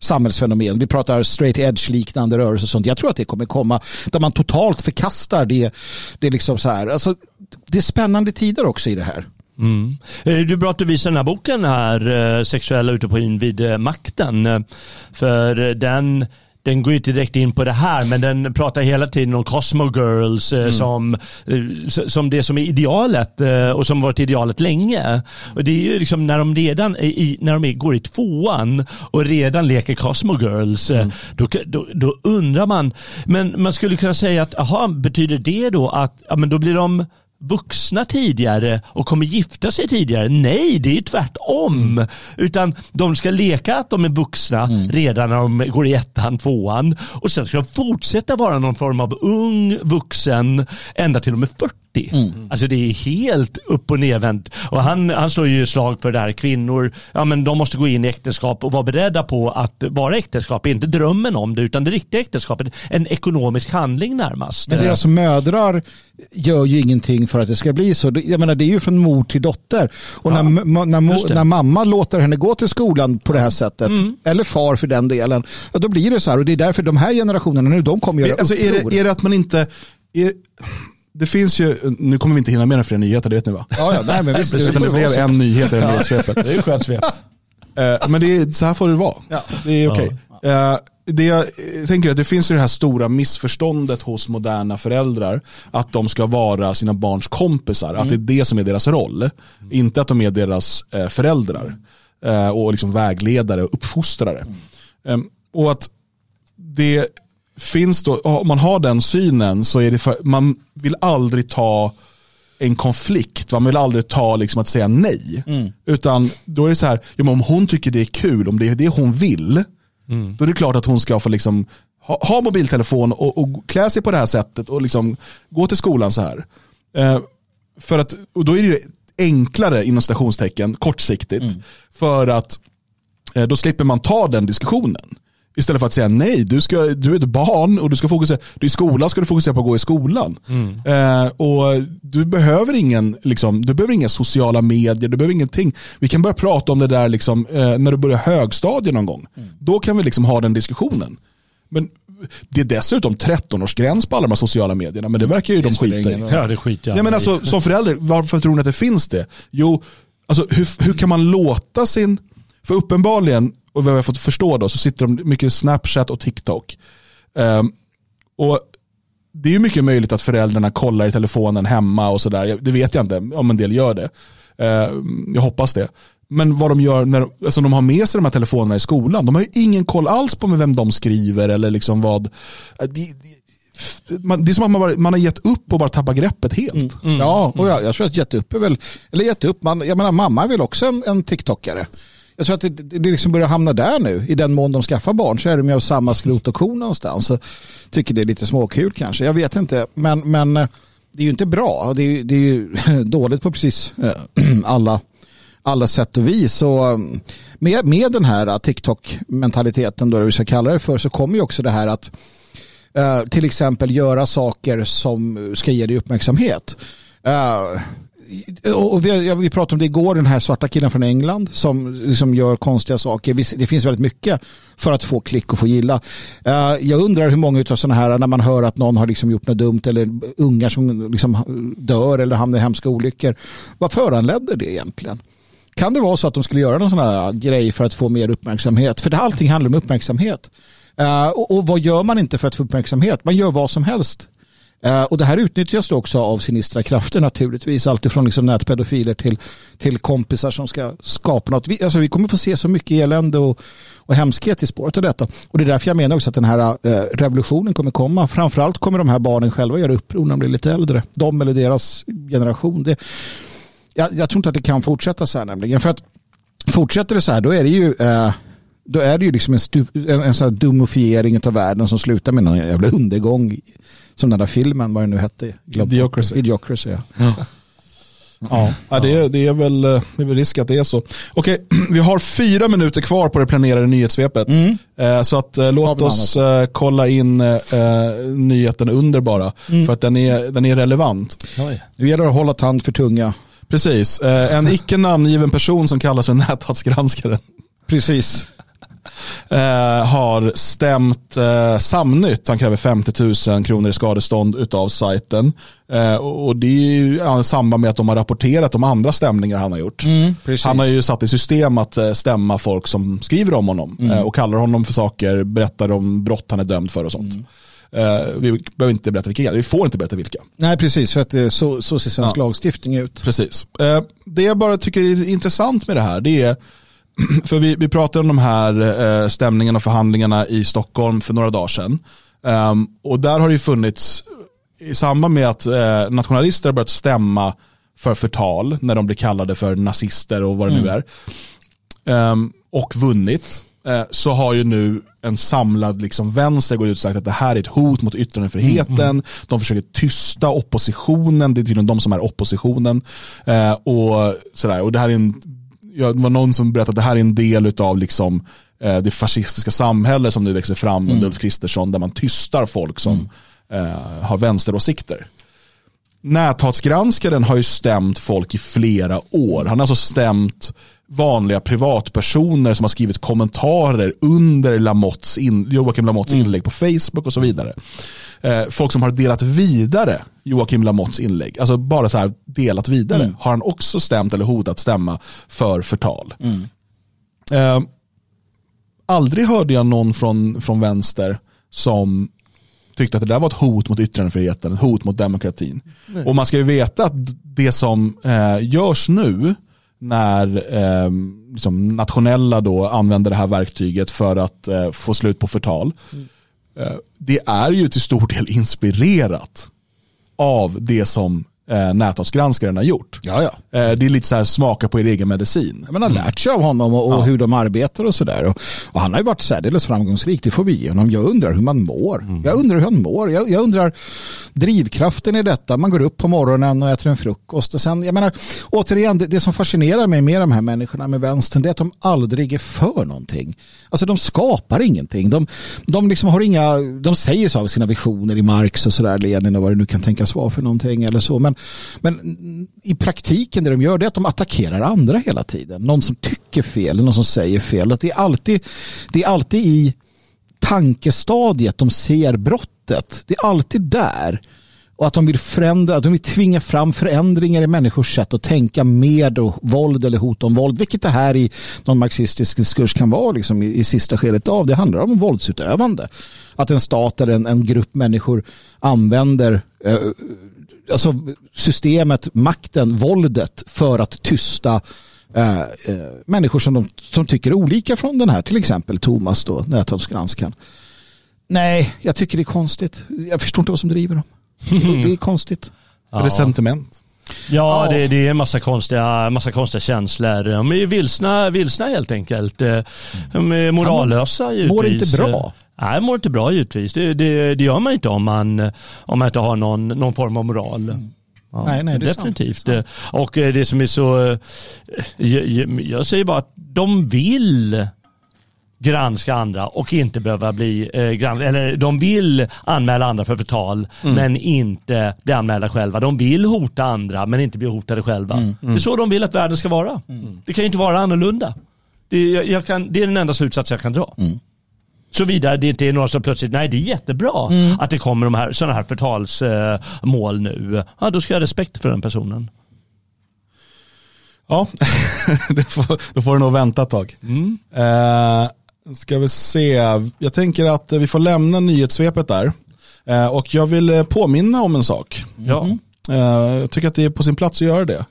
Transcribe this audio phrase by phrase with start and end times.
[0.00, 0.78] samhällsfenomen.
[0.78, 2.86] Vi pratar straight edge-liknande rörelser och sånt.
[2.86, 5.74] Jag tror att det kommer komma där man totalt förkastar det.
[6.18, 6.86] Det är, liksom så här.
[6.86, 7.14] Alltså,
[7.66, 9.24] det är spännande tider också i det här.
[9.58, 9.96] Mm.
[10.22, 13.60] Eh, det är bra att du visar den här boken här, eh, Sexuella utopin vid
[13.60, 14.64] eh, makten.
[15.12, 16.26] För den
[16.62, 19.84] den går inte direkt in på det här men den pratar hela tiden om Cosmo
[19.84, 20.72] Girls eh, mm.
[20.72, 21.16] som,
[22.06, 23.40] som det som är idealet
[23.74, 25.22] och som varit idealet länge.
[25.54, 29.24] Och det är ju liksom när de redan i, när de går i tvåan och
[29.24, 31.12] redan leker Cosmo Girls mm.
[31.36, 32.92] då, då, då, undrar man,
[33.24, 36.74] men man skulle kunna säga att aha, betyder det då att ja, men då blir
[36.74, 37.04] de
[37.40, 40.28] vuxna tidigare och kommer gifta sig tidigare.
[40.28, 41.92] Nej, det är tvärtom.
[41.92, 42.06] Mm.
[42.36, 44.88] Utan de ska leka att de är vuxna mm.
[44.88, 49.00] redan när de går i ettan, tvåan och sen ska de fortsätta vara någon form
[49.00, 51.79] av ung vuxen ända till de är 40.
[51.96, 52.50] Mm.
[52.50, 54.50] Alltså det är helt upp och nervänt.
[54.70, 57.88] Och han, han slår ju slag för det här, kvinnor, ja men de måste gå
[57.88, 61.84] in i äktenskap och vara beredda på att vara äktenskap, inte drömmen om det utan
[61.84, 64.68] det riktiga äktenskapet, en ekonomisk handling närmast.
[64.68, 65.82] Men deras mödrar
[66.32, 68.12] gör ju ingenting för att det ska bli så.
[68.24, 69.90] Jag menar det är ju från mor till dotter.
[70.16, 73.88] Och ja, när, när, när, mamma låter henne gå till skolan på det här sättet,
[73.88, 74.16] mm.
[74.24, 76.38] eller far för den delen, ja, då blir det så här.
[76.38, 79.04] Och det är därför de här generationerna nu, de kommer göra alltså, är, det, är
[79.04, 79.66] det att man inte...
[80.12, 80.32] Är,
[81.12, 83.52] det finns ju, nu kommer vi inte hinna med några fler nyheter, det vet ni
[83.52, 83.66] va?
[83.70, 84.52] Ja, ja nej, men visst.
[84.52, 86.34] det, det blev en nyhet i det nyhetssvepet.
[86.34, 87.04] Det är ju skönt svep.
[87.04, 89.16] Uh, men det är, så här får det vara.
[89.28, 89.42] Ja.
[89.64, 90.18] Det är okej.
[90.30, 90.50] Okay.
[90.50, 91.46] Uh, det jag
[91.86, 95.40] tänker är att det finns ju det här stora missförståndet hos moderna föräldrar
[95.70, 98.02] att de ska vara sina barns kompisar, mm.
[98.02, 99.22] att det är det som är deras roll.
[99.22, 99.32] Mm.
[99.70, 101.76] Inte att de är deras eh, föräldrar
[102.24, 104.46] eh, och liksom vägledare och uppfostrare.
[105.04, 105.26] Mm.
[105.52, 105.90] och att
[106.56, 107.06] det
[107.60, 111.94] finns då, om man har den synen så är det för, man vill aldrig ta
[112.58, 113.52] en konflikt.
[113.52, 115.44] Man vill aldrig ta liksom att säga nej.
[115.46, 115.72] Mm.
[115.86, 118.68] Utan då är det så här, ja, om hon tycker det är kul, om det
[118.68, 119.64] är det hon vill,
[120.10, 120.36] Mm.
[120.36, 121.66] Då är det klart att hon ska få liksom
[122.00, 125.16] ha, ha mobiltelefon och, och, klä sig på det här sättet och liksom
[125.50, 126.46] gå till skolan så här.
[126.96, 127.20] Eh,
[127.80, 128.78] för att, och då är det
[129.18, 131.42] enklare inom stationstecken kortsiktigt.
[131.42, 131.62] Mm.
[131.92, 132.58] För att
[133.34, 135.16] eh, då slipper man ta den diskussionen.
[135.56, 138.38] Istället för att säga nej, du, ska, du är ett barn och du ska fokusera,
[138.54, 140.36] du i skolan ska du fokusera på att gå i skolan.
[140.48, 140.80] Mm.
[140.84, 145.74] Eh, och du behöver, ingen, liksom, du behöver inga sociala medier, du behöver ingenting.
[145.98, 149.26] Vi kan börja prata om det där liksom, eh, när du börjar högstadiet någon gång.
[149.36, 149.48] Mm.
[149.58, 151.16] Då kan vi liksom ha den diskussionen.
[151.68, 151.88] Men
[152.48, 155.34] det är dessutom 13-årsgräns på alla de här sociala medierna, men det mm.
[155.34, 156.24] verkar ju de skita i.
[156.30, 159.26] Ja, det skiter jag men alltså, Som förälder, varför tror ni att det finns det?
[159.50, 159.82] Jo,
[160.26, 162.18] alltså, hur, hur kan man låta sin,
[162.62, 166.20] för uppenbarligen och vad jag har fått förstå då, så sitter de mycket Snapchat och
[166.20, 166.78] TikTok.
[167.34, 167.72] Um,
[168.38, 168.58] och
[169.32, 172.58] det är ju mycket möjligt att föräldrarna kollar i telefonen hemma och sådär.
[172.60, 174.08] Det vet jag inte om en del gör det.
[174.62, 175.04] Uh,
[175.34, 175.88] jag hoppas det.
[176.28, 179.26] Men vad de gör när alltså de har med sig de här telefonerna i skolan,
[179.26, 182.28] de har ju ingen koll alls på med vem de skriver eller liksom vad.
[182.78, 183.40] Det, det,
[184.24, 186.52] man, det är som att man, bara, man har gett upp och bara tappat greppet
[186.52, 186.74] helt.
[186.74, 186.90] Mm.
[187.04, 187.18] Mm.
[187.18, 188.76] Ja, och jag, jag tror att gett upp är väl,
[189.12, 191.86] eller gett upp, man, jag menar mamma är väl också en, en TikTokare.
[192.40, 194.24] Jag tror att det, det liksom börjar hamna där nu.
[194.28, 196.78] I den mån de skaffar barn så är de ju av samma skrot och korn
[196.78, 197.26] någonstans.
[197.26, 197.38] Så
[197.90, 199.24] tycker det är lite småkul kanske.
[199.24, 199.86] Jag vet inte.
[199.94, 200.68] Men, men eh,
[201.12, 201.92] det är ju inte bra.
[201.96, 202.74] Det är, det är ju
[203.04, 204.12] dåligt på precis eh,
[204.64, 205.00] alla,
[205.62, 206.54] alla sätt och vis.
[206.54, 206.98] Så eh,
[207.58, 211.62] med, med den här TikTok-mentaliteten, då vi ska kalla det för, så kommer ju också
[211.62, 212.10] det här att
[213.30, 216.76] till exempel göra saker som ska ge dig uppmärksamhet
[218.74, 222.34] och vi, vi pratade om det igår, den här svarta killen från England som liksom
[222.34, 223.56] gör konstiga saker.
[223.58, 224.40] Det finns väldigt mycket
[224.76, 226.00] för att få klick och få gilla.
[226.44, 229.30] Eh, jag undrar hur många av sådana här, när man hör att någon har liksom
[229.30, 233.34] gjort något dumt eller ungar som liksom dör eller hamnar i hemska olyckor.
[233.78, 235.22] Vad föranledde det egentligen?
[235.74, 238.08] Kan det vara så att de skulle göra någon sån här grej för att få
[238.08, 239.00] mer uppmärksamhet?
[239.00, 240.50] För det, allting handlar om uppmärksamhet.
[241.00, 243.24] Uh, och, och, vad gör man inte för att få uppmärksamhet?
[243.24, 244.28] Man gör vad som helst.
[244.82, 247.86] Eh, och det här utnyttjas också av sinistra krafter naturligtvis.
[247.86, 249.38] Alltifrån liksom nätpedofiler till,
[249.78, 251.68] till kompisar som ska skapa något.
[251.68, 253.60] Vi, alltså vi kommer få se så mycket elände och,
[253.96, 255.26] och hemskhet i spåret av detta.
[255.48, 258.26] Och det är därför jag menar också att den här eh, revolutionen kommer komma.
[258.28, 261.02] Framförallt kommer de här barnen själva göra uppror när de blir lite äldre.
[261.14, 262.82] De eller deras generation.
[262.82, 263.00] Det,
[263.94, 265.80] jag, jag tror inte att det kan fortsätta så här nämligen.
[265.80, 266.02] För att
[266.66, 268.32] fortsätter det så här då är det ju eh,
[268.92, 271.98] då är det ju liksom en, stu, en, en sån här dumofiering av världen som
[271.98, 273.60] slutar med någon jävla undergång
[274.14, 275.54] som den där filmen, vad den nu hette.
[275.66, 276.34] Idiocracy.
[276.34, 276.98] Idiocracy, ja.
[277.16, 277.34] ja.
[278.50, 281.02] Ja, ja det, är, det, är väl, det är väl risk att det är så.
[281.34, 284.48] Okej, vi har fyra minuter kvar på det planerade nyhetssvepet.
[284.48, 284.78] Mm.
[285.00, 287.56] Eh, Så att, eh, låt oss eh, kolla in eh,
[288.34, 289.52] nyheten under bara.
[289.68, 289.86] Mm.
[289.86, 291.44] För att den är, den är relevant.
[291.58, 291.82] Oj.
[291.96, 293.34] Nu gäller det att hålla tand för tunga.
[293.68, 297.38] Precis, eh, en icke namngiven person som kallas för näthatsgranskaren
[297.90, 298.46] Precis.
[299.48, 302.48] Eh, har stämt eh, Samnytt.
[302.48, 305.52] Han kräver 50 000 kronor i skadestånd utav sajten.
[305.92, 309.12] Eh, och det är ju ja, i samband med att de har rapporterat om andra
[309.12, 310.04] stämningar han har gjort.
[310.44, 310.64] precis.
[310.64, 314.20] Han har ju satt i system att eh, stämma folk som skriver om honom eh,
[314.20, 317.34] och kallar honom för saker, berättar om brott han är dömd för och sånt.
[317.92, 320.38] Eh, Vi behöver inte berätta vilka, vi får inte berätta vilka.
[320.56, 321.12] Nej, precis.
[321.12, 323.22] För att det, så, så ser svensk lagstiftning ut.
[323.22, 323.66] Precis.
[323.80, 326.56] Eh, Det jag bara tycker är intressant med det här, det är,
[327.44, 331.50] för vi, vi pratade om de här eh, stämningarna och förhandlingarna i Stockholm för några
[331.50, 331.98] dagar sedan.
[332.46, 334.24] Ehm, Och där har det ju funnits,
[334.80, 337.54] i samband med att eh, nationalister har börjat stämma
[337.98, 341.04] för förtal, när de blir kallade för nazister och vad det nu är,
[342.06, 346.98] ehm, och vunnit, eh, så har ju nu en samlad liksom vänster gått ut och
[346.98, 349.22] sagt att det här är ett hot mot yttrandefriheten.
[349.46, 353.02] De försöker tysta oppositionen, det är tydligen de som är oppositionen.
[353.44, 354.82] Eh, och, sådär.
[354.82, 355.34] och det här är en,
[355.94, 358.46] ja, det var någon som berättade att det här är en del av liksom,
[358.82, 363.00] eh, det fascistiska samhälle som nu växer fram under Ulf Kristersson, där man tystar folk
[363.00, 363.28] som
[363.72, 365.26] eh, har vänsteråsikter.
[366.22, 369.64] Näthatsgranskaren har ju stämt folk i flera år.
[369.64, 370.72] Han har alltså stämt
[371.08, 377.32] vanliga privatpersoner som har skrivit kommentarer under Lamotts in, Joakim Lamotts inlägg på Facebook och
[377.32, 377.72] så vidare.
[378.40, 383.32] Eh, folk som har delat vidare Joakim Lamotts inlägg, alltså bara så här delat vidare,
[383.38, 386.34] har han också stämt eller hotat stämma för förtal.
[387.50, 387.80] Eh,
[389.06, 391.38] aldrig hörde jag någon från, från vänster
[391.70, 392.28] som
[392.96, 395.80] tyckte att det där var ett hot mot yttrandefriheten, ett hot mot demokratin.
[396.26, 399.54] Och man ska ju veta att det som eh, görs nu
[399.98, 401.10] när eh,
[401.52, 405.92] liksom nationella då använder det här verktyget för att eh, få slut på förtal.
[406.78, 409.68] Eh, det är ju till stor del inspirerat
[410.36, 413.20] av det som eh, näthatsgranskaren har gjort.
[413.22, 413.80] Ja, ja.
[413.80, 415.86] Eh, det är lite så här smaka på er egen medicin.
[415.90, 418.44] Man har lärt sig av honom och, och hur de arbetar och sådär.
[418.44, 421.10] Och, och han har ju varit särdeles framgångsrik, det får vi ge honom.
[421.10, 422.42] Jag undrar hur man mår.
[422.44, 423.30] Jag undrar hur han mår.
[423.30, 423.92] Jag, jag undrar
[424.52, 425.76] drivkraften i detta.
[425.76, 427.74] Man går upp på morgonen och äter en frukost.
[427.74, 428.32] Och sen, jag menar,
[428.70, 431.76] återigen, det, det som fascinerar mig med de här människorna med vänstern det är att
[431.76, 433.56] de aldrig är för någonting.
[433.88, 435.30] Alltså de skapar ingenting.
[435.30, 435.46] De,
[435.86, 439.56] de, liksom har inga, de säger så av sina visioner i Marx och sådär, Lenin
[439.56, 441.38] och vad det nu kan tänkas vara för någonting eller så.
[441.38, 441.54] Men,
[442.00, 442.36] men
[442.82, 445.82] i praktiken det de gör det är att de attackerar andra hela tiden.
[445.82, 447.92] Någon som tycker fel, någon som säger fel.
[447.92, 448.64] Att det, är alltid,
[449.12, 449.94] det är alltid i
[450.58, 453.24] tankestadiet de ser brottet.
[453.26, 454.40] Det är alltid där.
[455.00, 458.42] Och att de vill förändra, att de vill tvinga fram förändringar i människors sätt att
[458.42, 460.78] tänka med och våld eller hot om våld.
[460.78, 461.50] Vilket det här i
[461.84, 464.66] någon marxistisk diskurs kan vara liksom, i, i sista skedet av.
[464.66, 466.08] Det handlar om våldsutövande.
[466.56, 468.42] Att en stat eller en, en grupp människor
[468.78, 469.98] använder eh,
[470.92, 471.14] alltså
[471.54, 474.80] systemet, makten, våldet för att tysta
[475.34, 475.66] eh, eh,
[476.26, 480.54] människor som, de, som tycker olika från den här, till exempel Thomas då, näthatsgranskaren.
[481.48, 483.02] Nej, jag tycker det är konstigt.
[483.30, 484.24] Jag förstår inte vad som driver dem.
[485.04, 485.72] Det är konstigt.
[486.12, 487.02] Är det sentiment?
[487.50, 487.92] Ja, Ja.
[487.92, 490.44] Det, det är en massa konstiga, massa konstiga känslor.
[490.44, 492.62] De är vilsna, vilsna helt enkelt.
[492.62, 492.80] Eh,
[493.32, 494.72] De är morallösa givetvis.
[494.76, 495.52] Mår inte bra.
[495.80, 496.92] Nej, mår inte bra givetvis.
[496.92, 498.60] Det, det, det gör man inte om man,
[499.00, 500.94] om man inte har någon, någon form av moral.
[501.52, 502.36] Ja, Nej, nej, det är sant.
[502.36, 502.66] definitivt.
[502.66, 504.38] Det Och eh, det som är så, eh,
[505.16, 507.86] jag, jag- säger bara att de vill
[508.78, 511.48] granska andra och inte behöva bli eh, granskade.
[511.48, 516.00] Eller de vill anmäla andra för förtal men inte bli anmälda själva.
[516.00, 518.36] De vill hota andra men inte bli hotade själva.
[518.60, 520.00] Det är så de vill att världen ska vara.
[520.44, 521.54] Det kan ju inte vara annorlunda.
[522.08, 524.14] Det är, jag, jag kan, det är den enda slutsats jag kan dra.
[525.10, 528.34] Såvida det inte är några som plötsligt, nej det är jättebra att det kommer de
[528.34, 530.82] här, sådana här förtalsmål nu.
[531.00, 532.50] Ja, då ska jag ha respekt för den personen.
[534.48, 534.66] Ja,
[535.48, 537.16] det får, då får du nog vänta ett tag.
[537.74, 538.50] Eh,
[538.94, 539.72] ska vi se,
[540.18, 542.52] jag tänker att vi får lämna nyhetssvepet där.
[543.04, 545.24] Eh, och jag vill eh, påminna om en sak.
[545.36, 545.68] Ja.
[546.08, 546.16] Eh,
[546.60, 548.04] jag tycker att det är på sin plats att göra det.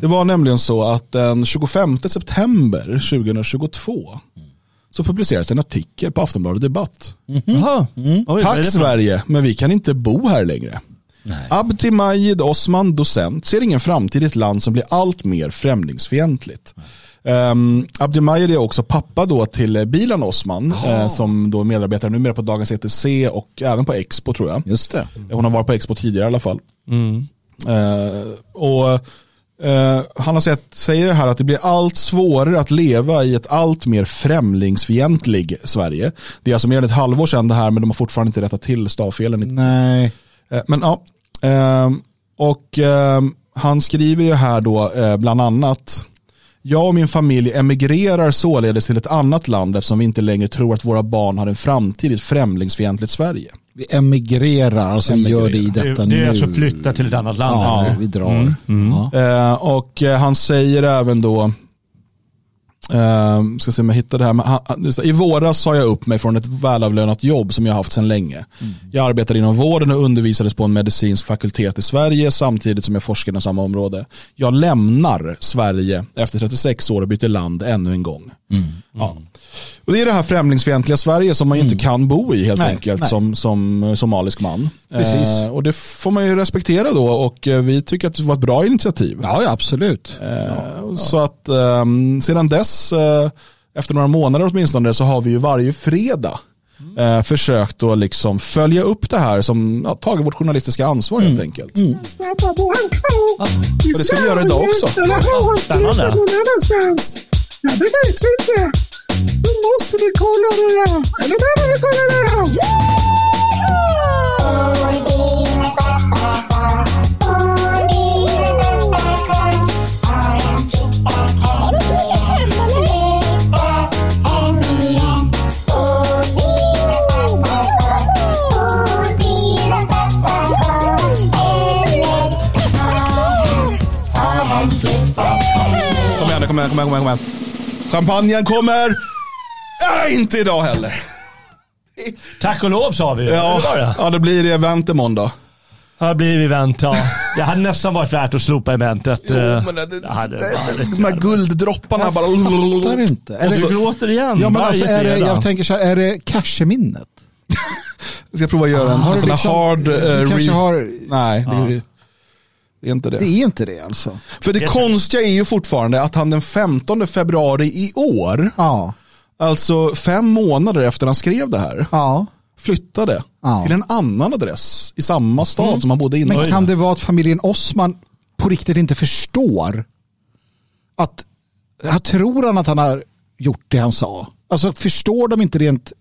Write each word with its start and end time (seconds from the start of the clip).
Det 0.00 0.06
var 0.06 0.24
nämligen 0.24 0.58
så 0.58 0.82
att 0.82 1.12
den 1.12 1.46
25 1.46 1.98
september 1.98 2.84
2022 3.10 4.20
så 4.96 5.04
publicerades 5.04 5.50
en 5.50 5.58
artikel 5.58 6.12
på 6.12 6.22
Aftonbladet 6.22 6.62
Debatt. 6.62 7.14
Jaha. 7.44 7.86
Oj, 7.94 8.24
vad 8.26 8.40
är 8.40 8.44
Tack 8.44 8.66
Sverige, 8.66 9.22
men 9.26 9.42
vi 9.42 9.54
kan 9.54 9.70
inte 9.70 9.94
bo 9.94 10.28
här 10.28 10.44
längre. 10.44 10.80
Abdi 11.50 11.90
Majid 11.90 12.40
Osman, 12.40 12.96
docent, 12.96 13.44
ser 13.44 13.62
ingen 13.62 13.80
framtid 13.80 14.22
i 14.22 14.26
ett 14.26 14.36
land 14.36 14.62
som 14.62 14.72
blir 14.72 14.84
allt 14.88 15.24
mer 15.24 15.50
främlingsfientligt. 15.50 16.74
Um, 17.22 17.86
Abdi 17.98 18.20
Majid 18.20 18.50
är 18.50 18.56
också 18.56 18.82
pappa 18.82 19.26
då 19.26 19.46
till 19.46 19.86
Bilan 19.86 20.22
Osman, 20.22 20.74
eh, 20.86 21.08
som 21.08 21.50
då 21.50 21.60
är 21.60 21.64
medarbetare 21.64 22.10
numera 22.10 22.34
på 22.34 22.42
Dagens 22.42 22.72
ETC 22.72 23.06
och 23.32 23.62
även 23.62 23.84
på 23.84 23.92
Expo 23.92 24.32
tror 24.32 24.48
jag. 24.48 24.62
Just 24.66 24.90
det. 24.90 25.08
Hon 25.30 25.44
har 25.44 25.52
varit 25.52 25.66
på 25.66 25.72
Expo 25.72 25.94
tidigare 25.94 26.24
i 26.24 26.26
alla 26.26 26.40
fall. 26.40 26.60
Mm. 26.88 27.26
Eh, 27.68 28.28
och 28.52 29.00
Eh, 29.62 30.02
han 30.16 30.34
har 30.34 30.40
sett, 30.40 30.74
säger 30.74 31.06
det 31.06 31.12
här 31.12 31.26
att 31.26 31.38
det 31.38 31.44
blir 31.44 31.58
allt 31.62 31.96
svårare 31.96 32.60
att 32.60 32.70
leva 32.70 33.24
i 33.24 33.34
ett 33.34 33.46
allt 33.50 33.86
mer 33.86 34.04
främlingsfientlig 34.04 35.58
Sverige. 35.64 36.12
Det 36.42 36.50
är 36.50 36.54
alltså 36.54 36.68
mer 36.68 36.78
än 36.78 36.84
ett 36.84 36.90
halvår 36.90 37.26
sedan 37.26 37.48
det 37.48 37.54
här 37.54 37.70
men 37.70 37.80
de 37.80 37.90
har 37.90 37.94
fortfarande 37.94 38.28
inte 38.28 38.42
rättat 38.42 38.62
till 38.62 38.88
stavfelen. 38.88 39.54
Nej. 39.54 40.12
Eh, 40.50 40.62
men 40.68 40.80
ja, 40.80 41.02
eh, 41.40 41.90
och 42.38 42.78
han 43.54 43.80
skriver 43.80 44.24
ju 44.24 44.34
här 44.34 44.60
då 44.60 44.92
bland 45.18 45.40
annat 45.40 46.04
jag 46.68 46.86
och 46.86 46.94
min 46.94 47.08
familj 47.08 47.52
emigrerar 47.52 48.30
således 48.30 48.86
till 48.86 48.96
ett 48.96 49.06
annat 49.06 49.48
land 49.48 49.76
eftersom 49.76 49.98
vi 49.98 50.04
inte 50.04 50.20
längre 50.20 50.48
tror 50.48 50.74
att 50.74 50.84
våra 50.84 51.02
barn 51.02 51.38
har 51.38 51.46
en 51.46 51.54
framtid 51.54 52.10
i 52.10 52.14
ett 52.14 52.20
främlingsfientligt 52.20 53.12
Sverige. 53.12 53.48
Vi 53.74 53.86
emigrerar, 53.90 54.90
alltså 54.94 55.12
vi 55.14 55.28
gör 55.28 55.50
det 55.50 55.56
i 55.58 55.66
Det, 55.66 55.82
detta 55.90 56.06
det 56.06 56.16
är 56.16 56.20
nu. 56.20 56.28
alltså 56.28 56.46
flytta 56.48 56.92
till 56.92 57.06
ett 57.06 57.14
annat 57.14 57.38
land. 57.38 57.60
Ja, 57.60 57.86
vi 58.00 58.06
drar. 58.06 58.54
Ja. 59.12 59.20
Eh, 59.20 59.54
och 59.62 60.02
eh, 60.02 60.18
han 60.18 60.34
säger 60.34 60.82
även 60.82 61.20
då, 61.20 61.52
eh, 62.92 63.42
ska 63.60 63.72
se 63.72 63.82
om 63.82 63.88
jag 63.88 63.96
hittar 63.96 64.18
det 64.18 64.24
här, 64.24 64.32
men 64.32 64.44
just 64.84 64.98
i 64.98 65.12
våras 65.12 65.58
sa 65.58 65.76
jag 65.76 65.86
upp 65.86 66.06
mig 66.06 66.18
från 66.18 66.36
ett 66.36 66.46
välavlönat 66.46 67.24
jobb 67.24 67.54
som 67.54 67.66
jag 67.66 67.74
haft 67.74 67.92
sedan 67.92 68.08
länge. 68.08 68.44
Jag 68.92 69.06
arbetade 69.06 69.38
inom 69.38 69.56
vården 69.56 69.90
och 69.90 70.04
undervisades 70.04 70.54
på 70.54 70.64
en 70.64 70.72
medicinsk 70.72 71.24
fakultet 71.24 71.78
i 71.78 71.82
Sverige 71.82 72.30
samtidigt 72.30 72.84
som 72.84 72.94
jag 72.94 73.02
forskade 73.02 73.32
inom 73.32 73.42
samma 73.42 73.62
område. 73.62 74.04
Jag 74.34 74.54
lämnar 74.54 75.36
Sverige 75.40 76.04
efter 76.14 76.38
36 76.38 76.90
år 76.90 77.02
och 77.02 77.08
byter 77.08 77.28
land 77.28 77.62
ännu 77.62 77.92
en 77.92 78.02
gång. 78.02 78.30
Ja. 78.94 79.16
Och 79.84 79.92
det 79.92 80.00
är 80.00 80.06
det 80.06 80.12
här 80.12 80.22
främlingsfientliga 80.22 80.96
Sverige 80.96 81.34
som 81.34 81.48
man 81.48 81.58
inte 81.58 81.76
kan 81.76 82.08
bo 82.08 82.34
i 82.34 82.44
helt 82.44 82.58
Nej, 82.58 82.70
enkelt 82.70 83.00
nej. 83.00 83.08
som, 83.10 83.34
som 83.34 83.82
eh, 83.84 83.94
somalisk 83.94 84.40
man. 84.40 84.70
Precis. 84.92 85.42
Eh, 85.42 85.48
och 85.48 85.62
det 85.62 85.72
får 85.72 86.10
man 86.10 86.26
ju 86.26 86.36
respektera 86.36 86.92
då 86.92 87.08
och 87.08 87.48
eh, 87.48 87.62
vi 87.62 87.82
tycker 87.82 88.08
att 88.08 88.14
det 88.14 88.22
var 88.22 88.34
ett 88.34 88.40
bra 88.40 88.66
initiativ. 88.66 89.18
Ja, 89.22 89.42
ja, 89.42 89.50
absolut. 89.50 90.16
Eh, 90.22 90.94
Så 90.96 91.18
att 91.18 91.48
ehm, 91.48 92.20
sedan 92.20 92.48
dess, 92.48 92.75
eh, 92.92 93.30
efter 93.78 93.94
några 93.94 94.06
månader 94.06 94.46
åtminstone, 94.52 94.94
så 94.94 95.04
har 95.04 95.20
vi 95.20 95.30
ju 95.30 95.38
varje 95.38 95.72
fredag 95.72 96.40
eh, 96.98 97.22
försökt 97.22 97.82
att 97.82 97.98
liksom 97.98 98.38
följa 98.38 98.82
upp 98.82 99.10
det 99.10 99.18
här 99.18 99.42
som 99.42 99.82
ja, 99.84 99.94
tagit 99.94 100.26
vårt 100.26 100.34
journalistiska 100.34 100.86
ansvar 100.86 101.20
helt 101.20 101.40
enkelt. 101.40 101.78
Och 103.94 103.98
det 103.98 104.04
ska 104.04 104.16
vi 104.16 104.26
göra 104.26 104.42
idag 104.42 104.60
också. 104.62 104.86
Spännande. 105.60 106.02
Ja, 107.62 107.70
det 107.70 107.84
vet 107.84 108.20
vi 108.22 108.28
inte. 108.40 108.78
Då 109.44 109.50
måste 109.66 109.96
vi 109.96 110.10
kolla 110.18 110.48
det 110.56 110.90
här. 110.90 110.96
Eller 111.24 111.36
behöver 111.44 111.74
vi 111.74 111.80
kolla 111.80 112.02
det 112.12 112.30
här? 112.30 113.35
Kom 136.56 136.60
igen, 136.60 136.70
kom 136.70 136.78
igen, 136.94 136.98
kom 137.04 137.06
igen. 137.06 137.18
Champagnen 137.90 138.44
kommer! 138.44 138.88
Äh, 140.06 140.14
inte 140.14 140.38
idag 140.38 140.62
heller. 140.62 140.94
Tack 142.40 142.64
och 142.64 142.70
lov 142.70 142.92
sa 142.92 143.14
vi 143.14 143.24
ju. 143.24 143.30
Ja, 143.30 143.60
Det 143.74 143.80
det. 143.80 143.94
ja, 143.98 144.10
det 144.10 144.20
blir 144.20 144.42
det 144.42 144.52
event 144.52 144.88
imorgon 144.88 145.30
Ja, 145.98 146.06
det 146.08 146.14
blir 146.14 146.40
event. 146.40 146.82
Ja. 146.82 146.96
Det 147.36 147.42
hade 147.42 147.60
nästan 147.60 147.94
varit 147.94 148.12
värt 148.12 148.34
att 148.34 148.42
slopa 148.42 148.72
eventet. 148.74 149.20
Jo, 149.24 149.36
Eh, 149.36 149.64
men 149.66 149.74
det, 149.74 150.00
det, 150.00 150.08
hade 150.08 150.36
det, 150.36 150.86
de 150.96 151.04
här 151.04 151.16
gulddropparna 151.20 152.10
bara... 152.10 152.24
Fattar 152.26 153.00
inte. 153.00 153.36
Är 153.36 153.46
Och 153.46 153.52
du 153.52 153.68
gråter 153.68 154.10
igen 154.10 154.38
ja, 154.40 154.50
men 154.50 154.62
alltså, 154.62 154.84
är 154.84 155.04
det, 155.04 155.18
jag 155.18 155.42
tänker 155.42 155.64
så 155.64 155.72
här, 155.72 155.80
är 155.80 155.96
det 155.96 156.18
casheminnet? 156.24 157.08
Jag 158.30 158.38
ska 158.40 158.48
prova 158.48 158.64
att 158.64 158.70
göra 158.70 158.92
en, 158.92 159.00
Har 159.00 159.14
en 159.14 159.20
du 159.20 159.20
sån 159.20 159.28
här 159.30 159.36
liksom- 159.36 159.54
hard... 159.54 159.78
du 159.78 160.22
eh, 160.22 160.28
kanske 160.30 160.50
re- 160.50 160.54
har- 160.54 160.90
Nej, 161.08 161.46
det, 161.50 161.80
det 162.86 162.90
är 162.90 162.92
inte 162.92 163.10
det. 163.10 163.18
Det 163.18 163.24
är 163.26 163.44
inte 163.44 163.64
det 163.64 163.80
alltså. 163.80 164.18
För 164.40 164.52
det 164.52 164.58
Det 164.58 164.66
konstiga 164.66 165.22
är 165.22 165.30
ju 165.32 165.44
fortfarande 165.44 166.02
att 166.02 166.14
han 166.14 166.30
den 166.30 166.40
15 166.42 167.06
februari 167.06 167.66
i 167.66 167.92
år, 167.94 168.50
Ja. 168.56 168.92
alltså 169.38 169.94
fem 169.94 170.26
månader 170.26 170.80
efter 170.80 171.06
han 171.06 171.14
skrev 171.14 171.50
det 171.50 171.58
här, 171.58 171.86
Ja. 171.90 172.26
flyttade 172.58 173.22
Ja. 173.42 173.62
till 173.62 173.72
en 173.72 173.84
annan 173.88 174.34
adress 174.34 174.92
i 174.96 175.02
samma 175.02 175.44
stad 175.44 175.80
som 175.80 175.90
han 175.90 175.98
bodde 175.98 176.18
innan. 176.18 176.36
Men 176.36 176.50
kan 176.50 176.66
det 176.66 176.74
vara 176.74 176.92
att 176.92 177.00
familjen 177.00 177.40
Osman 177.42 177.98
på 178.36 178.48
riktigt 178.48 178.76
inte 178.76 178.94
förstår 178.94 179.84
att, 180.96 181.24
jag 181.82 182.02
tror 182.04 182.42
han 182.42 182.58
att 182.58 182.66
han 182.66 182.78
har 182.78 183.04
gjort 183.38 183.64
det 183.68 183.78
han 183.78 183.92
sa? 183.92 184.26
Alltså 184.50 184.72
förstår 184.72 185.28
de 185.28 185.40
inte 185.40 185.58
rent 185.58 185.92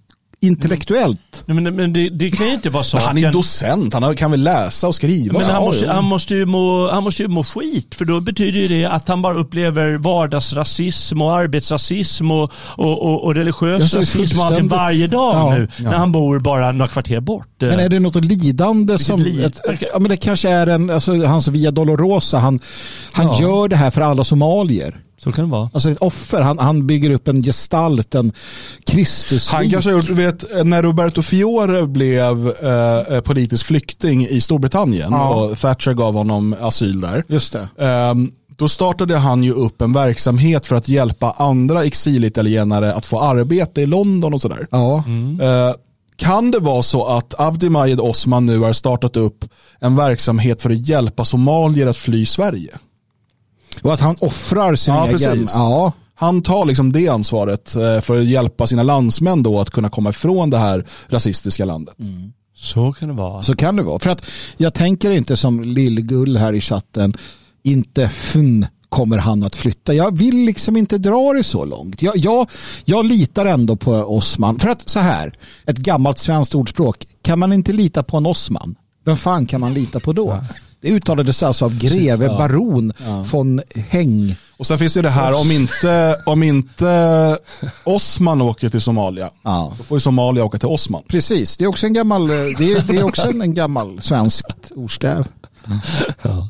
intellektuellt? 0.41 1.43
Nej, 1.45 1.61
Men, 1.61 1.75
men 1.75 1.93
det, 1.93 2.09
det 2.09 2.31
kan 2.31 2.47
ju 2.47 2.53
inte 2.53 2.69
vara 2.69 2.83
så. 2.83 2.97
Men 2.97 3.05
han 3.05 3.17
är 3.17 3.31
docent, 3.31 3.93
han 3.93 4.15
kan 4.15 4.31
väl 4.31 4.43
läsa 4.43 4.87
och 4.87 4.95
skriva. 4.95 5.39
Men 5.39 5.49
han 5.49 5.61
måste, 5.63 5.87
han, 5.87 6.03
måste 6.03 6.35
ju 6.35 6.45
må, 6.45 6.91
han 6.91 7.03
måste 7.03 7.21
ju 7.21 7.27
må 7.27 7.43
skit 7.43 7.95
för 7.95 8.05
då 8.05 8.19
betyder 8.19 8.59
ju 8.59 8.67
det 8.67 8.85
att 8.85 9.07
han 9.07 9.21
bara 9.21 9.35
upplever 9.35 9.97
vardagsrasism 9.97 11.21
och 11.21 11.35
arbetsrasism 11.35 12.31
och, 12.31 12.51
och, 12.57 13.01
och, 13.01 13.23
och 13.23 13.35
religiös 13.35 13.93
rasism 13.95 14.39
och 14.39 14.45
allting 14.45 14.67
varje 14.67 15.07
dag 15.07 15.35
Ja, 15.35 15.55
nu 15.57 15.67
ja. 15.77 15.83
när 15.89 15.97
han 15.97 16.11
bor 16.11 16.39
bara 16.39 16.71
några 16.71 16.87
kvarter 16.87 17.19
bort. 17.19 17.47
Men 17.59 17.79
är 17.79 17.89
det 17.89 17.99
något 17.99 18.15
lidande 18.25 18.97
som, 18.97 19.21
lid- 19.21 19.45
ett, 19.45 19.61
ja, 19.93 19.99
men 19.99 20.09
det 20.09 20.17
kanske 20.17 20.49
är 20.49 20.67
en, 20.67 20.89
alltså 20.89 21.25
hans 21.25 21.47
Via 21.47 21.71
Dolorosa, 21.71 22.37
han, 22.37 22.59
han 23.11 23.25
Ja. 23.25 23.41
gör 23.41 23.67
det 23.67 23.75
här 23.75 23.91
för 23.91 24.01
alla 24.01 24.23
somalier. 24.23 25.01
Så 25.17 25.31
kan 25.31 25.45
det 25.45 25.51
vara. 25.51 25.69
Alltså 25.73 25.89
ett 25.89 25.97
offer, 25.97 26.41
han, 26.41 26.59
han 26.59 26.87
bygger 26.87 27.09
upp 27.09 27.27
en 27.27 27.43
gestalt, 27.43 28.15
en 28.15 28.31
Kristus. 28.85 29.49
Han 29.51 29.69
kanske 29.69 29.91
har 29.91 29.97
gjort, 29.97 30.09
vet, 30.09 30.65
när 30.65 30.83
Roberto 30.83 31.21
Fiore 31.21 31.87
blev 31.87 32.47
eh, 32.47 33.21
politisk 33.21 33.65
flykting 33.65 34.27
i 34.27 34.41
Storbritannien 34.41 35.11
Ja. 35.11 35.35
och 35.35 35.59
Thatcher 35.59 35.93
gav 35.93 36.13
honom 36.13 36.55
asyl 36.61 37.01
där. 37.01 37.23
Just 37.27 37.53
det. 37.53 37.67
Ehm, 37.85 38.31
då 38.57 38.67
startade 38.67 39.15
han 39.17 39.43
ju 39.43 39.51
upp 39.51 39.81
en 39.81 39.93
verksamhet 39.93 40.65
för 40.67 40.75
att 40.75 40.87
hjälpa 40.87 41.31
andra 41.31 41.83
exilitalienare 41.83 42.93
att 42.93 43.05
få 43.05 43.19
arbete 43.19 43.81
i 43.81 43.85
London 43.85 44.33
och 44.33 44.41
sådär. 44.41 44.67
Ja. 44.71 45.03
Eh, 45.41 45.75
kan 46.17 46.51
det 46.51 46.59
vara 46.59 46.81
så 46.81 47.05
att 47.05 47.39
Abdi 47.39 47.69
Majed 47.69 47.99
Osman 47.99 48.45
nu 48.45 48.59
har 48.59 48.73
startat 48.73 49.17
upp 49.17 49.45
en 49.79 49.95
verksamhet 49.95 50.61
för 50.61 50.69
att 50.69 50.87
hjälpa 50.87 51.25
somalier 51.25 51.87
att 51.87 51.97
fly 51.97 52.25
Sverige? 52.25 52.71
Och 53.81 53.93
att 53.93 53.99
han 53.99 54.15
offrar 54.19 54.75
sin 54.75 54.93
Ja, 54.93 55.07
egen... 55.07 55.17
precis. 55.19 55.51
Ja, 55.55 55.91
Han 56.15 56.41
tar 56.41 56.65
liksom 56.65 56.91
det 56.91 57.07
ansvaret 57.07 57.75
eh, 57.75 58.01
för 58.01 58.19
att 58.19 58.25
hjälpa 58.25 58.67
sina 58.67 58.83
landsmän 58.83 59.43
då 59.43 59.59
att 59.59 59.69
kunna 59.69 59.89
komma 59.89 60.09
ifrån 60.09 60.49
det 60.49 60.57
här 60.57 60.85
rasistiska 61.07 61.65
landet. 61.65 61.95
Så 62.55 62.93
kan 62.93 63.07
det 63.07 63.13
vara. 63.13 63.43
så 63.43 63.55
kan 63.55 63.75
det 63.75 63.83
vara. 63.83 63.99
För 63.99 64.09
att 64.09 64.25
jag 64.57 64.73
tänker 64.73 65.11
inte 65.11 65.37
som 65.37 65.63
Lillgull 65.63 66.37
här 66.37 66.53
i 66.53 66.61
chatten, 66.61 67.13
inte 67.63 68.09
fun 68.09 68.65
kommer 68.89 69.17
han 69.17 69.43
att 69.43 69.55
flytta. 69.55 69.93
Jag 69.93 70.17
vill 70.17 70.35
liksom 70.37 70.77
inte 70.77 70.97
dra 70.97 71.33
det 71.33 71.43
så 71.43 71.65
långt. 71.65 72.01
Jag, 72.01 72.17
jag, 72.17 72.49
jag 72.85 73.05
litar 73.05 73.45
ändå 73.45 73.75
på 73.75 73.91
Osman. 73.91 74.59
För 74.59 74.69
att 74.69 74.89
så 74.89 74.99
här, 74.99 75.37
ett 75.65 75.77
gammalt 75.77 76.17
svenskt 76.17 76.55
ordspråk, 76.55 77.05
kan 77.21 77.39
man 77.39 77.53
inte 77.53 77.71
lita 77.73 78.03
på 78.03 78.17
en 78.17 78.25
Osman, 78.25 78.75
vem 79.05 79.17
fan 79.17 79.45
kan 79.45 79.61
man 79.61 79.73
lita 79.73 79.99
på 79.99 80.13
då? 80.13 80.37
Det 80.85 80.91
uttalades 80.91 81.43
alltså 81.43 81.65
av 81.65 81.77
greve 81.77 82.27
baron 82.27 82.93
von 83.31 83.61
Häng. 83.75 84.35
Och 84.57 84.67
sen 84.67 84.79
finns 84.79 84.93
det 84.93 85.01
det 85.01 85.09
här, 85.09 85.33
om 85.41 85.51
inte, 85.51 86.15
om 86.25 86.43
inte 86.43 87.37
Osman 87.83 88.41
åker 88.41 88.69
till 88.69 88.81
Somalia, 88.81 89.29
Ja. 89.43 89.73
då 89.77 89.83
får 89.83 89.95
ju 89.95 89.99
Somalia 89.99 90.43
åka 90.43 90.57
till 90.59 90.67
Osman. 90.67 91.03
Precis, 91.07 91.57
det 91.57 91.63
är 91.63 91.67
också 91.67 91.85
en 91.85 91.93
gammal, 91.93 92.27
det 92.27 92.33
är, 92.35 92.87
det 92.87 92.97
är 92.97 93.03
också 93.03 93.27
en, 93.27 93.41
en 93.41 93.53
gammal 93.53 94.01
svenskt 94.01 94.71
ordstäv. 94.75 95.27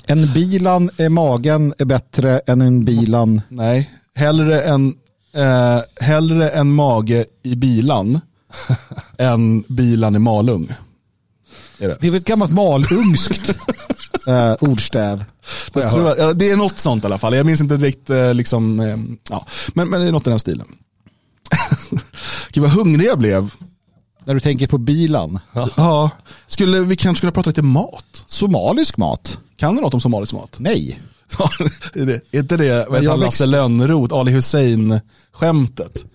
En 0.06 0.34
bilan 0.34 0.90
är 0.98 1.10
magen 1.10 1.74
är 1.78 1.86
bättre 1.86 2.40
än 2.40 2.62
en 2.62 2.86
bilan. 2.86 3.42
Nej, 3.50 3.90
hellre 4.16 4.62
en, 4.62 4.94
eh, 5.36 6.06
hellre 6.06 6.50
en 6.50 6.72
mage 6.72 7.26
i 7.44 7.56
bilan 7.56 8.20
än 9.18 9.62
bilan 9.68 10.16
i 10.16 10.20
Malung. 10.20 10.70
Är 11.80 11.88
det. 11.88 11.98
Det 12.02 12.08
är 12.08 12.12
väl 12.12 12.20
ett 12.20 12.28
gammalt 12.28 12.52
malungskt 12.52 13.50
eh, 14.28 14.54
ordstäv. 14.60 15.26
jag 15.74 15.84
Jag 15.84 15.92
tror 15.92 16.02
höra. 16.02 16.12
att, 16.12 16.18
ja, 16.18 16.34
det 16.34 16.52
är 16.52 16.58
något 16.58 16.80
sånt 16.80 17.04
i 17.04 17.06
alla 17.06 17.18
fall. 17.18 17.36
Jag 17.36 17.46
minns 17.46 17.62
inte 17.62 17.78
direkt, 17.78 18.10
eh, 18.10 18.34
liksom, 18.34 18.80
eh, 18.80 18.98
ja. 19.30 19.46
men, 19.74 19.90
men 19.90 20.02
det 20.02 20.08
är 20.08 20.12
något 20.12 20.28
i 20.28 20.30
den 20.30 20.40
stilen. 20.40 20.68
Gud 22.52 22.62
vad 22.62 22.72
hungrig 22.72 23.08
jag 23.08 23.20
blev. 23.20 23.50
När 24.26 24.34
du 24.34 24.40
tänker 24.40 24.68
på 24.68 24.78
bilan. 24.78 25.40
Ja. 25.76 26.10
Skulle 26.48 26.80
vi 26.80 26.98
kanske 26.98 27.22
kunna 27.22 27.32
prata 27.32 27.50
lite 27.50 27.62
mat? 27.62 28.24
Somalisk 28.26 28.98
mat? 28.98 29.40
Kan 29.58 29.76
du 29.76 29.82
något 29.82 29.94
om 29.94 30.02
somalisk 30.02 30.34
mat? 30.34 30.56
Nej. 30.60 31.00
Ja, 31.40 31.50
är, 31.94 32.06
det, 32.06 32.22
inte 32.32 32.58
det 32.58 32.86
vad 32.90 33.04
jag 33.04 33.12
heter 33.12 33.26
Lasse 33.26 33.46
Lönnroth, 33.46 34.16
Ali 34.16 34.32
Hussein-skämtet? 34.32 36.06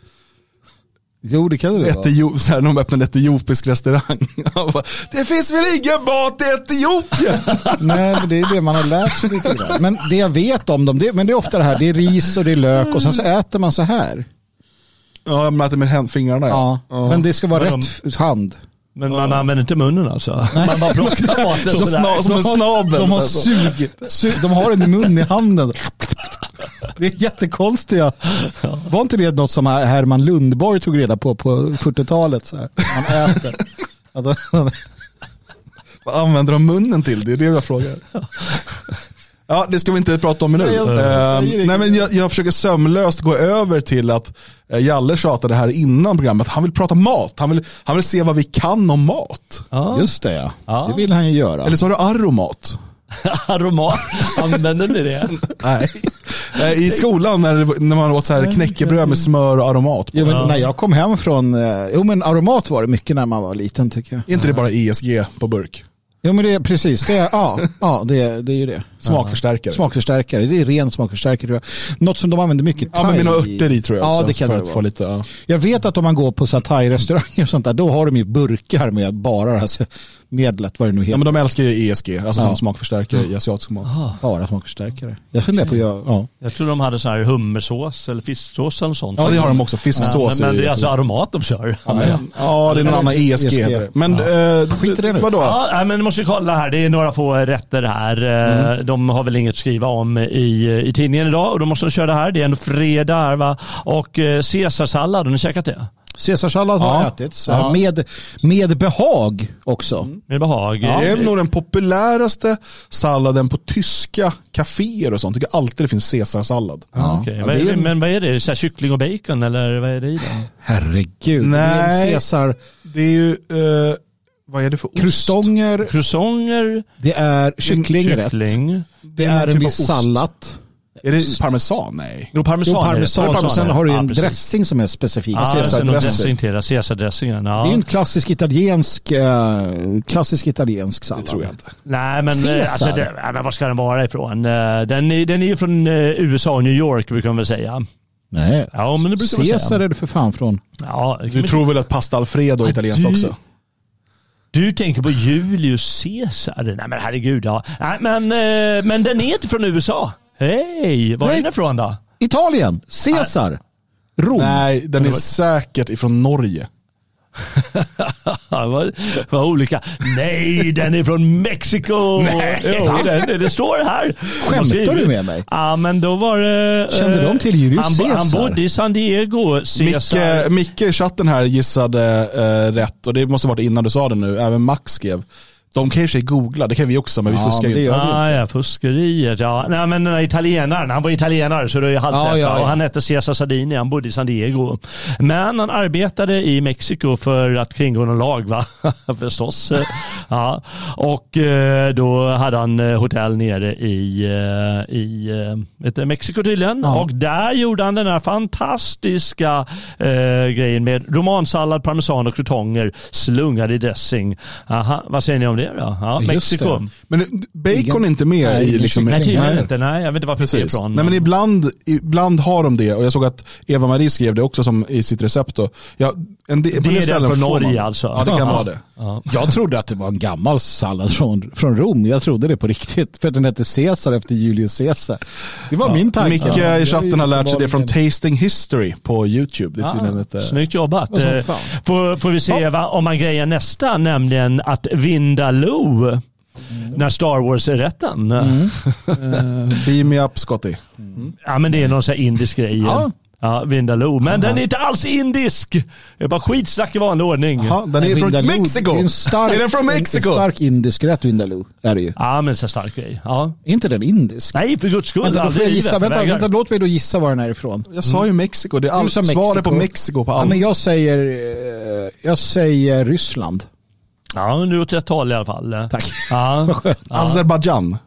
Jo, 1.22 1.48
det 1.48 1.58
kan 1.58 1.72
det 1.72 1.78
vara. 1.78 1.90
Etiop, 1.90 2.40
så 2.40 2.52
här, 2.52 2.60
när 2.60 2.68
de 2.68 2.78
öppnar 2.78 2.96
en 2.98 3.02
etiopisk 3.02 3.66
restaurang. 3.66 4.28
Bara, 4.54 4.82
det 5.12 5.24
finns 5.24 5.50
väl 5.50 5.64
ingen 5.76 6.04
mat 6.04 6.40
i 6.40 6.44
Etiopien? 6.74 7.40
Nej, 7.86 8.16
men 8.20 8.28
det 8.28 8.38
är 8.40 8.54
det 8.54 8.60
man 8.60 8.74
har 8.74 8.84
lärt 8.84 9.16
sig 9.18 9.30
lite 9.30 9.54
grann. 9.54 9.82
Men 9.82 9.98
det 10.10 10.16
jag 10.16 10.28
vet 10.28 10.70
om 10.70 10.84
dem, 10.84 10.98
det, 10.98 11.12
men 11.12 11.26
det 11.26 11.32
är 11.32 11.34
ofta 11.34 11.58
det 11.58 11.64
här, 11.64 11.78
det 11.78 11.88
är 11.88 11.94
ris 11.94 12.36
och 12.36 12.44
det 12.44 12.52
är 12.52 12.56
lök 12.56 12.94
och 12.94 13.02
sen 13.02 13.12
så 13.12 13.22
äter 13.22 13.58
man 13.58 13.72
så 13.72 13.82
här. 13.82 14.24
ja, 15.26 15.44
jag 15.44 15.52
mäter 15.52 15.76
med 15.76 15.88
händ- 15.88 16.10
fingrarna. 16.10 16.48
Ja, 16.48 16.78
men 16.90 17.22
det 17.22 17.32
ska 17.32 17.46
vara 17.46 17.70
Men 17.70 17.80
rätt 18.04 18.14
hand. 18.16 18.54
Men 18.94 19.10
man 19.12 19.32
använder 19.32 19.60
inte 19.60 19.76
munnen 19.76 20.08
alltså? 20.08 20.48
Man 20.54 20.80
bara 20.80 20.92
plockar 20.94 21.44
maten 21.44 21.70
Som, 21.70 21.80
sådär. 21.80 22.02
sna, 22.14 22.22
som 22.22 22.32
en 22.36 22.42
snabel. 22.44 23.00
De 23.00 23.10
har, 23.10 23.20
så 23.20 23.28
sug, 23.40 23.90
sug, 24.08 24.32
de 24.42 24.50
har 24.50 24.70
en 24.70 24.90
mun 24.90 25.18
i 25.18 25.22
handen. 25.22 25.72
Det 27.00 27.06
är 27.06 27.22
jättekonstiga. 27.22 28.12
Var 28.90 29.00
inte 29.00 29.16
det 29.16 29.30
något 29.30 29.50
som 29.50 29.66
Herman 29.66 30.24
Lundborg 30.24 30.80
tog 30.80 30.98
reda 30.98 31.16
på 31.16 31.34
på 31.34 31.50
40-talet? 31.56 32.46
Så 32.46 32.56
här. 32.56 32.68
Man 33.10 33.30
äter. 33.30 33.54
De- 34.12 34.70
Vad 36.04 36.14
använder 36.14 36.52
de 36.52 36.66
munnen 36.66 37.02
till? 37.02 37.24
Det 37.24 37.32
är 37.32 37.36
det 37.36 37.44
jag 37.44 37.64
frågar. 37.64 37.96
Ja, 39.46 39.66
det 39.68 39.80
ska 39.80 39.92
vi 39.92 39.98
inte 39.98 40.18
prata 40.18 40.44
om 40.44 40.52
nu. 40.52 40.58
Nej, 40.58 40.74
jag 40.74 40.88
Eh, 40.88 41.40
säger 41.40 41.66
nej, 41.66 41.78
men 41.78 41.94
jag, 41.94 42.12
jag 42.12 42.30
försöker 42.30 42.50
sömlöst 42.50 43.20
gå 43.20 43.34
över 43.36 43.80
till 43.80 44.10
att 44.10 44.36
eh, 44.72 44.78
Jalle 44.78 45.16
tjatade 45.16 45.54
här 45.54 45.68
innan 45.68 46.16
programmet. 46.16 46.48
Han 46.48 46.62
vill 46.62 46.72
prata 46.72 46.94
mat. 46.94 47.34
Han 47.36 47.50
vill, 47.50 47.64
han 47.84 47.96
vill 47.96 48.04
se 48.04 48.22
vad 48.22 48.36
vi 48.36 48.44
kan 48.44 48.90
om 48.90 49.04
mat. 49.04 49.60
Ja. 49.70 50.00
Just 50.00 50.22
det 50.22 50.32
ja. 50.34 50.52
Ja. 50.66 50.86
Det 50.90 51.02
vill 51.02 51.12
han 51.12 51.26
ju 51.26 51.38
göra. 51.38 51.66
Eller 51.66 51.76
så 51.76 51.84
har 51.86 51.90
du 51.90 51.96
aromat. 51.96 52.78
Aromat, 53.48 53.98
använder 54.42 54.88
ni 54.88 55.02
det? 55.02 55.28
Nej. 55.62 55.90
Eh, 56.54 56.72
I 56.72 56.90
skolan 56.90 57.42
när, 57.42 57.80
när 57.80 57.96
man 57.96 58.10
åt 58.10 58.26
så 58.26 58.32
här 58.34 58.52
knäckebröd 58.52 59.08
med 59.08 59.18
smör 59.18 59.58
och 59.58 59.68
aromat 59.70 60.06
på. 60.06 60.18
Jo, 60.18 60.26
men 60.26 60.48
när 60.48 60.56
jag 60.56 60.76
kom 60.76 60.92
hem 60.92 61.16
från, 61.16 61.54
eh, 61.54 61.86
jo 61.94 62.02
men 62.04 62.22
aromat 62.22 62.70
var 62.70 62.82
det 62.82 62.88
mycket 62.88 63.16
när 63.16 63.26
man 63.26 63.42
var 63.42 63.54
liten 63.54 63.90
tycker 63.90 64.16
jag. 64.16 64.28
Är 64.28 64.32
inte 64.32 64.46
det 64.46 64.52
bara 64.52 64.70
ESG 64.70 65.24
på 65.38 65.48
burk? 65.48 65.84
Jo 66.22 66.32
men 66.32 66.44
det 66.44 66.54
är 66.54 66.60
precis, 66.60 67.06
det 67.06 67.18
är, 67.18 67.28
ja, 67.32 67.60
ja 67.80 68.02
det, 68.06 68.20
är, 68.20 68.42
det 68.42 68.52
är 68.52 68.56
ju 68.56 68.66
det. 68.66 68.84
Smakförstärkare. 68.98 69.74
Smakförstärkare, 69.74 70.46
det 70.46 70.60
är 70.60 70.64
ren 70.64 70.90
smakförstärkare 70.90 71.46
tror 71.46 71.54
jag. 71.54 71.62
Något 72.06 72.18
som 72.18 72.30
de 72.30 72.40
använder 72.40 72.64
mycket 72.64 72.88
Ja, 72.92 73.02
men 73.02 73.06
thai 73.06 73.16
med 73.16 73.24
några 73.24 73.38
örter 73.38 73.72
i 73.72 73.82
tror 73.82 73.98
jag 73.98 74.06
Ja, 74.06 74.14
också. 74.14 74.26
det 74.26 74.34
kan 74.34 74.48
för 74.48 74.54
det 74.54 74.60
att 74.60 74.66
vara. 74.66 74.74
få 74.74 74.80
lite, 74.80 75.04
ja. 75.04 75.24
Jag 75.46 75.58
vet 75.58 75.84
att 75.84 75.96
om 75.96 76.04
man 76.04 76.14
går 76.14 76.32
på 76.32 76.46
thai-restauranger 76.46 77.42
och 77.42 77.48
sånt 77.48 77.64
där, 77.64 77.72
då 77.72 77.90
har 77.90 78.06
de 78.06 78.16
ju 78.16 78.24
burkar 78.24 78.90
med 78.90 79.14
bara 79.14 79.52
det 79.52 79.58
här 79.58 79.66
medlet, 80.32 80.78
vad 80.80 80.88
det 80.88 80.92
nu 80.92 81.00
ja, 81.00 81.04
heter. 81.04 81.18
men 81.18 81.24
de 81.34 81.36
älskar 81.40 81.62
ju 81.62 81.90
ESG, 81.90 82.18
alltså 82.18 82.40
Ja. 82.42 82.46
som 82.46 82.56
smakförstärkare 82.56 83.26
i 83.26 83.36
asiatisk 83.36 83.70
mat. 83.70 83.86
Bara 84.20 84.46
smakförstärkare. 84.46 85.16
Jag 85.30 85.44
funderar 85.44 85.66
på 85.66 85.74
att 85.74 86.06
ja. 86.06 86.26
Jag 86.42 86.54
tror 86.54 86.68
de 86.68 86.80
hade 86.80 86.98
så 86.98 87.08
här 87.08 87.22
hummersås 87.24 88.08
eller 88.08 88.22
fisksås 88.22 88.82
eller 88.82 88.94
sånt. 88.94 89.18
Ja, 89.18 89.28
det 89.30 89.36
har 89.36 89.48
de 89.48 89.60
också. 89.60 89.76
Ja, 89.76 89.78
Fisksås. 89.78 90.40
men, 90.40 90.48
men 90.48 90.56
är 90.56 90.60
det 90.62 90.66
är 90.66 90.70
alltså 90.70 90.86
aromat 90.86 91.32
de 91.32 91.42
kör. 91.42 91.76
Ja, 91.86 91.94
men- 91.94 92.32
ja, 92.38 92.72
det 92.74 92.80
är 92.80 92.84
någon 92.84 92.94
annan 92.94 93.14
ESG. 93.14 93.46
ESG. 93.46 93.58
heter 93.58 93.80
det. 93.80 93.88
Men 93.94 94.12
eh, 94.12 94.76
Skit 94.78 94.98
i 94.98 95.02
det 95.02 95.12
nu. 95.12 95.20
vadå? 95.20 95.38
Ja, 95.38 95.68
nej, 95.72 95.84
men 95.84 95.98
du 95.98 96.04
måste 96.04 96.24
kolla 96.24 96.56
här. 96.56 96.70
Det 96.70 96.84
är 96.84 96.88
några 96.88 97.12
få 97.12 97.34
rätter 97.34 97.82
här. 97.82 98.78
Eh, 98.78 98.84
De 98.84 99.08
har 99.08 99.24
väl 99.24 99.36
inget 99.36 99.50
att 99.50 99.56
skriva 99.58 99.86
om 99.88 100.18
i, 100.18 100.82
i 100.86 100.92
tidningen 100.92 101.26
idag 101.26 101.52
och 101.52 101.58
då 101.60 101.66
måste 101.66 101.86
de 101.86 101.90
köra 101.90 102.06
det 102.06 102.14
här. 102.14 102.32
Det 102.32 102.40
är 102.40 102.44
ändå 102.44 102.56
fredag 102.56 103.16
här 103.16 103.36
va. 103.36 103.56
Och 103.84 104.18
eh, 104.18 104.42
caesarsallad, 104.42 105.26
har 105.26 105.32
ni 105.32 105.38
käkat 105.38 105.64
det? 105.64 105.86
Caesarsallad 106.26 106.80
har 106.80 107.02
Ja. 107.02 107.08
ätits 107.08 107.48
Ja. 107.48 107.70
Mm. 107.70 107.82
med, 107.82 108.04
med 108.42 108.78
behag 108.78 109.52
också. 109.64 110.08
Med 110.26 110.40
behag. 110.40 110.80
Det 110.80 110.86
är 110.86 111.16
nog 111.16 111.36
den 111.36 111.46
populäraste 111.46 112.56
salladen 112.88 113.48
på 113.48 113.56
tyska 113.56 114.32
kaféer 114.52 115.12
och 115.12 115.20
sånt. 115.20 115.36
Jag 115.36 115.42
tycker 115.42 115.56
alltid 115.58 115.84
det 115.84 115.88
finns 115.88 116.10
caesarsallad. 116.10 116.84
Ja. 116.94 117.24
Ja, 117.26 117.46
Vad 117.46 117.56
det 117.56 117.76
men 117.76 118.00
vad 118.00 118.10
är 118.10 118.20
det? 118.20 118.40
Så 118.40 118.50
här, 118.50 118.56
kyckling 118.56 118.92
och 118.92 118.98
bacon 118.98 119.42
eller 119.42 119.80
vad 119.80 119.90
är 119.90 120.00
det 120.00 120.08
i 120.08 120.16
den? 120.16 120.42
Herregud. 120.60 121.44
Nej. 121.46 121.60
Det 121.60 121.64
är 121.74 122.06
en 122.06 122.10
Caesar, 122.12 122.54
Det 122.82 123.00
är 123.00 123.10
ju, 123.10 123.30
eh, 123.30 123.94
vad 124.46 124.64
är 124.64 124.70
det 124.70 124.76
för 124.76 124.88
ost? 124.88 124.98
krustonger, 125.00 125.86
Croissanter, 125.90 126.82
det 126.96 127.12
är 127.12 127.52
kycklingrätt, 127.58 128.30
kyckling. 128.30 128.82
det 129.02 129.24
är 129.24 129.40
typ 129.40 129.50
en 129.50 129.56
av 129.56 129.62
viss 129.62 129.80
ost. 129.80 129.86
sallad. 129.86 130.30
Är 131.02 131.12
det 131.12 131.38
parmesan? 131.40 131.96
Nej. 131.96 132.30
Jo, 132.34 132.44
parmesan. 132.44 132.74
Jo, 132.74 132.80
är 132.80 132.84
det. 132.84 132.90
parmesan. 132.92 133.24
Parmesan 133.24 133.46
Och 133.46 133.52
sen 133.52 133.66
det. 133.66 133.72
har 133.72 133.84
du 133.84 133.90
ju 133.90 133.94
Ja, 133.96 134.00
en 134.00 134.08
precis. 134.08 134.22
dressing 134.22 134.64
som 134.64 134.80
är 134.80 134.86
specifik. 134.86 135.36
Ja, 135.36 135.44
Caesar 135.44 135.64
sen 135.64 135.86
någon 135.86 135.92
dressing. 135.94 136.10
dressing 136.16 136.36
till 136.36 136.52
det. 136.52 136.68
Caesardressingen. 136.68 137.46
Ja. 137.46 137.52
Det 137.62 137.68
är 137.68 137.70
ju 137.70 137.74
en 137.74 137.82
klassisk 137.82 138.30
italiensk, 138.30 139.10
eh, 139.10 139.62
klassisk 140.06 140.46
italiensk 140.46 141.02
Det 141.02 141.06
sallad. 141.06 141.26
tror 141.26 141.42
jag 141.42 141.52
inte. 141.52 141.64
Nej, 141.82 142.22
men, 142.22 142.38
eh, 142.38 142.44
Caesar. 142.44 142.60
alltså, 142.62 142.86
det, 143.00 143.12
ja, 143.22 143.32
men 143.32 143.44
var 143.44 143.50
ska 143.50 143.66
den 143.66 143.76
vara 143.76 144.04
ifrån? 144.04 144.44
Eh, 144.44 144.50
Den 144.82 145.12
är, 145.12 145.26
den 145.26 145.42
är 145.42 145.46
ju 145.46 145.56
från 145.56 145.86
USA 145.86 146.50
och 146.50 146.64
New 146.64 146.72
York 146.72 147.08
brukar 147.08 147.28
man 147.28 147.36
väl 147.36 147.46
säga. 147.46 147.80
Nej. 148.32 148.68
Ja, 148.72 148.96
men 148.96 149.10
det 149.10 149.16
brukar 149.16 149.38
man 149.38 149.46
Caesar 149.46 149.68
säga. 149.68 149.84
är 149.84 149.88
det 149.88 149.94
för 149.94 150.06
fan 150.06 150.32
från. 150.32 150.60
Ja, 150.80 151.20
Du 151.22 151.30
men- 151.40 151.48
tror 151.48 151.66
väl 151.66 151.78
att 151.78 151.88
pasta 151.88 152.16
alfredo 152.16 152.64
är 152.64 152.68
italienskt 152.70 153.04
du- 153.04 153.10
också? 153.10 153.36
Du 154.52 154.72
tänker 154.72 155.02
på 155.02 155.10
Julius 155.10 156.02
Caesar? 156.04 156.62
Nej 156.62 156.76
men 156.88 156.98
herregud 157.00 157.44
ja. 157.44 157.62
Nej, 157.80 157.98
men, 158.00 158.28
men 158.88 159.02
den 159.02 159.20
är 159.20 159.32
inte 159.34 159.48
från 159.48 159.64
USA. 159.64 160.12
Hej, 160.40 161.16
var 161.16 161.30
är 161.30 161.34
den 161.36 161.46
ifrån 161.46 161.76
då? 161.76 161.96
Italien, 162.18 162.80
Caesar, 163.04 163.60
Rom. 164.20 164.38
Nej, 164.38 164.80
den 164.88 165.06
är 165.06 165.12
säkert 165.12 165.88
ifrån 165.90 166.22
Norge. 166.22 166.66
Vad, 168.48 168.92
vad 169.30 169.44
olika. 169.44 169.82
Nej, 170.16 170.72
den 170.72 170.94
är 170.94 171.04
från 171.04 171.42
Mexiko. 171.42 172.20
Nej. 172.22 172.76
Jo, 172.78 172.96
den, 173.04 173.40
det 173.40 173.50
står 173.50 173.84
här. 173.84 174.14
Skämtar 174.48 174.94
du 174.94 175.06
med 175.06 175.24
mig? 175.24 175.44
Ja, 175.50 175.76
men 175.76 176.00
då 176.00 176.16
var 176.16 176.38
det... 176.38 176.82
eh, 176.84 176.98
Kände 176.98 177.22
de 177.22 177.38
till 177.38 177.54
Julius 177.56 177.80
han, 177.84 177.96
bo- 177.96 178.04
han 178.08 178.16
Caesar? 178.16 178.38
bodde 178.48 178.62
i 178.62 178.68
San 178.68 178.92
Diego, 178.92 179.54
Caesar. 179.78 180.48
Micke, 180.48 180.68
Micke 180.68 180.82
i 180.82 180.92
chatten 180.92 181.28
här 181.28 181.42
gissade 181.42 182.28
eh, 182.34 182.74
rätt 182.74 183.06
och 183.06 183.14
det 183.14 183.26
måste 183.26 183.48
varit 183.48 183.60
innan 183.64 183.84
du 183.84 183.90
sa 183.90 184.08
det 184.08 184.14
nu. 184.14 184.38
Även 184.38 184.62
Max 184.62 184.92
skrev. 184.92 185.22
De 185.74 185.90
kan 185.90 186.02
ju 186.02 186.08
sig 186.08 186.22
googla, 186.22 186.66
det 186.66 186.74
kan 186.74 186.88
vi 186.88 186.98
också 186.98 187.22
men 187.22 187.32
vi 187.32 187.38
Ja, 187.38 187.44
fuskar 187.44 187.62
men 187.62 187.70
ju 187.70 187.76
det 187.76 187.84
inte. 187.84 188.02
Ah, 188.02 188.30
ja, 188.30 188.46
fuskeriet. 188.46 189.40
Ja. 189.40 189.66
Nej, 189.68 189.86
men 189.86 190.04
den 190.04 190.24
italienaren, 190.24 190.90
han 190.90 191.02
var 191.02 191.10
italienare 191.10 191.68
så 191.68 191.80
det 191.80 191.90
är 191.90 191.98
halvt 191.98 192.16
Ja, 192.16 192.38
ja. 192.38 192.60
Och 192.60 192.66
han 192.66 192.80
hette 192.80 193.00
Cesar 193.00 193.32
Sardini, 193.32 193.74
han 193.74 193.90
bodde 193.90 194.08
i 194.08 194.12
San 194.12 194.26
Diego. 194.26 194.78
Men 195.18 195.58
han 195.58 195.70
arbetade 195.70 196.42
i 196.42 196.60
Mexiko 196.60 197.16
för 197.16 197.54
att 197.54 197.74
kringgå 197.74 198.04
någon 198.04 198.18
lag, 198.18 198.48
va? 198.48 198.64
förstås. 199.20 199.72
ja. 200.28 200.62
Och 200.96 201.36
eh, 201.36 201.94
då 201.94 202.28
hade 202.28 202.56
han 202.56 202.80
eh, 202.80 203.00
hotell 203.00 203.36
nere 203.36 203.74
i, 203.74 204.24
eh, 204.24 204.94
i 204.94 205.30
vet 205.76 205.96
du, 205.96 206.04
Mexiko 206.04 206.42
tydligen. 206.42 206.80
Ja. 206.82 207.00
Och 207.00 207.14
där 207.14 207.52
gjorde 207.52 207.84
han 207.84 207.94
den 207.94 208.06
här 208.06 208.20
fantastiska 208.20 209.66
eh, 209.98 210.46
grejen 210.56 210.84
med 210.84 211.14
romansallad, 211.14 211.82
parmesan 211.82 212.26
och 212.26 212.34
krutonger 212.34 212.92
slungade 213.10 213.74
i 213.74 213.78
dressing. 213.78 214.36
Aha, 214.66 215.04
vad 215.06 215.24
säger 215.24 215.38
ni 215.38 215.46
om 215.46 215.59
det 215.60 215.74
då? 215.80 215.96
Ja, 216.00 216.20
Mexiko. 216.20 216.78
det. 216.78 216.88
Men 217.08 217.42
bacon 217.52 218.04
är 218.04 218.08
inte 218.08 218.24
med 218.24 218.48
Nej, 218.48 218.68
i 218.68 218.78
liksom... 218.78 219.04
Nej, 219.04 219.18
tydligen 219.18 219.44
Nej. 219.44 219.58
inte. 219.60 219.78
Nej, 219.78 220.02
jag 220.02 220.12
vet 220.12 220.16
inte 220.16 220.26
varför 220.26 220.56
det 220.56 220.62
är 220.62 220.66
ifrån. 220.66 220.92
Nej, 220.92 221.04
men 221.04 221.14
ibland, 221.14 221.70
ibland 221.86 222.40
har 222.40 222.64
de 222.64 222.76
det 222.76 222.94
och 222.94 223.04
jag 223.04 223.12
såg 223.12 223.24
att 223.24 223.44
Eva-Marie 223.66 224.10
skrev 224.10 224.34
det 224.34 224.42
också 224.42 224.64
som 224.64 224.86
i 224.88 225.02
sitt 225.02 225.22
recept. 225.22 225.56
Då. 225.56 225.68
Ja, 225.96 226.12
en 226.48 226.62
del, 226.62 226.82
det 226.82 226.98
är 226.98 227.20
den 227.20 227.28
från 227.28 227.40
Norge 227.40 227.68
man. 227.68 227.78
alltså. 227.78 228.06
Ja, 228.06 228.24
det 228.24 228.38
kan 228.38 228.48
vara 228.48 228.64
det. 228.64 228.78
Ja. 229.02 229.22
Jag 229.32 229.52
trodde 229.52 229.78
att 229.78 229.86
det 229.86 229.94
var 229.94 230.08
en 230.08 230.18
gammal 230.18 230.60
sallad 230.60 231.12
från, 231.12 231.50
från 231.54 231.76
Rom. 231.76 232.06
Jag 232.06 232.22
trodde 232.22 232.48
det 232.48 232.56
på 232.56 232.66
riktigt. 232.66 233.18
För 233.20 233.28
att 233.28 233.34
den 233.34 233.44
hette 233.44 233.64
Caesar 233.76 234.12
efter 234.12 234.34
Julius 234.34 234.78
Caesar. 234.78 235.18
Det 235.70 235.76
var 235.76 235.94
min 235.94 236.12
tanke. 236.12 236.30
Micke 236.30 236.56
Ja, 236.56 236.78
i 236.78 236.86
chatten 236.86 237.20
har 237.20 237.26
lärt 237.26 237.48
sig 237.48 237.58
det 237.58 237.68
från 237.68 237.86
Tasting 237.86 238.36
History 238.36 238.94
på 239.02 239.26
YouTube. 239.26 239.80
Det 239.80 239.88
är 239.88 239.92
tydligen 239.92 240.18
ett, 240.18 240.34
eh, 240.34 240.40
Snyggt 240.40 240.74
jobbat. 240.74 241.18
Eh, 241.18 241.42
fan. 241.42 241.56
Får, 241.84 242.16
får 242.16 242.30
vi 242.30 242.40
se 242.40 242.68
va, 242.68 242.86
om 242.86 243.04
man 243.04 243.18
grejer 243.18 243.46
nästa, 243.46 243.98
nämligen 243.98 244.60
att 244.60 244.86
Vindaloo, 245.52 246.20
när 246.96 247.10
Star 247.10 247.40
Wars 247.48 247.68
är 247.68 247.76
rätten. 247.76 248.32
Mm. 248.32 248.62
eh, 249.06 249.86
Beam 249.86 250.08
me 250.08 250.20
up 250.20 250.38
Scotty. 250.38 250.74
Ja 251.46 251.58
men 251.58 251.72
det 251.72 251.82
är 251.82 251.88
någon 251.88 252.02
sån 252.02 252.14
här 252.14 252.22
indisk 252.22 252.56
grej. 252.56 252.78
Ja. 252.82 253.10
Ja, 253.42 253.64
Vindaloo. 253.64 254.20
Men 254.20 254.40
den 254.40 254.58
är 254.58 254.62
inte 254.62 254.76
alls 254.76 255.04
indisk. 255.04 255.70
Det 256.18 256.24
är 256.24 256.28
bara 256.28 256.40
skitsnack 256.40 256.96
i 256.96 256.98
vanlig 256.98 257.26
ordning. 257.26 257.64
Jaha, 257.64 257.86
den 257.86 258.02
är 258.04 258.08
från 258.16 258.30
Vindaloo, 258.30 258.58
Mexico. 258.58 258.92
det 258.92 258.98
är, 258.98 259.02
en 259.02 259.10
stark, 259.10 259.54
är 259.54 259.58
den 259.58 259.70
från 259.70 259.86
Mexiko? 259.86 260.28
en 260.28 260.34
stark 260.34 260.60
indisk 260.60 261.04
rätt 261.04 261.24
Vindaloo 261.24 261.66
är 261.82 261.94
det 261.94 262.00
ju. 262.00 262.12
Ja 262.16 262.42
men 262.42 262.56
så 262.56 262.68
stark 262.68 262.96
grej. 262.96 263.20
Ja. 263.24 263.52
Är 263.64 263.72
inte 263.72 263.88
den 263.88 264.02
indisk? 264.02 264.54
Nej 264.54 264.78
för 264.78 264.88
guds 264.88 265.08
skull. 265.08 265.22
Vänta, 265.22 265.44
då 265.44 265.50
får 265.50 265.62
jag 265.62 265.70
gissa. 265.70 265.98
Vänta, 265.98 266.24
vänta, 266.24 266.48
låt 266.48 266.70
mig 266.70 266.78
då 266.78 266.86
gissa 266.86 267.18
var 267.18 267.28
den 267.28 267.40
är 267.40 267.50
ifrån. 267.50 267.84
Jag 267.92 268.04
sa 268.04 268.26
ju 268.26 268.32
Mexiko. 268.32 268.78
Det 268.78 268.88
är 268.88 268.92
Du 268.92 268.98
all, 268.98 269.10
sa 269.10 269.24
svaret 269.24 269.64
på 269.64 269.70
Mexiko 269.70 270.24
på 270.24 270.32
Ja, 270.32 270.40
allt. 270.40 270.48
men 270.48 270.58
jag 270.58 270.76
säger, 270.76 271.18
eh, 271.18 272.10
jag 272.22 272.38
säger 272.38 273.04
Ryssland. 273.04 273.64
Ja 274.34 274.62
är 274.62 274.80
åt 274.80 274.92
rätt 274.92 275.08
håll 275.08 275.32
i 275.32 275.34
alla 275.34 275.44
fall. 275.44 275.88
Tack. 275.90 276.04
Ja. 276.30 276.68
Azerbajdzjan. 277.10 277.98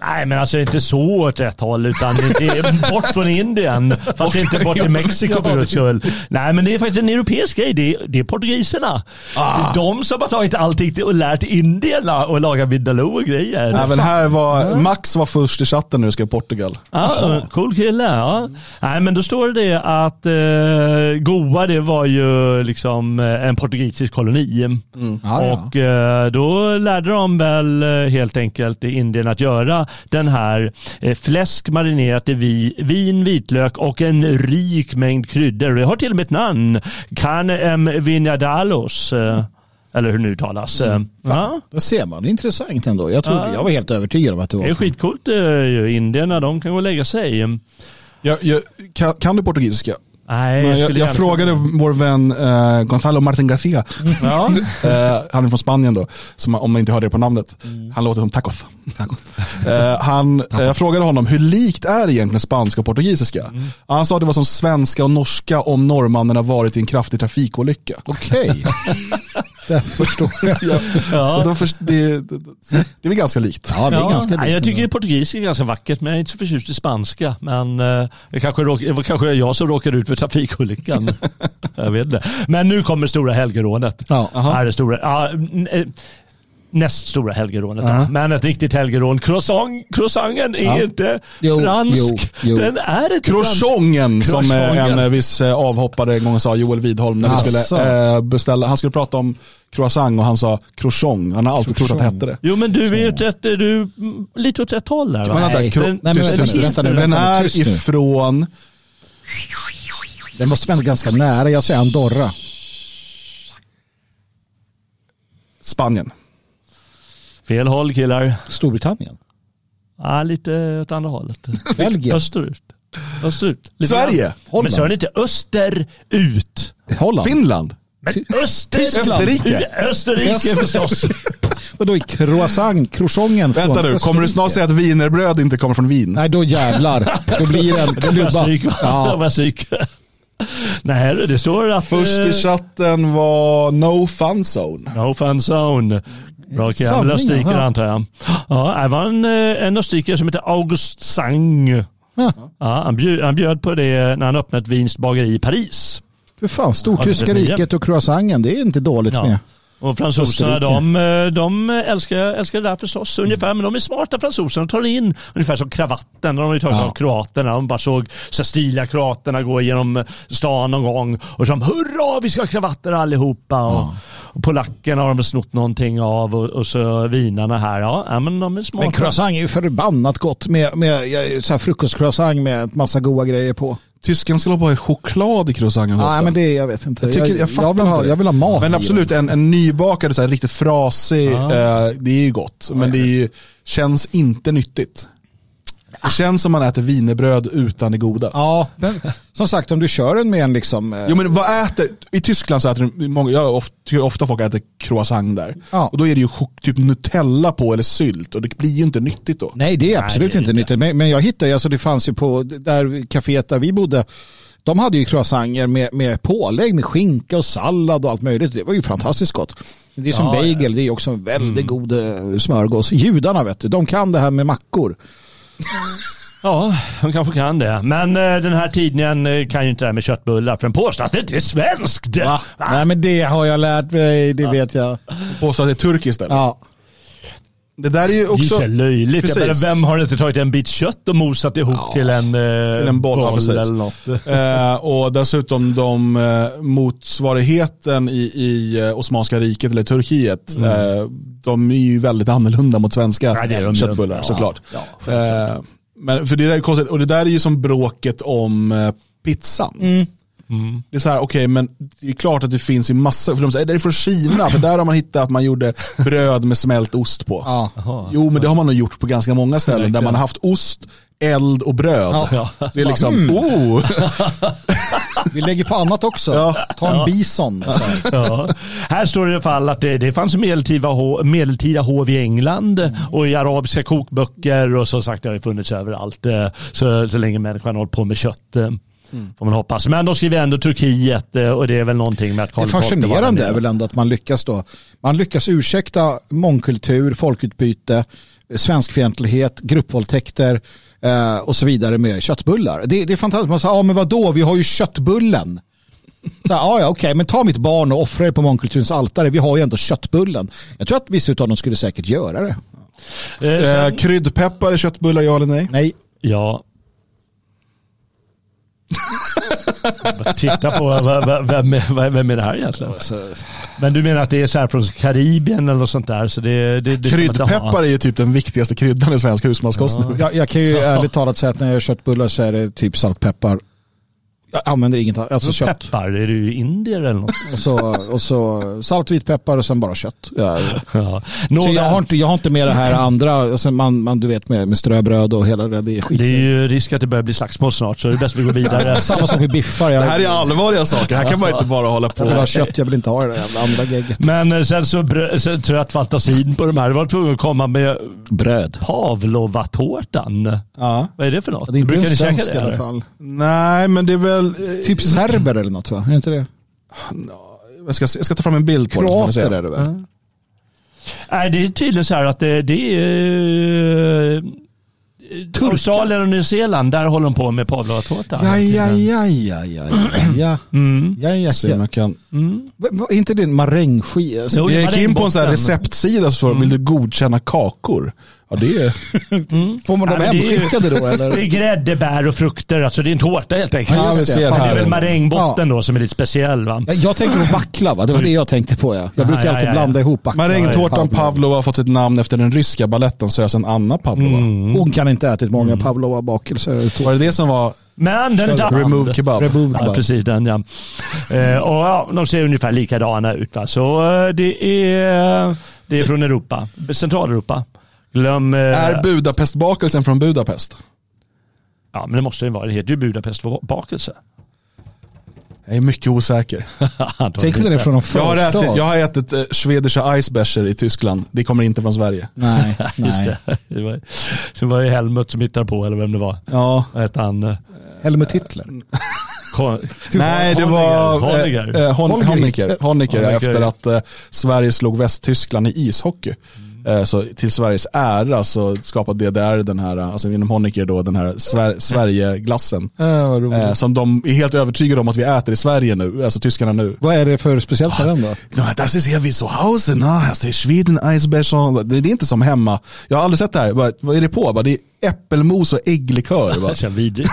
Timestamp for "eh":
20.26-21.22, 23.20-23.48, 25.76-26.26, 27.82-27.88, 31.00-31.14, 39.12-39.44, 41.02-41.08, 52.32-52.82, 54.84-55.22, 59.66-60.00, 60.40-60.60, 77.80-78.08, 85.70-85.86, 94.50-94.78, 94.98-95.08, 95.40-95.54, 98.14-98.20, 142.28-142.32, 149.24-149.66, 160.96-161.26, 191.32-191.88, 200.92-201.04, 221.92-222.38, 228.16-228.22, 229.26-229.46, 242.34-242.78, 244.26-244.84, 246.16-246.62, 248.80-248.98, 250.56-250.64, 255.12-255.60, 258.72-258.90, 286.26-286.46, 289.12-289.18, 291.36-291.50, 301.02-301.38, 313.40-313.52, 313.52-313.62, 354.52-354.62, 364.46-364.86, 374.36-374.42, 411.36-411.58, 414.26-414.28, 418.54-418.60, 429.32-429.42, 437.42-437.56, 441.46-441.54, 441.54-441.96, 443.86-444.00, 446.86-447.04, 453.68-453.72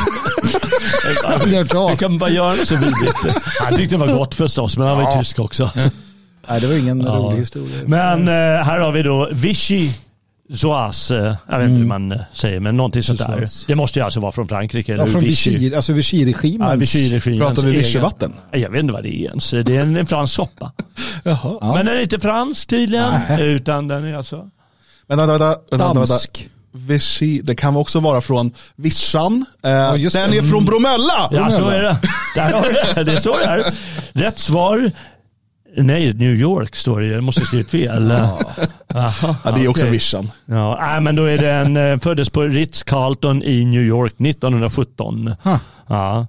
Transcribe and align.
Det. 1.43 1.57
Hur 1.59 1.95
kan 1.95 2.11
man 2.11 2.17
bara 2.19 2.29
göra 2.29 2.49
något 2.49 2.67
så 2.67 2.75
vidrigt? 2.75 3.37
Han 3.59 3.75
tyckte 3.75 3.95
det 3.95 3.99
var 3.99 4.13
gott 4.13 4.35
förstås, 4.35 4.77
men 4.77 4.87
han 4.87 4.97
var 5.03 5.11
ju 5.11 5.19
tysk 5.19 5.39
också. 5.39 5.71
Nej, 6.49 6.61
det 6.61 6.67
var 6.67 6.73
ingen 6.75 7.01
Ja. 7.01 7.11
rolig 7.11 7.37
historia. 7.37 7.83
Men 7.85 8.27
eh, 8.27 8.33
här 8.63 8.79
har 8.79 8.91
vi 8.91 9.03
då 9.03 9.29
Vichy 9.31 9.89
Zoas, 10.55 11.11
eh, 11.11 11.35
jag 11.49 11.59
vet 11.59 11.69
inte 11.69 11.79
hur 11.79 11.85
man 11.87 12.11
eh, 12.11 12.19
säger, 12.33 12.59
men 12.59 12.77
någonting 12.77 13.03
sånt 13.03 13.19
där. 13.19 13.49
Det 13.67 13.75
måste 13.75 13.99
ju 13.99 14.05
alltså 14.05 14.19
vara 14.19 14.31
från 14.31 14.47
Frankrike. 14.47 14.91
Ja, 14.91 15.01
eller 15.01 15.11
från 15.11 15.21
Vichy. 15.23 15.51
Vichy, 15.51 15.75
alltså 15.75 15.93
Vichy-regimen. 15.93 16.69
Ja, 16.69 16.75
Vichy-regimen. 16.75 17.39
Pratar 17.39 17.61
vi 17.61 17.71
vichyvatten? 17.71 18.33
Jag 18.51 18.69
vet 18.69 18.79
inte 18.79 18.93
vad 18.93 19.03
det 19.03 19.15
är 19.15 19.25
ens. 19.27 19.49
Det 19.51 19.75
är 19.75 19.81
en, 19.81 19.95
en 19.97 20.05
fransk 20.07 20.33
soppa. 20.33 20.71
Jaha. 21.23 21.57
Ja. 21.61 21.73
Men 21.75 21.85
den 21.85 21.97
är 21.97 22.01
inte 22.01 22.19
fransk 22.19 22.67
tydligen, 22.69 23.13
Nej. 23.29 23.41
utan 23.51 23.87
den 23.87 24.05
är 24.05 24.13
alltså... 24.13 24.49
Vänta, 25.07 25.25
vänta, 25.25 25.45
vänta. 25.45 25.61
vänta, 25.71 25.85
vänta. 25.93 25.99
Dansk. 26.13 26.49
Vichy, 26.71 27.41
det 27.43 27.55
kan 27.55 27.75
också 27.75 27.99
vara 27.99 28.21
från 28.21 28.51
Vischan. 28.75 29.45
Eh, 29.63 29.93
just 29.97 30.15
den 30.15 30.31
det. 30.31 30.37
är 30.37 30.41
från 30.41 30.65
Bromölla! 30.65 31.29
Ja, 31.31 31.51
så 31.51 31.69
är 31.69 31.81
det. 31.83 31.97
Där 32.35 32.53
har 32.53 32.61
du 32.61 33.03
det. 33.03 33.11
Det 33.11 33.21
står 33.21 33.39
där. 33.39 33.73
Rätt 34.13 34.39
svar. 34.39 34.91
Nej, 35.78 36.13
New 36.13 36.36
York 36.36 36.75
står 36.75 36.99
det. 37.01 37.07
Jag 37.07 37.23
måste 37.23 37.41
ha 37.41 37.45
skrivit 37.45 37.69
fel. 37.69 38.09
Jaha, 38.09 38.38
Ja, 39.45 39.51
det 39.55 39.63
är 39.63 39.67
också 39.67 39.84
okej. 39.84 39.91
Vischan. 39.91 40.32
Ja, 40.45 40.78
nej, 40.82 41.01
men 41.01 41.15
då 41.15 41.23
är 41.23 41.38
den, 41.38 41.78
eh, 41.78 41.99
föddes 41.99 42.30
på 42.30 42.41
Ritz-Carlton 42.43 43.43
i 43.43 43.65
New 43.65 43.82
York 43.82 44.13
1917. 44.19 45.36
Huh. 45.43 45.57
Ja. 45.88 46.28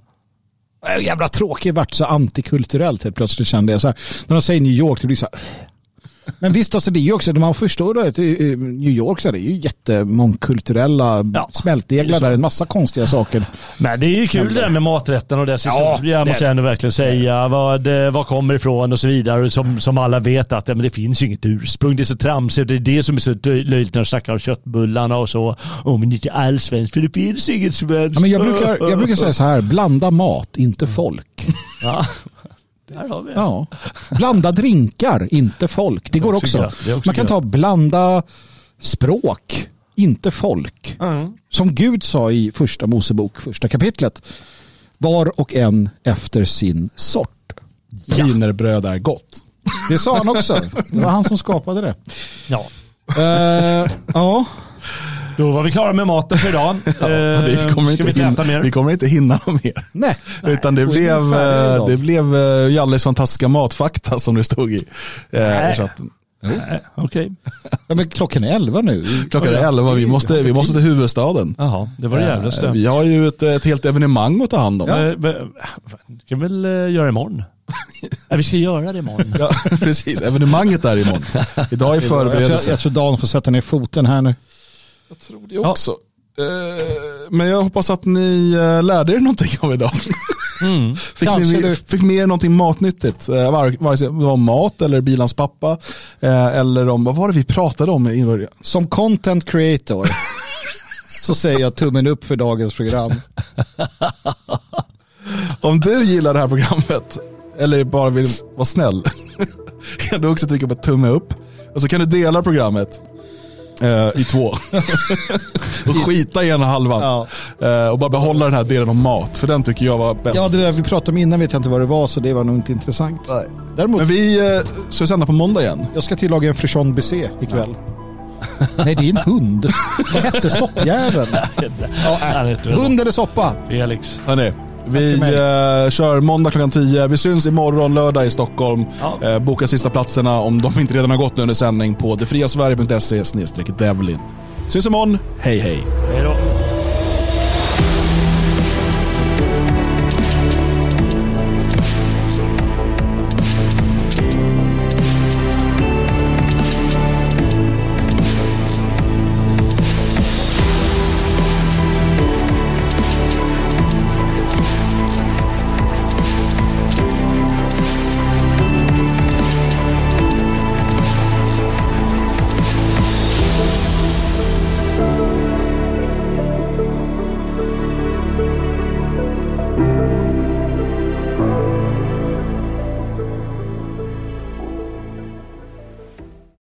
Äh, 0.98 1.04
Jävla 1.04 1.28
tråkigt 1.28 1.74
vart 1.74 1.92
så 1.94 2.04
antikulturellt 2.04 3.04
helt 3.04 3.16
plötsligt 3.16 3.48
kände 3.48 3.72
jag. 3.72 3.80
Så 3.80 3.88
här, 3.88 3.96
när 4.26 4.36
de 4.36 4.42
säger 4.42 4.60
New 4.60 4.72
York, 4.72 5.00
det 5.00 5.06
blir 5.06 5.16
så 5.16 5.26
här. 5.32 5.40
Men 6.38 6.52
visst, 6.52 6.74
alltså 6.74 6.90
det 6.90 6.98
är 6.98 7.02
ju 7.02 7.12
också, 7.12 7.32
man 7.32 7.54
förstår 7.54 7.94
då 7.94 8.00
att 8.00 8.16
New 8.16 8.90
York 8.90 9.20
så 9.20 9.28
är 9.28 9.32
det 9.32 9.38
ju 9.38 9.52
jättemångkulturella 9.52 11.24
Ja, 11.34 11.48
smältdeglar 11.52 12.20
där, 12.20 12.30
en 12.32 12.40
massa 12.40 12.66
konstiga 12.66 13.06
saker. 13.06 13.44
Men 13.78 14.00
det 14.00 14.06
är 14.06 14.20
ju 14.20 14.26
kul 14.26 14.54
det 14.54 14.60
där 14.60 14.68
med 14.68 14.82
maträtten 14.82 15.38
och 15.38 15.46
dess 15.46 15.66
Ja, 15.66 15.90
historia 15.92 16.24
måste 16.24 16.44
jag 16.44 16.50
ändå 16.50 16.62
verkligen 16.62 16.92
säga. 16.92 17.48
Vad, 17.48 17.86
eh, 17.86 18.10
vad 18.10 18.26
kommer 18.26 18.54
ifrån 18.54 18.92
och 18.92 19.00
så 19.00 19.08
vidare. 19.08 19.50
Som, 19.50 19.80
som 19.80 19.98
alla 19.98 20.18
vet 20.18 20.52
att 20.52 20.68
ja, 20.68 20.74
men 20.74 20.82
det 20.82 20.90
finns 20.90 21.22
ju 21.22 21.26
inget 21.26 21.46
ursprung. 21.46 21.96
Det 21.96 22.02
är 22.02 22.04
så 22.04 22.16
tramsigt. 22.16 22.68
Det 22.68 22.74
är 22.74 22.78
det 22.78 23.02
som 23.02 23.16
är 23.16 23.20
så 23.20 23.34
löjligt 23.44 23.94
när 23.94 24.00
de 24.00 24.06
snackar 24.06 24.32
om 24.32 24.38
köttbullarna 24.38 25.16
och 25.16 25.28
så. 25.30 25.56
Åh, 25.84 25.98
men 25.98 26.10
det 26.10 26.14
är 26.14 26.16
inte 26.16 26.32
alls 26.32 26.64
svenskt 26.64 26.94
för 26.94 27.00
det 27.00 27.14
finns 27.14 27.48
inget 27.48 27.74
svenskt. 27.74 28.14
Ja, 28.14 28.20
men 28.20 28.30
jag, 28.30 28.42
brukar, 28.42 28.76
jag 28.90 28.98
brukar 28.98 29.14
säga 29.14 29.32
så 29.32 29.44
här, 29.44 29.60
blanda 29.60 30.10
mat, 30.10 30.56
inte 30.56 30.86
folk. 30.86 31.46
Ja, 31.82 32.06
där 32.88 33.08
har 33.08 33.22
vi 33.22 33.30
det. 33.30 33.36
Ja. 33.40 33.66
Blanda 34.10 34.52
drinkar, 34.52 35.28
inte 35.30 35.68
folk. 35.68 36.12
Det 36.12 36.18
går 36.18 36.34
också 36.34 36.64
också. 36.64 36.94
också 36.94 37.08
Man 37.08 37.14
kan 37.14 37.26
ta 37.26 37.40
blanda 37.40 38.22
språk, 38.80 39.68
inte 39.94 40.30
folk. 40.30 40.96
Mm. 41.00 41.32
Som 41.50 41.74
Gud 41.74 42.02
sa 42.02 42.30
i 42.30 42.52
första 42.52 42.86
Mosebok, 42.86 43.40
första 43.40 43.68
kapitlet. 43.68 44.22
Var 44.98 45.40
och 45.40 45.54
en 45.54 45.90
efter 46.04 46.44
sin 46.44 46.90
sort. 46.96 47.52
Wienerbröd 48.06 48.86
är 48.86 48.98
gott. 48.98 49.44
Det 49.88 49.98
sa 49.98 50.16
han 50.16 50.28
också. 50.28 50.62
Det 50.90 51.00
var 51.00 51.10
han 51.10 51.24
som 51.24 51.38
skapade 51.38 51.80
det. 51.80 51.94
Ja. 52.46 52.66
Eh, 53.16 53.90
ja, 54.14 54.44
Då 55.38 55.50
var 55.50 55.62
vi 55.62 55.72
klara 55.72 55.92
med 55.92 56.06
maten 56.06 56.38
för 56.38 56.48
idag. 56.48 56.76
Ja, 57.00 57.08
Eh, 57.10 57.42
det 57.42 57.72
kommer 57.74 57.94
ska 57.96 58.02
inte 58.08 58.20
vi 58.20 58.28
inte 58.28 58.42
hinna, 58.42 58.44
mer? 58.44 58.62
vi 58.62 58.70
kommer 58.70 58.90
inte 58.92 59.06
hinna 59.06 59.40
mer. 59.46 59.86
nej. 59.92 60.16
Utan 60.42 60.74
det 60.74 60.86
blev, 60.86 61.34
eh, 61.34 61.86
det 61.86 61.96
blev 61.96 62.34
eh, 62.36 62.72
Jalles 62.72 63.04
fantastiska 63.04 63.48
matfakta 63.48 64.18
som 64.18 64.34
det 64.34 64.44
stod 64.44 64.72
i 64.72 64.84
eh, 65.30 65.40
Nej. 65.42 65.78
Nej, 66.42 66.80
Okej. 66.94 67.32
Ja, 67.86 67.94
men 67.94 68.08
klockan 68.08 68.44
är 68.44 68.54
elva 68.56 68.80
nu. 68.80 69.04
Klockan 69.30 69.54
är 69.54 69.68
elva, 69.68 69.92
vi 69.94 70.06
måste, 70.06 70.42
vi 70.42 70.52
måste 70.52 70.72
till 70.74 70.82
huvudstaden. 70.82 71.54
Jaha, 71.58 71.90
det 71.98 72.08
var 72.08 72.18
det 72.18 72.24
Eh, 72.24 72.28
jävligaste. 72.30 72.70
Vi 72.70 72.86
har 72.86 73.04
ju 73.04 73.28
ett, 73.28 73.42
ett 73.42 73.64
helt 73.64 73.84
evenemang 73.84 74.42
att 74.42 74.50
ta 74.50 74.58
hand 74.58 74.82
om. 74.82 74.88
Ja. 74.88 75.04
Eh, 75.04 75.14
men, 75.18 75.34
ska 76.26 76.34
vi 76.36 76.40
väl 76.40 76.64
eh, 76.64 76.70
göra 76.94 77.08
imorgon? 77.08 77.42
Nej, 78.28 78.36
vi 78.38 78.42
ska 78.42 78.56
göra 78.56 78.92
det 78.92 78.98
imorgon. 78.98 79.34
Ja, 79.38 79.50
precis. 79.80 80.20
Evenemanget 80.22 80.84
är 80.84 80.96
imorgon. 80.96 81.22
Idag 81.70 81.90
är 81.90 81.94
Jag 81.94 82.02
tror, 82.02 82.18
förberedelse. 82.18 82.70
jag 82.70 82.78
tror 82.78 82.92
Dan 82.92 83.18
får 83.18 83.26
sätta 83.26 83.50
ner 83.50 83.60
foten 83.60 84.06
här 84.06 84.22
nu. 84.22 84.34
Jag 85.08 85.18
tror 85.18 85.40
det 85.48 85.58
också. 85.58 85.90
Eh, 86.38 86.84
Men 87.30 87.46
jag 87.46 87.62
hoppas 87.62 87.90
att 87.90 88.04
ni 88.04 88.52
eh, 88.52 88.82
lärde 88.82 89.12
er 89.12 89.18
någonting 89.20 89.50
av 89.60 89.72
idag. 89.72 89.90
Mm. 90.62 90.96
Fick, 90.96 91.28
ni, 91.38 91.60
du- 91.62 91.76
fick 91.76 92.02
med 92.02 92.16
er 92.16 92.26
någonting 92.26 92.56
matnyttigt? 92.56 93.28
Eh, 93.28 93.52
Var, 93.52 93.76
vare 93.84 93.96
sig 93.98 94.06
det 94.06 94.12
var 94.12 94.32
om 94.32 94.42
mat 94.42 94.82
eller 94.82 95.00
bilans 95.00 95.34
pappa. 95.34 95.78
Eller 96.20 96.88
om, 96.88 97.04
vad 97.04 97.16
var 97.16 97.28
det 97.28 97.34
vi 97.34 97.44
pratade 97.44 97.92
om 97.92 98.08
i 98.08 98.24
början? 98.24 98.50
Som 98.60 98.86
content 98.86 99.44
creator 99.44 100.08
så 101.22 101.34
säger 101.34 101.60
jag 101.60 101.74
tummen 101.74 102.06
upp 102.06 102.24
för 102.24 102.36
dagens 102.36 102.74
program. 102.74 103.12
Om 105.60 105.80
du 105.80 106.04
gillar 106.04 106.34
det 106.34 106.40
här 106.40 106.48
programmet, 106.48 107.18
eller 107.58 107.84
bara 107.84 108.10
vill 108.10 108.28
vara 108.56 108.64
snäll, 108.64 109.04
kan 110.10 110.20
du 110.20 110.28
också 110.28 110.46
trycka 110.46 110.68
på 110.68 110.74
tumme 110.74 111.08
upp. 111.08 111.34
Och 111.74 111.80
så 111.82 111.88
kan 111.88 112.00
du 112.00 112.06
dela 112.06 112.42
programmet 112.42 113.00
i 114.14 114.24
två. 114.24 114.44
och 115.86 115.96
skita 116.06 116.44
i 116.44 116.48
ena 116.48 116.66
halvan. 116.66 117.02
Ja. 117.02 117.26
Eh, 117.68 117.88
och 117.88 117.98
bara 117.98 118.10
behålla 118.10 118.44
den 118.44 118.54
här 118.54 118.64
delen 118.64 118.88
om 118.88 119.02
mat, 119.02 119.38
för 119.38 119.46
den 119.46 119.62
tycker 119.62 119.86
jag 119.86 119.98
var 119.98 120.14
bäst. 120.14 120.36
Ja, 120.36 120.48
det 120.48 120.56
där 120.56 120.72
vi 120.72 120.82
pratade 120.82 121.10
om 121.10 121.18
innan 121.18 121.40
vet 121.40 121.52
jag 121.52 121.58
inte 121.60 121.68
vad 121.68 121.80
det 121.80 121.86
var 121.86 122.06
så 122.06 122.20
det 122.20 122.32
var 122.32 122.44
nog 122.44 122.56
inte 122.56 122.72
intressant. 122.72 123.20
Däremot, 123.76 123.98
Men 123.98 124.08
vi 124.08 124.56
eh, 124.56 124.62
ska 124.88 125.06
sända 125.06 125.26
på 125.26 125.32
måndag 125.32 125.62
igen. 125.62 125.86
jag 125.94 126.02
ska 126.04 126.16
tillaga 126.16 126.48
en 126.48 126.54
frichon 126.54 126.92
baiser 126.92 127.30
ikväll. 127.40 127.74
Nej, 128.76 128.94
det 128.94 129.04
är 129.04 129.10
en 129.10 129.16
hund. 129.16 129.66
Vad 130.14 130.22
hette 130.22 130.50
soppjäveln? 130.50 131.36
Ja, 132.04 132.18
Hund 132.64 133.00
eller 133.00 133.10
soppa? 133.10 133.54
Felix. 133.68 134.20
Hörrni, 134.26 134.52
vi 134.90 135.12
eh, 135.12 135.90
kör 135.90 136.20
måndag 136.20 136.50
klockan 136.50 136.70
10. 136.70 137.06
Vi 137.06 137.16
syns 137.16 137.46
imorgon 137.46 137.94
lördag 137.94 138.26
i 138.26 138.30
Stockholm. 138.30 138.84
Ja. 139.00 139.28
Eh, 139.28 139.38
boka 139.38 139.66
sista 139.66 139.90
platserna 139.90 140.40
om 140.40 140.62
de 140.62 140.80
inte 140.80 140.94
redan 140.94 141.10
har 141.10 141.18
gått 141.18 141.36
nu 141.36 141.42
under 141.42 141.54
sändning 141.54 141.94
på 141.94 142.16
detfriasverige.se 142.16 143.24
Devlin. 143.78 144.18
Syns 144.68 144.86
imorgon. 144.86 145.18
Hej 145.40 145.58
hej. 145.58 145.84
Hej 146.12 146.22
då. 146.22 146.47